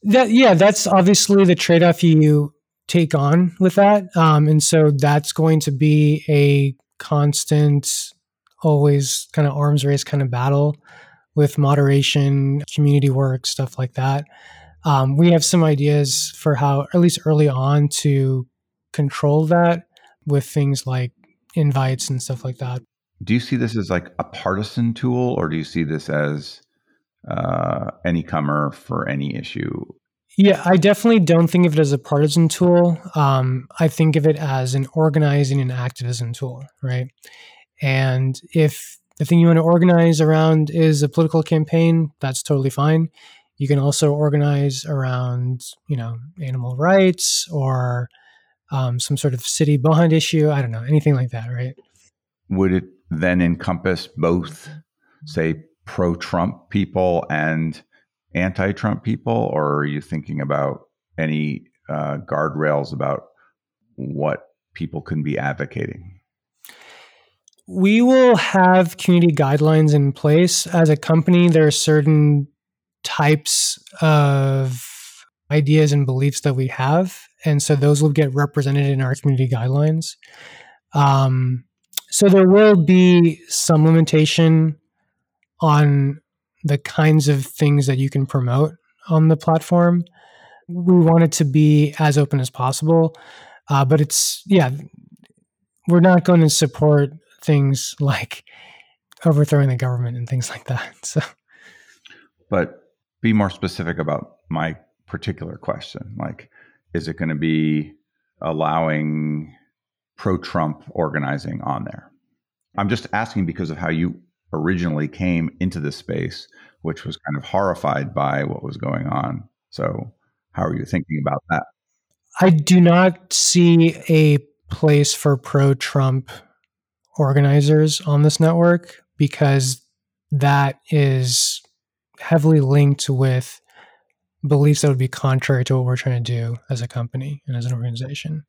that 0.03 0.31
yeah, 0.31 0.55
that's 0.55 0.87
obviously 0.87 1.45
the 1.45 1.55
trade 1.55 1.83
off 1.83 2.03
you 2.03 2.53
take 2.89 3.15
on 3.15 3.55
with 3.61 3.77
that, 3.77 4.15
um, 4.17 4.49
and 4.49 4.63
so 4.63 4.91
that's 4.91 5.33
going 5.33 5.61
to 5.61 5.71
be 5.71 6.25
a 6.29 6.75
constant, 6.99 8.13
always 8.63 9.29
kind 9.33 9.47
of 9.47 9.57
arms 9.57 9.85
race 9.85 10.05
kind 10.05 10.23
of 10.23 10.31
battle 10.31 10.77
with 11.35 11.59
moderation, 11.59 12.63
community 12.75 13.11
work, 13.11 13.47
stuff 13.47 13.79
like 13.79 13.95
that. 13.95 14.25
Um, 14.85 15.17
we 15.17 15.31
have 15.33 15.45
some 15.45 15.63
ideas 15.63 16.33
for 16.37 16.55
how, 16.57 16.87
at 16.93 17.01
least 17.01 17.21
early 17.25 17.49
on, 17.49 17.89
to 17.89 18.47
control 18.93 19.47
that 19.47 19.85
with 20.27 20.45
things 20.45 20.87
like 20.87 21.13
invites 21.55 22.11
and 22.11 22.23
stuff 22.23 22.45
like 22.45 22.59
that. 22.59 22.83
Do 23.23 23.35
you 23.35 23.41
see 23.41 23.57
this 23.57 23.77
as 23.77 23.89
like 23.91 24.09
a 24.19 24.25
partisan 24.25 24.95
tool, 24.95 25.35
or 25.39 25.49
do 25.49 25.57
you 25.57 25.65
see 25.65 25.85
this 25.85 26.09
as 26.09 26.61
uh, 27.31 27.91
any 28.05 28.23
comer 28.23 28.73
for 28.73 29.09
any 29.09 29.37
issue? 29.37 29.71
Yeah, 30.37 30.63
I 30.65 30.77
definitely 30.77 31.21
don't 31.21 31.47
think 31.47 31.67
of 31.67 31.75
it 31.75 31.79
as 31.79 31.93
a 31.93 31.99
partisan 31.99 32.49
tool. 32.49 32.99
Um, 33.15 33.69
I 33.79 33.89
think 33.89 34.17
of 34.17 34.27
it 34.27 34.37
as 34.39 34.75
an 34.75 34.89
organizing 34.95 35.61
and 35.61 35.71
activism 35.71 36.33
tool, 36.33 36.65
right? 36.83 37.09
And 37.81 38.41
if 38.53 38.99
the 39.19 39.25
thing 39.25 39.39
you 39.39 39.47
want 39.47 39.59
to 39.59 39.63
organize 39.63 40.21
around 40.21 40.71
is 40.71 41.03
a 41.03 41.09
political 41.09 41.43
campaign, 41.43 42.11
that's 42.21 42.43
totally 42.43 42.71
fine. 42.71 43.09
You 43.59 43.69
can 43.69 43.79
also 43.79 44.13
organize 44.13 44.85
around, 44.85 45.63
you 45.89 45.97
know, 45.97 46.19
animal 46.43 46.77
rights 46.77 47.47
or 47.53 48.09
um, 48.71 48.99
some 48.99 49.17
sort 49.17 49.35
of 49.35 49.43
city 49.43 49.77
bond 49.77 50.13
issue. 50.13 50.51
I 50.51 50.63
don't 50.63 50.71
know, 50.71 50.83
anything 50.83 51.15
like 51.15 51.31
that, 51.31 51.49
right? 51.49 51.75
Would 52.49 52.73
it 52.73 52.85
then 53.11 53.41
encompass 53.41 54.09
both, 54.17 54.69
say, 55.27 55.63
pro 55.85 56.15
Trump 56.15 56.71
people 56.71 57.25
and 57.31 57.81
anti 58.35 58.73
Trump 58.73 59.05
people? 59.05 59.51
Or 59.53 59.77
are 59.77 59.85
you 59.85 60.01
thinking 60.01 60.41
about 60.41 60.81
any 61.19 61.65
uh, 61.89 62.19
guardrails 62.19 62.93
about 62.93 63.25
what 63.97 64.47
people 64.75 65.03
can 65.03 65.23
be 65.23 65.39
advocating? 65.39 66.22
We 67.69 68.03
will 68.03 68.37
have 68.37 68.97
community 68.97 69.35
guidelines 69.35 69.95
in 69.95 70.13
place. 70.13 70.67
As 70.67 70.89
a 70.89 70.97
company, 70.97 71.49
there 71.49 71.67
are 71.67 71.71
certain 71.71 72.49
types 73.05 73.79
of 74.01 74.85
ideas 75.51 75.93
and 75.93 76.07
beliefs 76.07 76.41
that 76.41 76.55
we 76.55 76.69
have. 76.69 77.19
And 77.45 77.63
so 77.63 77.77
those 77.77 78.03
will 78.03 78.13
get 78.13 78.35
represented 78.35 78.87
in 78.87 79.01
our 79.01 79.15
community 79.15 79.49
guidelines. 79.49 80.17
Um, 80.95 81.65
so 82.11 82.29
there 82.29 82.49
will 82.49 82.77
be 82.77 83.41
some 83.49 83.85
limitation 83.85 84.77
on 85.61 86.21
the 86.65 86.79
kinds 86.79 87.29
of 87.29 87.45
things 87.45 87.87
that 87.87 87.99
you 87.99 88.11
can 88.11 88.27
promote 88.27 88.73
on 89.09 89.29
the 89.29 89.37
platform. 89.37 90.05
We 90.69 90.95
want 90.95 91.25
it 91.25 91.33
to 91.33 91.45
be 91.45 91.95
as 91.99 92.19
open 92.19 92.41
as 92.41 92.51
possible. 92.51 93.17
Uh, 93.69 93.85
but 93.85 94.01
it's, 94.01 94.43
yeah, 94.47 94.71
we're 95.89 96.01
not 96.01 96.25
going 96.25 96.41
to 96.41 96.51
support 96.51 97.11
things 97.43 97.95
like 98.01 98.45
overthrowing 99.25 99.69
the 99.69 99.77
government 99.77 100.17
and 100.17 100.29
things 100.29 100.51
like 100.51 100.65
that. 100.65 100.95
So, 101.05 101.21
but 102.49 102.93
be 103.21 103.33
more 103.33 103.51
specific 103.51 103.99
about 103.99 104.37
my 104.49 104.77
particular 105.07 105.57
question. 105.57 106.15
Like, 106.19 106.51
is 106.95 107.09
it 107.09 107.17
going 107.17 107.29
to 107.29 107.35
be 107.35 107.93
allowing 108.41 109.55
pro 110.17 110.39
Trump 110.39 110.85
organizing 110.91 111.61
on 111.63 111.85
there? 111.85 112.11
I'm 112.77 112.89
just 112.89 113.07
asking 113.13 113.47
because 113.47 113.71
of 113.71 113.79
how 113.79 113.91
you 113.91 114.21
originally 114.53 115.09
came 115.09 115.51
into 115.61 115.81
this 115.81 115.97
space, 115.97 116.49
which 116.83 117.05
was 117.05 117.17
kind 117.17 117.37
of 117.37 117.45
horrified 117.45 118.15
by 118.15 118.45
what 118.45 118.63
was 118.63 118.77
going 118.77 119.07
on. 119.07 119.49
So, 119.71 120.13
how 120.53 120.65
are 120.65 120.77
you 120.77 120.85
thinking 120.85 121.23
about 121.27 121.43
that? 121.51 121.65
I 122.41 122.51
do 122.51 122.81
not 122.81 123.33
see 123.33 123.97
a 124.09 124.39
place 124.71 125.15
for 125.15 125.37
pro 125.37 125.75
Trump 125.75 126.31
organizers 127.19 128.01
on 128.03 128.23
this 128.23 128.41
network 128.41 129.03
because 129.17 129.83
that 130.31 130.81
is 130.91 131.61
heavily 132.19 132.61
linked 132.61 133.09
with 133.09 133.61
beliefs 134.47 134.83
that 134.83 134.89
would 134.89 134.99
be 134.99 135.09
contrary 135.09 135.65
to 135.65 135.77
what 135.77 135.85
we're 135.85 135.97
trying 135.97 136.23
to 136.23 136.33
do 136.33 136.57
as 136.71 136.83
a 136.83 136.89
company 136.89 137.43
and 137.47 137.57
as 137.57 137.67
an 137.67 137.73
organization. 137.73 138.45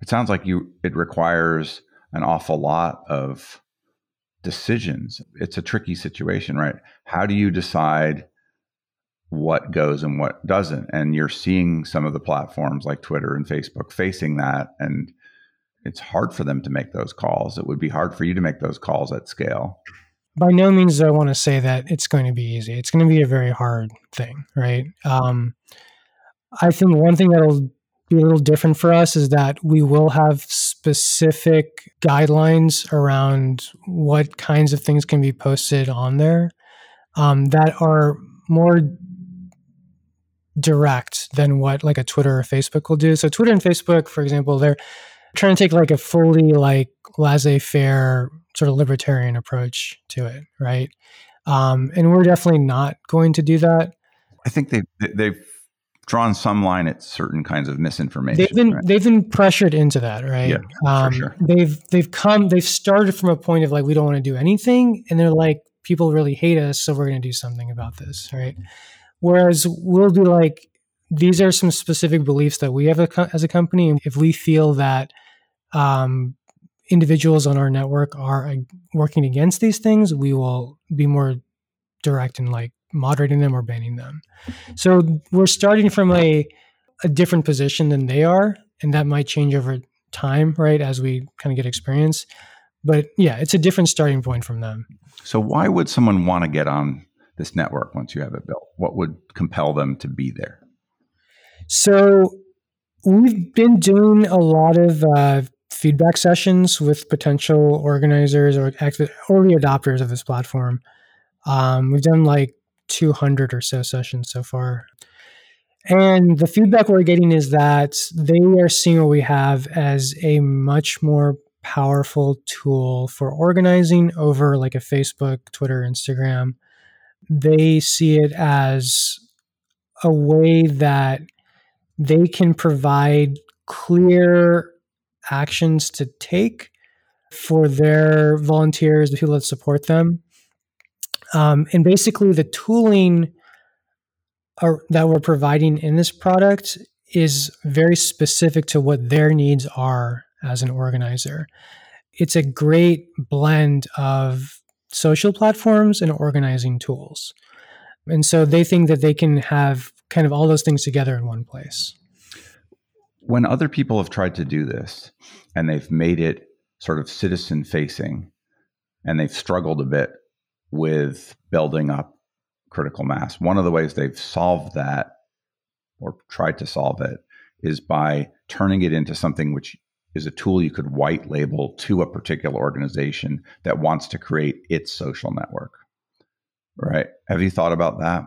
It 0.00 0.08
sounds 0.08 0.28
like 0.28 0.44
you 0.44 0.72
it 0.82 0.96
requires 0.96 1.82
an 2.12 2.22
awful 2.22 2.58
lot 2.58 3.02
of 3.08 3.60
decisions. 4.42 5.20
It's 5.40 5.58
a 5.58 5.62
tricky 5.62 5.94
situation, 5.94 6.56
right? 6.56 6.76
How 7.04 7.26
do 7.26 7.34
you 7.34 7.50
decide 7.50 8.26
what 9.30 9.72
goes 9.72 10.02
and 10.02 10.18
what 10.18 10.44
doesn't? 10.46 10.88
And 10.92 11.14
you're 11.14 11.28
seeing 11.28 11.84
some 11.84 12.06
of 12.06 12.12
the 12.12 12.20
platforms 12.20 12.84
like 12.84 13.02
Twitter 13.02 13.34
and 13.34 13.46
Facebook 13.46 13.92
facing 13.92 14.36
that 14.36 14.68
and 14.78 15.12
it's 15.86 16.00
hard 16.00 16.34
for 16.34 16.44
them 16.44 16.62
to 16.62 16.70
make 16.70 16.92
those 16.92 17.12
calls. 17.12 17.58
It 17.58 17.66
would 17.66 17.78
be 17.78 17.88
hard 17.88 18.14
for 18.14 18.24
you 18.24 18.34
to 18.34 18.40
make 18.40 18.60
those 18.60 18.78
calls 18.78 19.12
at 19.12 19.28
scale 19.28 19.80
by 20.38 20.48
no 20.50 20.70
means 20.70 20.98
do 20.98 21.06
I 21.06 21.10
want 21.10 21.28
to 21.28 21.34
say 21.34 21.60
that 21.60 21.90
it's 21.90 22.06
going 22.06 22.26
to 22.26 22.32
be 22.32 22.56
easy. 22.56 22.78
It's 22.78 22.90
going 22.90 23.04
to 23.04 23.08
be 23.08 23.22
a 23.22 23.26
very 23.26 23.50
hard 23.50 23.90
thing, 24.12 24.44
right? 24.54 24.84
Um, 25.04 25.54
I 26.60 26.70
think 26.70 26.94
one 26.94 27.16
thing 27.16 27.30
that'll 27.30 27.70
be 28.08 28.18
a 28.18 28.20
little 28.20 28.38
different 28.38 28.76
for 28.76 28.92
us 28.92 29.16
is 29.16 29.30
that 29.30 29.58
we 29.64 29.82
will 29.82 30.10
have 30.10 30.42
specific 30.42 31.90
guidelines 32.00 32.92
around 32.92 33.68
what 33.86 34.36
kinds 34.36 34.72
of 34.72 34.80
things 34.80 35.04
can 35.04 35.20
be 35.20 35.32
posted 35.32 35.88
on 35.88 36.18
there 36.18 36.50
um, 37.16 37.46
that 37.46 37.80
are 37.80 38.16
more 38.48 38.80
direct 40.58 41.34
than 41.34 41.58
what 41.58 41.82
like 41.82 41.98
a 41.98 42.04
Twitter 42.04 42.38
or 42.38 42.42
Facebook 42.42 42.88
will 42.88 42.96
do. 42.96 43.16
So 43.16 43.28
Twitter 43.28 43.52
and 43.52 43.60
Facebook, 43.60 44.08
for 44.08 44.22
example, 44.22 44.58
they're 44.58 44.76
trying 45.36 45.54
to 45.54 45.62
take 45.62 45.72
like 45.72 45.90
a 45.90 45.98
fully 45.98 46.52
like 46.52 46.88
laissez-faire 47.18 48.30
sort 48.56 48.68
of 48.68 48.76
libertarian 48.76 49.36
approach 49.36 50.00
to 50.08 50.26
it, 50.26 50.44
right? 50.58 50.88
Um, 51.46 51.90
and 51.94 52.10
we're 52.10 52.24
definitely 52.24 52.60
not 52.60 52.96
going 53.08 53.32
to 53.34 53.42
do 53.42 53.58
that. 53.58 53.94
I 54.44 54.48
think 54.48 54.70
they've 54.70 55.14
they've 55.14 55.46
drawn 56.06 56.34
some 56.34 56.62
line 56.62 56.86
at 56.86 57.02
certain 57.02 57.42
kinds 57.42 57.68
of 57.68 57.78
misinformation. 57.78 58.38
They've 58.38 58.54
been 58.54 58.74
right? 58.74 58.84
they've 58.86 59.02
been 59.02 59.24
pressured 59.24 59.74
into 59.74 60.00
that, 60.00 60.24
right? 60.24 60.50
Yeah, 60.50 60.58
um, 60.86 61.12
for 61.12 61.18
sure. 61.18 61.36
They've 61.40 61.80
they've 61.90 62.10
come 62.10 62.48
they've 62.48 62.64
started 62.64 63.12
from 63.12 63.30
a 63.30 63.36
point 63.36 63.64
of 63.64 63.72
like 63.72 63.84
we 63.84 63.94
don't 63.94 64.06
want 64.06 64.16
to 64.16 64.22
do 64.22 64.36
anything, 64.36 65.04
and 65.10 65.18
they're 65.18 65.30
like 65.30 65.60
people 65.82 66.12
really 66.12 66.34
hate 66.34 66.58
us, 66.58 66.80
so 66.80 66.94
we're 66.94 67.08
going 67.08 67.20
to 67.20 67.28
do 67.28 67.32
something 67.32 67.70
about 67.70 67.96
this, 67.96 68.30
right? 68.32 68.56
Whereas 69.20 69.66
we'll 69.68 70.10
be 70.10 70.22
like 70.22 70.68
these 71.10 71.40
are 71.40 71.52
some 71.52 71.70
specific 71.70 72.24
beliefs 72.24 72.58
that 72.58 72.72
we 72.72 72.86
have 72.86 72.98
as 73.32 73.44
a 73.44 73.48
company, 73.48 73.88
and 73.88 74.00
if 74.04 74.16
we 74.16 74.32
feel 74.32 74.74
that 74.74 75.12
um, 75.76 76.34
individuals 76.90 77.46
on 77.46 77.58
our 77.58 77.70
network 77.70 78.16
are 78.16 78.48
uh, 78.48 78.56
working 78.94 79.24
against 79.24 79.60
these 79.60 79.78
things, 79.78 80.14
we 80.14 80.32
will 80.32 80.78
be 80.94 81.06
more 81.06 81.34
direct 82.02 82.38
in 82.38 82.46
like 82.46 82.72
moderating 82.92 83.40
them 83.40 83.54
or 83.54 83.62
banning 83.62 83.96
them. 83.96 84.22
So 84.76 85.20
we're 85.32 85.46
starting 85.46 85.90
from 85.90 86.12
a 86.12 86.46
a 87.04 87.08
different 87.08 87.44
position 87.44 87.90
than 87.90 88.06
they 88.06 88.24
are, 88.24 88.56
and 88.82 88.94
that 88.94 89.06
might 89.06 89.26
change 89.26 89.54
over 89.54 89.78
time, 90.12 90.54
right? 90.56 90.80
As 90.80 91.02
we 91.02 91.26
kind 91.38 91.52
of 91.52 91.56
get 91.56 91.66
experience. 91.66 92.24
But 92.82 93.08
yeah, 93.18 93.36
it's 93.36 93.52
a 93.52 93.58
different 93.58 93.88
starting 93.90 94.22
point 94.22 94.44
from 94.44 94.60
them. 94.60 94.86
So 95.24 95.38
why 95.40 95.68
would 95.68 95.90
someone 95.90 96.24
want 96.24 96.44
to 96.44 96.48
get 96.48 96.66
on 96.68 97.04
this 97.36 97.54
network 97.54 97.94
once 97.94 98.14
you 98.14 98.22
have 98.22 98.32
it 98.32 98.46
built? 98.46 98.62
What 98.76 98.96
would 98.96 99.16
compel 99.34 99.74
them 99.74 99.96
to 99.96 100.08
be 100.08 100.32
there? 100.34 100.60
So 101.66 102.30
we've 103.04 103.52
been 103.54 103.78
doing 103.78 104.26
a 104.26 104.38
lot 104.38 104.78
of 104.78 105.04
uh, 105.04 105.42
feedback 105.76 106.16
sessions 106.16 106.80
with 106.80 107.08
potential 107.08 107.74
organizers 107.76 108.56
or 108.56 108.72
early 109.30 109.54
adopters 109.54 110.00
of 110.00 110.08
this 110.08 110.22
platform. 110.22 110.80
Um, 111.44 111.92
we've 111.92 112.02
done 112.02 112.24
like 112.24 112.54
200 112.88 113.52
or 113.52 113.60
so 113.60 113.82
sessions 113.82 114.30
so 114.30 114.42
far. 114.42 114.86
And 115.88 116.38
the 116.38 116.46
feedback 116.46 116.88
we're 116.88 117.02
getting 117.02 117.30
is 117.30 117.50
that 117.50 117.94
they 118.14 118.40
are 118.60 118.68
seeing 118.68 118.98
what 118.98 119.08
we 119.08 119.20
have 119.20 119.66
as 119.68 120.14
a 120.22 120.40
much 120.40 121.02
more 121.02 121.36
powerful 121.62 122.36
tool 122.46 123.08
for 123.08 123.30
organizing 123.30 124.12
over 124.16 124.56
like 124.56 124.74
a 124.74 124.78
Facebook, 124.78 125.38
Twitter, 125.52 125.82
Instagram. 125.82 126.54
They 127.28 127.80
see 127.80 128.18
it 128.18 128.32
as 128.32 129.18
a 130.02 130.12
way 130.12 130.62
that 130.66 131.20
they 131.98 132.26
can 132.26 132.54
provide 132.54 133.38
clear 133.66 134.70
actions 135.30 135.90
to 135.90 136.06
take 136.20 136.70
for 137.32 137.68
their 137.68 138.38
volunteers, 138.38 139.10
the 139.10 139.16
people 139.16 139.34
that 139.34 139.42
support 139.42 139.86
them. 139.86 140.22
Um, 141.34 141.66
and 141.72 141.84
basically, 141.84 142.32
the 142.32 142.44
tooling 142.44 143.32
are, 144.62 144.80
that 144.90 145.08
we're 145.08 145.20
providing 145.20 145.78
in 145.78 145.96
this 145.96 146.12
product 146.12 146.78
is 147.14 147.54
very 147.64 147.96
specific 147.96 148.66
to 148.66 148.80
what 148.80 149.08
their 149.08 149.34
needs 149.34 149.66
are 149.76 150.24
as 150.42 150.62
an 150.62 150.70
organizer. 150.70 151.46
It's 152.12 152.36
a 152.36 152.42
great 152.42 153.08
blend 153.18 153.86
of 153.96 154.60
social 154.92 155.32
platforms 155.32 156.00
and 156.00 156.12
organizing 156.12 156.78
tools. 156.78 157.34
And 158.06 158.24
so 158.24 158.44
they 158.44 158.64
think 158.64 158.88
that 158.88 159.02
they 159.02 159.14
can 159.14 159.38
have 159.38 159.92
kind 160.08 160.26
of 160.26 160.32
all 160.32 160.46
those 160.46 160.62
things 160.62 160.84
together 160.84 161.16
in 161.16 161.26
one 161.26 161.44
place 161.44 161.94
when 163.26 163.44
other 163.44 163.68
people 163.68 163.98
have 163.98 164.10
tried 164.10 164.34
to 164.36 164.44
do 164.44 164.64
this 164.64 165.10
and 165.54 165.68
they've 165.68 165.90
made 165.90 166.20
it 166.20 166.48
sort 166.78 166.98
of 166.98 167.08
citizen 167.08 167.64
facing 167.64 168.30
and 169.04 169.18
they've 169.18 169.32
struggled 169.32 169.80
a 169.80 169.84
bit 169.84 170.12
with 170.70 171.36
building 171.50 171.90
up 171.90 172.18
critical 172.70 173.04
mass, 173.04 173.40
one 173.40 173.58
of 173.58 173.64
the 173.64 173.70
ways 173.70 173.94
they've 173.94 174.18
solved 174.18 174.74
that 174.74 175.12
or 176.00 176.16
tried 176.28 176.58
to 176.58 176.66
solve 176.66 177.00
it 177.00 177.18
is 177.62 177.80
by 177.80 178.28
turning 178.48 178.82
it 178.82 178.92
into 178.92 179.14
something 179.14 179.54
which 179.54 179.76
is 180.14 180.26
a 180.26 180.30
tool 180.30 180.62
you 180.62 180.70
could 180.70 180.92
white 180.92 181.28
label 181.30 181.74
to 181.78 182.02
a 182.02 182.10
particular 182.10 182.56
organization 182.56 183.42
that 183.64 183.78
wants 183.78 184.06
to 184.08 184.18
create 184.18 184.62
its 184.68 184.92
social 184.92 185.32
network. 185.32 185.72
Right? 186.76 187.08
Have 187.28 187.42
you 187.42 187.50
thought 187.50 187.72
about 187.72 188.00
that? 188.00 188.24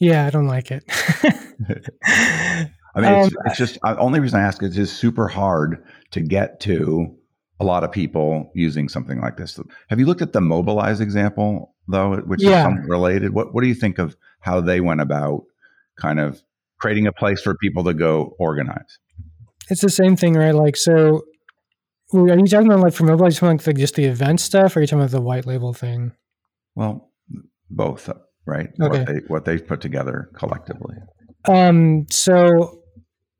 Yeah, 0.00 0.26
I 0.26 0.30
don't 0.30 0.46
like 0.46 0.70
it. 0.70 0.84
I 2.94 3.00
mean, 3.00 3.12
it's, 3.12 3.36
um, 3.36 3.42
it's 3.46 3.58
just 3.58 3.74
the 3.74 3.88
uh, 3.88 3.96
only 3.98 4.20
reason 4.20 4.40
I 4.40 4.42
ask 4.42 4.62
is 4.62 4.76
it's 4.76 4.90
super 4.90 5.28
hard 5.28 5.84
to 6.12 6.20
get 6.20 6.60
to 6.60 7.14
a 7.60 7.64
lot 7.64 7.84
of 7.84 7.92
people 7.92 8.50
using 8.54 8.88
something 8.88 9.20
like 9.20 9.36
this. 9.36 9.58
Have 9.88 9.98
you 9.98 10.06
looked 10.06 10.22
at 10.22 10.32
the 10.32 10.40
Mobilize 10.40 11.00
example 11.00 11.74
though, 11.86 12.16
which 12.18 12.42
yeah. 12.42 12.58
is 12.58 12.64
somewhat 12.64 12.88
related? 12.88 13.34
What 13.34 13.54
What 13.54 13.62
do 13.62 13.68
you 13.68 13.74
think 13.74 13.98
of 13.98 14.16
how 14.40 14.60
they 14.60 14.80
went 14.80 15.00
about 15.00 15.44
kind 15.98 16.20
of 16.20 16.42
creating 16.80 17.06
a 17.06 17.12
place 17.12 17.40
for 17.40 17.56
people 17.56 17.84
to 17.84 17.94
go 17.94 18.36
organize? 18.38 18.98
It's 19.70 19.82
the 19.82 19.90
same 19.90 20.16
thing, 20.16 20.34
right? 20.34 20.54
Like, 20.54 20.76
so 20.76 21.22
are 22.14 22.38
you 22.38 22.46
talking 22.46 22.68
about 22.68 22.80
like 22.80 22.94
for 22.94 23.04
Mobilize, 23.04 23.42
like, 23.42 23.66
like 23.66 23.76
just 23.76 23.96
the 23.96 24.04
event 24.04 24.40
stuff, 24.40 24.74
or 24.74 24.78
are 24.78 24.82
you 24.82 24.86
talking 24.86 25.00
about 25.00 25.10
the 25.10 25.20
white 25.20 25.46
label 25.46 25.74
thing? 25.74 26.12
Well, 26.74 27.10
both, 27.68 28.08
right? 28.46 28.70
Okay. 28.80 28.98
What 28.98 29.06
they 29.06 29.14
what 29.26 29.44
they've 29.44 29.66
put 29.66 29.80
together 29.80 30.30
collectively. 30.34 30.96
Um. 31.48 32.06
So 32.10 32.82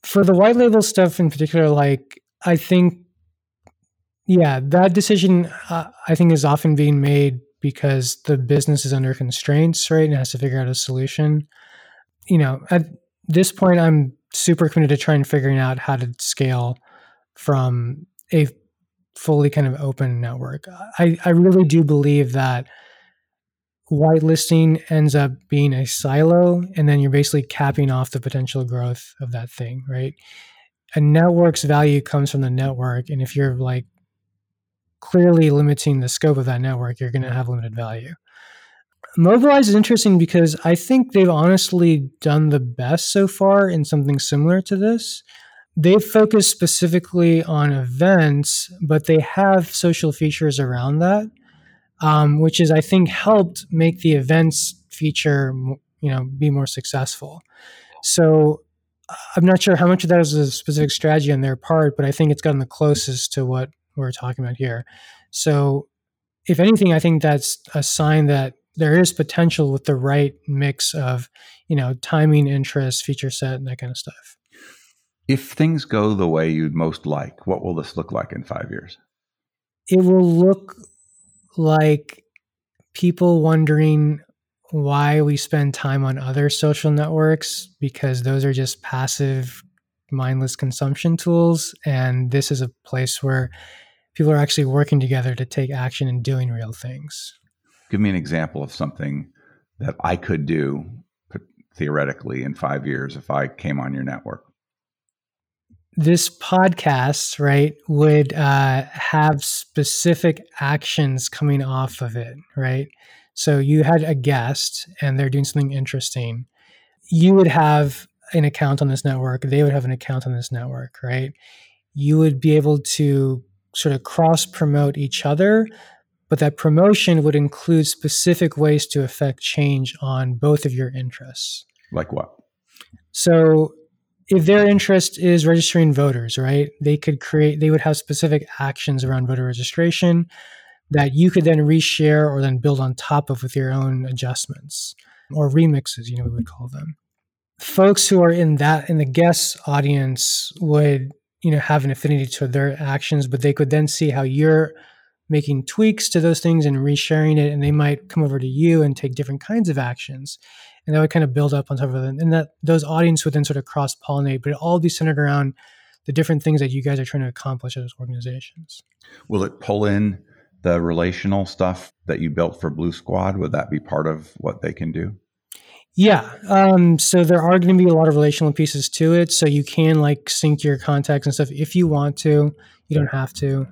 for 0.02 0.24
the 0.24 0.34
white 0.34 0.56
label 0.56 0.82
stuff 0.82 1.20
in 1.20 1.30
particular, 1.30 1.68
like 1.68 2.20
I 2.44 2.56
think 2.56 2.98
yeah, 4.26 4.60
that 4.62 4.92
decision 4.92 5.46
uh, 5.70 5.90
I 6.06 6.14
think 6.14 6.32
is 6.32 6.44
often 6.44 6.74
being 6.74 7.00
made 7.00 7.40
because 7.60 8.20
the 8.26 8.36
business 8.36 8.84
is 8.84 8.92
under 8.92 9.14
constraints, 9.14 9.90
right, 9.90 10.04
and 10.04 10.14
has 10.14 10.30
to 10.32 10.38
figure 10.38 10.60
out 10.60 10.68
a 10.68 10.74
solution. 10.74 11.48
You 12.28 12.38
know, 12.38 12.60
at 12.70 12.82
this 13.26 13.52
point, 13.52 13.80
I'm 13.80 14.12
super 14.32 14.68
committed 14.68 14.96
to 14.96 15.02
trying 15.02 15.24
figuring 15.24 15.58
out 15.58 15.78
how 15.78 15.96
to 15.96 16.12
scale 16.18 16.76
from 17.34 18.06
a 18.32 18.48
fully 19.16 19.50
kind 19.50 19.66
of 19.66 19.80
open 19.80 20.20
network. 20.20 20.66
I, 20.98 21.18
I 21.24 21.30
really 21.30 21.64
do 21.64 21.82
believe 21.82 22.32
that 22.32 22.66
whitelisting 23.90 24.82
ends 24.90 25.14
up 25.14 25.32
being 25.48 25.72
a 25.72 25.86
silo, 25.86 26.62
and 26.76 26.88
then 26.88 27.00
you're 27.00 27.10
basically 27.10 27.42
capping 27.42 27.90
off 27.90 28.10
the 28.10 28.20
potential 28.20 28.64
growth 28.64 29.14
of 29.20 29.32
that 29.32 29.50
thing, 29.50 29.84
right? 29.88 30.14
A 30.94 31.00
network's 31.00 31.64
value 31.64 32.00
comes 32.00 32.30
from 32.30 32.40
the 32.40 32.50
network, 32.50 33.08
and 33.08 33.22
if 33.22 33.34
you're 33.36 33.54
like 33.56 33.86
clearly 35.00 35.50
limiting 35.50 36.00
the 36.00 36.08
scope 36.08 36.36
of 36.36 36.46
that 36.46 36.60
network, 36.60 37.00
you're 37.00 37.10
going 37.10 37.22
to 37.22 37.32
have 37.32 37.48
limited 37.48 37.74
value. 37.74 38.14
Mobilize 39.16 39.68
is 39.68 39.74
interesting 39.74 40.18
because 40.18 40.56
I 40.64 40.74
think 40.74 41.12
they've 41.12 41.28
honestly 41.28 42.10
done 42.20 42.50
the 42.50 42.60
best 42.60 43.10
so 43.10 43.26
far 43.26 43.68
in 43.68 43.84
something 43.84 44.18
similar 44.18 44.60
to 44.62 44.76
this. 44.76 45.22
They've 45.76 46.02
focused 46.02 46.50
specifically 46.50 47.42
on 47.42 47.72
events, 47.72 48.72
but 48.82 49.06
they 49.06 49.20
have 49.20 49.74
social 49.74 50.12
features 50.12 50.60
around 50.60 50.98
that, 50.98 51.26
um, 52.00 52.40
which 52.40 52.60
is 52.60 52.70
I 52.70 52.80
think 52.80 53.08
helped 53.08 53.66
make 53.70 54.00
the 54.00 54.12
events 54.12 54.74
feature 54.90 55.52
you 56.00 56.10
know 56.10 56.24
be 56.24 56.50
more 56.50 56.66
successful. 56.66 57.42
So 58.02 58.62
I'm 59.36 59.44
not 59.44 59.62
sure 59.62 59.76
how 59.76 59.86
much 59.86 60.04
of 60.04 60.10
that 60.10 60.20
is 60.20 60.34
a 60.34 60.50
specific 60.50 60.90
strategy 60.90 61.32
on 61.32 61.40
their 61.40 61.56
part, 61.56 61.96
but 61.96 62.04
I 62.04 62.12
think 62.12 62.30
it's 62.30 62.42
gotten 62.42 62.58
the 62.58 62.66
closest 62.66 63.32
to 63.32 63.46
what 63.46 63.70
we're 63.96 64.12
talking 64.12 64.44
about 64.44 64.56
here. 64.56 64.84
So, 65.30 65.88
if 66.46 66.60
anything, 66.60 66.92
I 66.92 66.98
think 66.98 67.22
that's 67.22 67.58
a 67.74 67.82
sign 67.82 68.26
that 68.26 68.54
there 68.76 68.98
is 68.98 69.12
potential 69.12 69.72
with 69.72 69.84
the 69.84 69.96
right 69.96 70.34
mix 70.46 70.94
of, 70.94 71.28
you 71.68 71.76
know, 71.76 71.94
timing, 71.94 72.46
interest, 72.46 73.04
feature 73.04 73.30
set, 73.30 73.54
and 73.54 73.66
that 73.66 73.78
kind 73.78 73.90
of 73.90 73.98
stuff. 73.98 74.36
If 75.26 75.52
things 75.52 75.84
go 75.84 76.14
the 76.14 76.28
way 76.28 76.48
you'd 76.48 76.74
most 76.74 77.04
like, 77.04 77.46
what 77.46 77.62
will 77.62 77.74
this 77.74 77.98
look 77.98 78.12
like 78.12 78.32
in 78.32 78.44
five 78.44 78.68
years? 78.70 78.96
It 79.88 80.02
will 80.02 80.26
look 80.26 80.74
like 81.56 82.24
people 82.94 83.42
wondering 83.42 84.20
why 84.70 85.22
we 85.22 85.36
spend 85.36 85.72
time 85.72 86.04
on 86.04 86.18
other 86.18 86.50
social 86.50 86.90
networks 86.90 87.68
because 87.80 88.22
those 88.22 88.44
are 88.44 88.52
just 88.52 88.82
passive 88.82 89.62
mindless 90.10 90.56
consumption 90.56 91.16
tools 91.16 91.74
and 91.84 92.30
this 92.30 92.50
is 92.50 92.60
a 92.60 92.70
place 92.84 93.22
where 93.22 93.50
people 94.14 94.32
are 94.32 94.36
actually 94.36 94.64
working 94.64 95.00
together 95.00 95.34
to 95.34 95.44
take 95.44 95.70
action 95.70 96.08
and 96.08 96.22
doing 96.22 96.50
real 96.50 96.72
things. 96.72 97.38
Give 97.90 98.00
me 98.00 98.10
an 98.10 98.16
example 98.16 98.62
of 98.62 98.72
something 98.72 99.30
that 99.78 99.94
I 100.00 100.16
could 100.16 100.44
do 100.44 100.84
theoretically 101.78 102.42
in 102.42 102.54
five 102.54 102.86
years 102.86 103.16
if 103.16 103.30
I 103.30 103.46
came 103.46 103.78
on 103.78 103.94
your 103.94 104.02
network. 104.02 104.44
This 106.00 106.30
podcast, 106.30 107.40
right, 107.40 107.74
would 107.88 108.32
uh, 108.32 108.84
have 108.92 109.44
specific 109.44 110.40
actions 110.60 111.28
coming 111.28 111.60
off 111.60 112.00
of 112.00 112.14
it, 112.14 112.36
right? 112.56 112.86
So 113.34 113.58
you 113.58 113.82
had 113.82 114.04
a 114.04 114.14
guest 114.14 114.88
and 115.00 115.18
they're 115.18 115.28
doing 115.28 115.42
something 115.42 115.72
interesting. 115.72 116.46
You 117.10 117.34
would 117.34 117.48
have 117.48 118.06
an 118.32 118.44
account 118.44 118.80
on 118.80 118.86
this 118.86 119.04
network, 119.04 119.42
they 119.42 119.64
would 119.64 119.72
have 119.72 119.84
an 119.84 119.90
account 119.90 120.24
on 120.24 120.36
this 120.36 120.52
network, 120.52 121.00
right? 121.02 121.32
You 121.94 122.16
would 122.18 122.40
be 122.40 122.54
able 122.54 122.78
to 122.78 123.42
sort 123.74 123.92
of 123.92 124.04
cross 124.04 124.46
promote 124.46 124.96
each 124.96 125.26
other, 125.26 125.66
but 126.28 126.38
that 126.38 126.56
promotion 126.56 127.24
would 127.24 127.34
include 127.34 127.88
specific 127.88 128.56
ways 128.56 128.86
to 128.86 129.02
affect 129.02 129.40
change 129.40 129.96
on 130.00 130.34
both 130.34 130.64
of 130.64 130.72
your 130.72 130.94
interests. 130.94 131.66
Like 131.90 132.12
what? 132.12 132.30
So, 133.10 133.72
if 134.28 134.46
their 134.46 134.66
interest 134.66 135.18
is 135.18 135.46
registering 135.46 135.92
voters, 135.92 136.36
right, 136.38 136.70
they 136.80 136.96
could 136.96 137.20
create, 137.20 137.60
they 137.60 137.70
would 137.70 137.80
have 137.80 137.96
specific 137.96 138.46
actions 138.58 139.04
around 139.04 139.26
voter 139.26 139.46
registration 139.46 140.26
that 140.90 141.14
you 141.14 141.30
could 141.30 141.44
then 141.44 141.58
reshare 141.58 142.30
or 142.30 142.40
then 142.40 142.58
build 142.58 142.80
on 142.80 142.94
top 142.94 143.30
of 143.30 143.42
with 143.42 143.56
your 143.56 143.72
own 143.72 144.06
adjustments 144.06 144.94
or 145.34 145.50
remixes, 145.50 146.06
you 146.06 146.16
know, 146.16 146.24
we 146.24 146.30
would 146.30 146.46
call 146.46 146.68
them. 146.68 146.96
Folks 147.58 148.08
who 148.08 148.22
are 148.22 148.30
in 148.30 148.56
that, 148.56 148.88
in 148.88 148.98
the 148.98 149.04
guest 149.04 149.58
audience 149.66 150.52
would 150.60 151.10
you 151.42 151.50
know 151.50 151.58
have 151.58 151.84
an 151.84 151.90
affinity 151.90 152.26
to 152.26 152.46
their 152.46 152.80
actions 152.80 153.26
but 153.26 153.42
they 153.42 153.52
could 153.52 153.70
then 153.70 153.86
see 153.86 154.10
how 154.10 154.22
you're 154.22 154.72
making 155.28 155.64
tweaks 155.64 156.08
to 156.08 156.20
those 156.20 156.40
things 156.40 156.64
and 156.64 156.78
resharing 156.78 157.38
it 157.38 157.52
and 157.52 157.62
they 157.62 157.70
might 157.70 158.08
come 158.08 158.22
over 158.22 158.38
to 158.38 158.46
you 158.46 158.82
and 158.82 158.96
take 158.96 159.14
different 159.14 159.40
kinds 159.40 159.68
of 159.68 159.78
actions 159.78 160.38
and 160.88 160.96
that 160.96 161.00
would 161.00 161.10
kind 161.10 161.22
of 161.22 161.34
build 161.34 161.54
up 161.54 161.70
on 161.70 161.76
top 161.76 161.90
of 161.90 161.94
it 161.94 162.08
and 162.18 162.32
that 162.32 162.54
those 162.62 162.82
audience 162.82 163.24
would 163.24 163.34
then 163.34 163.44
sort 163.44 163.56
of 163.56 163.64
cross 163.64 163.94
pollinate 163.94 164.42
but 164.42 164.50
it 164.50 164.58
all 164.60 164.80
be 164.80 164.88
centered 164.88 165.18
around 165.18 165.54
the 166.06 166.12
different 166.12 166.42
things 166.42 166.60
that 166.60 166.70
you 166.70 166.82
guys 166.82 166.98
are 166.98 167.04
trying 167.04 167.22
to 167.22 167.28
accomplish 167.28 167.76
as 167.76 167.92
organizations 168.00 168.82
will 169.28 169.44
it 169.44 169.60
pull 169.60 169.84
in 169.84 170.18
the 170.62 170.80
relational 170.80 171.46
stuff 171.46 171.92
that 172.06 172.20
you 172.20 172.30
built 172.30 172.60
for 172.60 172.70
blue 172.70 172.90
squad 172.90 173.36
would 173.36 173.52
that 173.52 173.70
be 173.70 173.78
part 173.78 174.08
of 174.08 174.32
what 174.38 174.62
they 174.62 174.72
can 174.72 174.90
do 174.90 175.14
yeah. 175.98 176.30
Um, 176.48 176.96
so 177.00 177.24
there 177.24 177.42
are 177.42 177.58
going 177.58 177.76
to 177.76 177.84
be 177.84 177.90
a 177.90 177.92
lot 177.92 178.06
of 178.06 178.14
relational 178.14 178.52
pieces 178.52 178.88
to 178.90 179.14
it. 179.14 179.32
So 179.32 179.46
you 179.46 179.64
can 179.64 180.00
like 180.00 180.30
sync 180.30 180.62
your 180.62 180.78
contacts 180.78 181.26
and 181.26 181.34
stuff 181.34 181.50
if 181.50 181.74
you 181.74 181.88
want 181.88 182.16
to. 182.18 182.54
You 182.86 182.98
don't 182.98 183.08
have 183.08 183.32
to. 183.34 183.66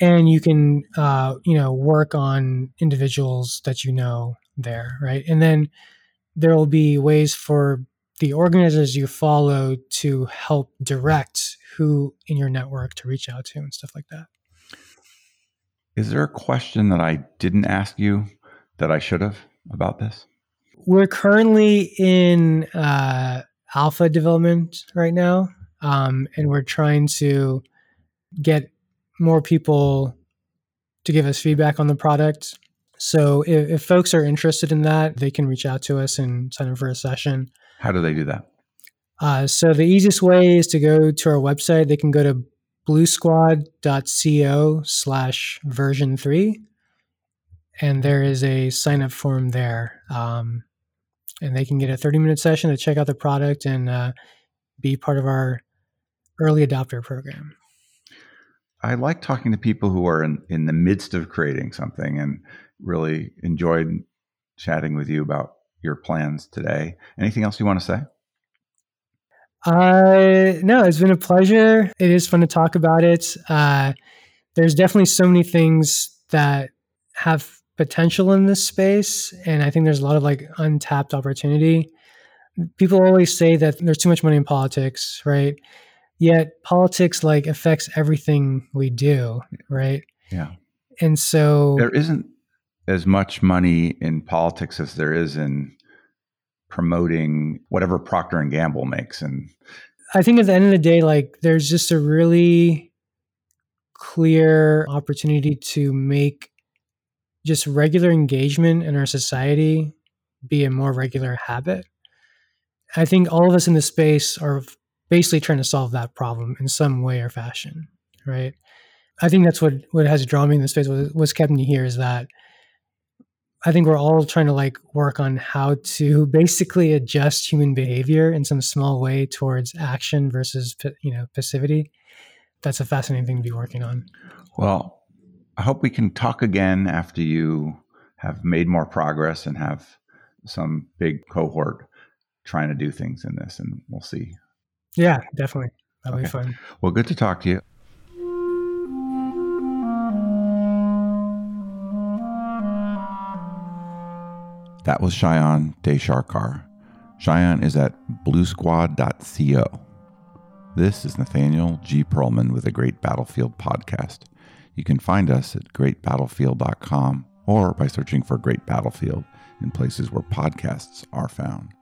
And 0.00 0.30
you 0.30 0.40
can, 0.40 0.84
uh, 0.96 1.34
you 1.44 1.56
know, 1.58 1.72
work 1.72 2.14
on 2.14 2.70
individuals 2.78 3.62
that 3.64 3.82
you 3.82 3.90
know 3.90 4.36
there, 4.56 4.96
right? 5.02 5.24
And 5.26 5.42
then 5.42 5.68
there 6.36 6.54
will 6.54 6.66
be 6.66 6.98
ways 6.98 7.34
for 7.34 7.84
the 8.20 8.32
organizers 8.32 8.94
you 8.94 9.06
follow 9.06 9.76
to 9.90 10.26
help 10.26 10.72
direct 10.82 11.56
who 11.76 12.14
in 12.26 12.36
your 12.36 12.48
network 12.48 12.94
to 12.94 13.08
reach 13.08 13.28
out 13.28 13.44
to 13.46 13.58
and 13.58 13.74
stuff 13.74 13.90
like 13.94 14.06
that. 14.10 14.26
Is 15.96 16.10
there 16.10 16.22
a 16.22 16.28
question 16.28 16.90
that 16.90 17.00
I 17.00 17.24
didn't 17.38 17.64
ask 17.66 17.98
you 17.98 18.26
that 18.78 18.92
I 18.92 18.98
should 18.98 19.22
have 19.22 19.38
about 19.70 19.98
this? 19.98 20.26
we're 20.86 21.08
currently 21.08 21.92
in 21.98 22.64
uh, 22.72 23.42
alpha 23.74 24.08
development 24.08 24.84
right 24.94 25.12
now, 25.12 25.48
um, 25.82 26.28
and 26.36 26.48
we're 26.48 26.62
trying 26.62 27.08
to 27.08 27.62
get 28.40 28.70
more 29.18 29.42
people 29.42 30.16
to 31.04 31.12
give 31.12 31.26
us 31.26 31.40
feedback 31.40 31.80
on 31.80 31.88
the 31.88 31.96
product. 31.96 32.58
So 32.98 33.42
if, 33.42 33.68
if, 33.68 33.82
folks 33.82 34.14
are 34.14 34.24
interested 34.24 34.72
in 34.72 34.82
that, 34.82 35.18
they 35.18 35.30
can 35.30 35.46
reach 35.46 35.66
out 35.66 35.82
to 35.82 35.98
us 35.98 36.18
and 36.18 36.52
sign 36.52 36.70
up 36.70 36.78
for 36.78 36.88
a 36.88 36.94
session. 36.94 37.50
How 37.78 37.92
do 37.92 38.00
they 38.00 38.14
do 38.14 38.24
that? 38.24 38.50
Uh, 39.20 39.46
so 39.46 39.72
the 39.72 39.84
easiest 39.84 40.22
way 40.22 40.58
is 40.58 40.66
to 40.68 40.78
go 40.78 41.10
to 41.10 41.28
our 41.28 41.36
website. 41.36 41.88
They 41.88 41.96
can 41.96 42.10
go 42.10 42.22
to 42.22 42.44
bluesquad.co 42.88 44.82
slash 44.84 45.60
version 45.64 46.16
three. 46.16 46.62
And 47.80 48.02
there 48.02 48.22
is 48.22 48.42
a 48.42 48.70
sign 48.70 49.02
up 49.02 49.12
form 49.12 49.50
there. 49.50 50.02
Um, 50.10 50.64
and 51.42 51.54
they 51.54 51.64
can 51.64 51.78
get 51.78 51.90
a 51.90 51.96
30 51.96 52.18
minute 52.18 52.38
session 52.38 52.70
to 52.70 52.76
check 52.76 52.96
out 52.96 53.06
the 53.06 53.14
product 53.14 53.66
and 53.66 53.88
uh, 53.88 54.12
be 54.80 54.96
part 54.96 55.18
of 55.18 55.26
our 55.26 55.60
early 56.40 56.66
adopter 56.66 57.02
program. 57.02 57.54
I 58.82 58.94
like 58.94 59.20
talking 59.20 59.52
to 59.52 59.58
people 59.58 59.90
who 59.90 60.06
are 60.06 60.22
in, 60.22 60.38
in 60.48 60.66
the 60.66 60.72
midst 60.72 61.14
of 61.14 61.28
creating 61.28 61.72
something 61.72 62.18
and 62.18 62.40
really 62.82 63.30
enjoyed 63.42 64.04
chatting 64.56 64.94
with 64.94 65.08
you 65.08 65.22
about 65.22 65.54
your 65.82 65.96
plans 65.96 66.46
today. 66.46 66.96
Anything 67.18 67.42
else 67.44 67.60
you 67.60 67.66
want 67.66 67.80
to 67.80 67.84
say? 67.84 68.00
Uh, 69.64 70.60
no, 70.62 70.84
it's 70.84 71.00
been 71.00 71.10
a 71.10 71.16
pleasure. 71.16 71.90
It 71.98 72.10
is 72.10 72.28
fun 72.28 72.40
to 72.40 72.46
talk 72.46 72.74
about 72.74 73.02
it. 73.02 73.36
Uh, 73.48 73.94
there's 74.54 74.74
definitely 74.74 75.06
so 75.06 75.26
many 75.26 75.42
things 75.42 76.10
that 76.30 76.70
have 77.14 77.50
potential 77.76 78.32
in 78.32 78.46
this 78.46 78.64
space, 78.64 79.34
and 79.44 79.62
I 79.62 79.70
think 79.70 79.84
there's 79.84 80.00
a 80.00 80.04
lot 80.04 80.16
of 80.16 80.22
like 80.22 80.48
untapped 80.58 81.14
opportunity. 81.14 81.90
People 82.76 83.02
always 83.02 83.36
say 83.36 83.56
that 83.56 83.78
there's 83.78 83.98
too 83.98 84.08
much 84.08 84.22
money 84.22 84.36
in 84.36 84.44
politics, 84.44 85.22
right? 85.26 85.56
Yet 86.18 86.62
politics 86.62 87.22
like 87.22 87.46
affects 87.46 87.90
everything 87.96 88.68
we 88.72 88.88
do, 88.88 89.42
right? 89.68 90.02
Yeah. 90.30 90.52
And 91.00 91.18
so 91.18 91.76
There 91.78 91.90
isn't 91.90 92.26
as 92.88 93.06
much 93.06 93.42
money 93.42 93.96
in 94.00 94.22
politics 94.22 94.78
as 94.80 94.94
there 94.94 95.12
is 95.12 95.36
in 95.36 95.76
promoting 96.68 97.60
whatever 97.68 97.98
Procter 97.98 98.40
and 98.40 98.50
Gamble 98.50 98.84
makes 98.84 99.22
and 99.22 99.48
I 100.14 100.22
think 100.22 100.38
at 100.38 100.46
the 100.46 100.52
end 100.52 100.64
of 100.64 100.70
the 100.70 100.78
day, 100.78 101.02
like 101.02 101.38
there's 101.42 101.68
just 101.68 101.90
a 101.90 101.98
really 101.98 102.92
clear 103.94 104.86
opportunity 104.88 105.56
to 105.56 105.92
make 105.92 106.50
just 107.44 107.66
regular 107.66 108.10
engagement 108.10 108.82
in 108.82 108.96
our 108.96 109.06
society 109.06 109.92
be 110.46 110.64
a 110.64 110.70
more 110.70 110.92
regular 110.92 111.38
habit. 111.46 111.86
I 112.94 113.04
think 113.04 113.32
all 113.32 113.48
of 113.48 113.54
us 113.54 113.66
in 113.66 113.74
this 113.74 113.86
space 113.86 114.38
are 114.38 114.62
basically 115.08 115.40
trying 115.40 115.58
to 115.58 115.64
solve 115.64 115.92
that 115.92 116.14
problem 116.14 116.56
in 116.60 116.68
some 116.68 117.02
way 117.02 117.20
or 117.20 117.28
fashion, 117.28 117.88
right? 118.26 118.54
I 119.22 119.28
think 119.28 119.44
that's 119.44 119.62
what 119.62 119.74
what 119.92 120.06
has 120.06 120.26
drawn 120.26 120.48
me 120.48 120.56
in 120.56 120.62
this 120.62 120.72
space. 120.72 120.88
What, 120.88 121.14
what's 121.14 121.32
kept 121.32 121.50
me 121.50 121.64
here 121.64 121.84
is 121.84 121.96
that 121.96 122.26
I 123.64 123.72
think 123.72 123.86
we're 123.86 123.98
all 123.98 124.24
trying 124.24 124.46
to 124.46 124.52
like 124.52 124.78
work 124.94 125.18
on 125.18 125.36
how 125.38 125.76
to 125.82 126.26
basically 126.26 126.92
adjust 126.92 127.50
human 127.50 127.74
behavior 127.74 128.30
in 128.32 128.44
some 128.44 128.60
small 128.60 129.00
way 129.00 129.26
towards 129.26 129.74
action 129.78 130.30
versus 130.30 130.76
you 131.02 131.12
know 131.12 131.26
passivity. 131.34 131.90
That's 132.62 132.80
a 132.80 132.84
fascinating 132.84 133.26
thing 133.26 133.36
to 133.38 133.42
be 133.42 133.52
working 133.52 133.82
on. 133.82 134.06
Well, 134.56 135.02
I 135.56 135.62
hope 135.62 135.82
we 135.82 135.90
can 135.90 136.10
talk 136.12 136.42
again 136.42 136.86
after 136.86 137.22
you 137.22 137.76
have 138.16 138.44
made 138.44 138.68
more 138.68 138.86
progress 138.86 139.46
and 139.46 139.56
have 139.58 139.96
some 140.44 140.88
big 140.98 141.26
cohort 141.30 141.88
trying 142.44 142.68
to 142.68 142.74
do 142.74 142.90
things 142.90 143.24
in 143.24 143.36
this, 143.36 143.58
and 143.58 143.80
we'll 143.88 144.00
see. 144.00 144.32
Yeah, 144.96 145.20
definitely. 145.34 145.70
That'll 146.04 146.18
Okay. 146.18 146.26
be 146.26 146.30
fun. 146.30 146.58
Well, 146.80 146.92
good 146.92 147.06
to 147.08 147.14
talk 147.14 147.40
to 147.42 147.48
you. 147.48 147.60
That 154.86 155.00
was 155.00 155.12
Shion 155.12 155.74
Deysarkar. 155.82 156.62
Cheyenne 157.18 157.64
is 157.64 157.74
at 157.74 157.92
bluesquad.co. 158.24 159.80
This 160.76 161.04
is 161.04 161.18
Nathaniel 161.18 161.80
G. 161.82 162.04
Pearlman 162.04 162.52
with 162.52 162.62
the 162.62 162.70
Great 162.70 163.00
Battlefield 163.00 163.58
Podcast. 163.58 164.20
You 164.76 164.84
can 164.84 165.00
find 165.00 165.28
us 165.28 165.56
at 165.56 165.72
greatbattlefield.com 165.72 167.26
or 167.46 167.74
by 167.74 167.88
searching 167.88 168.22
for 168.22 168.38
Great 168.38 168.64
Battlefield 168.64 169.24
in 169.60 169.72
places 169.72 170.12
where 170.12 170.22
podcasts 170.22 171.04
are 171.12 171.28
found. 171.28 171.75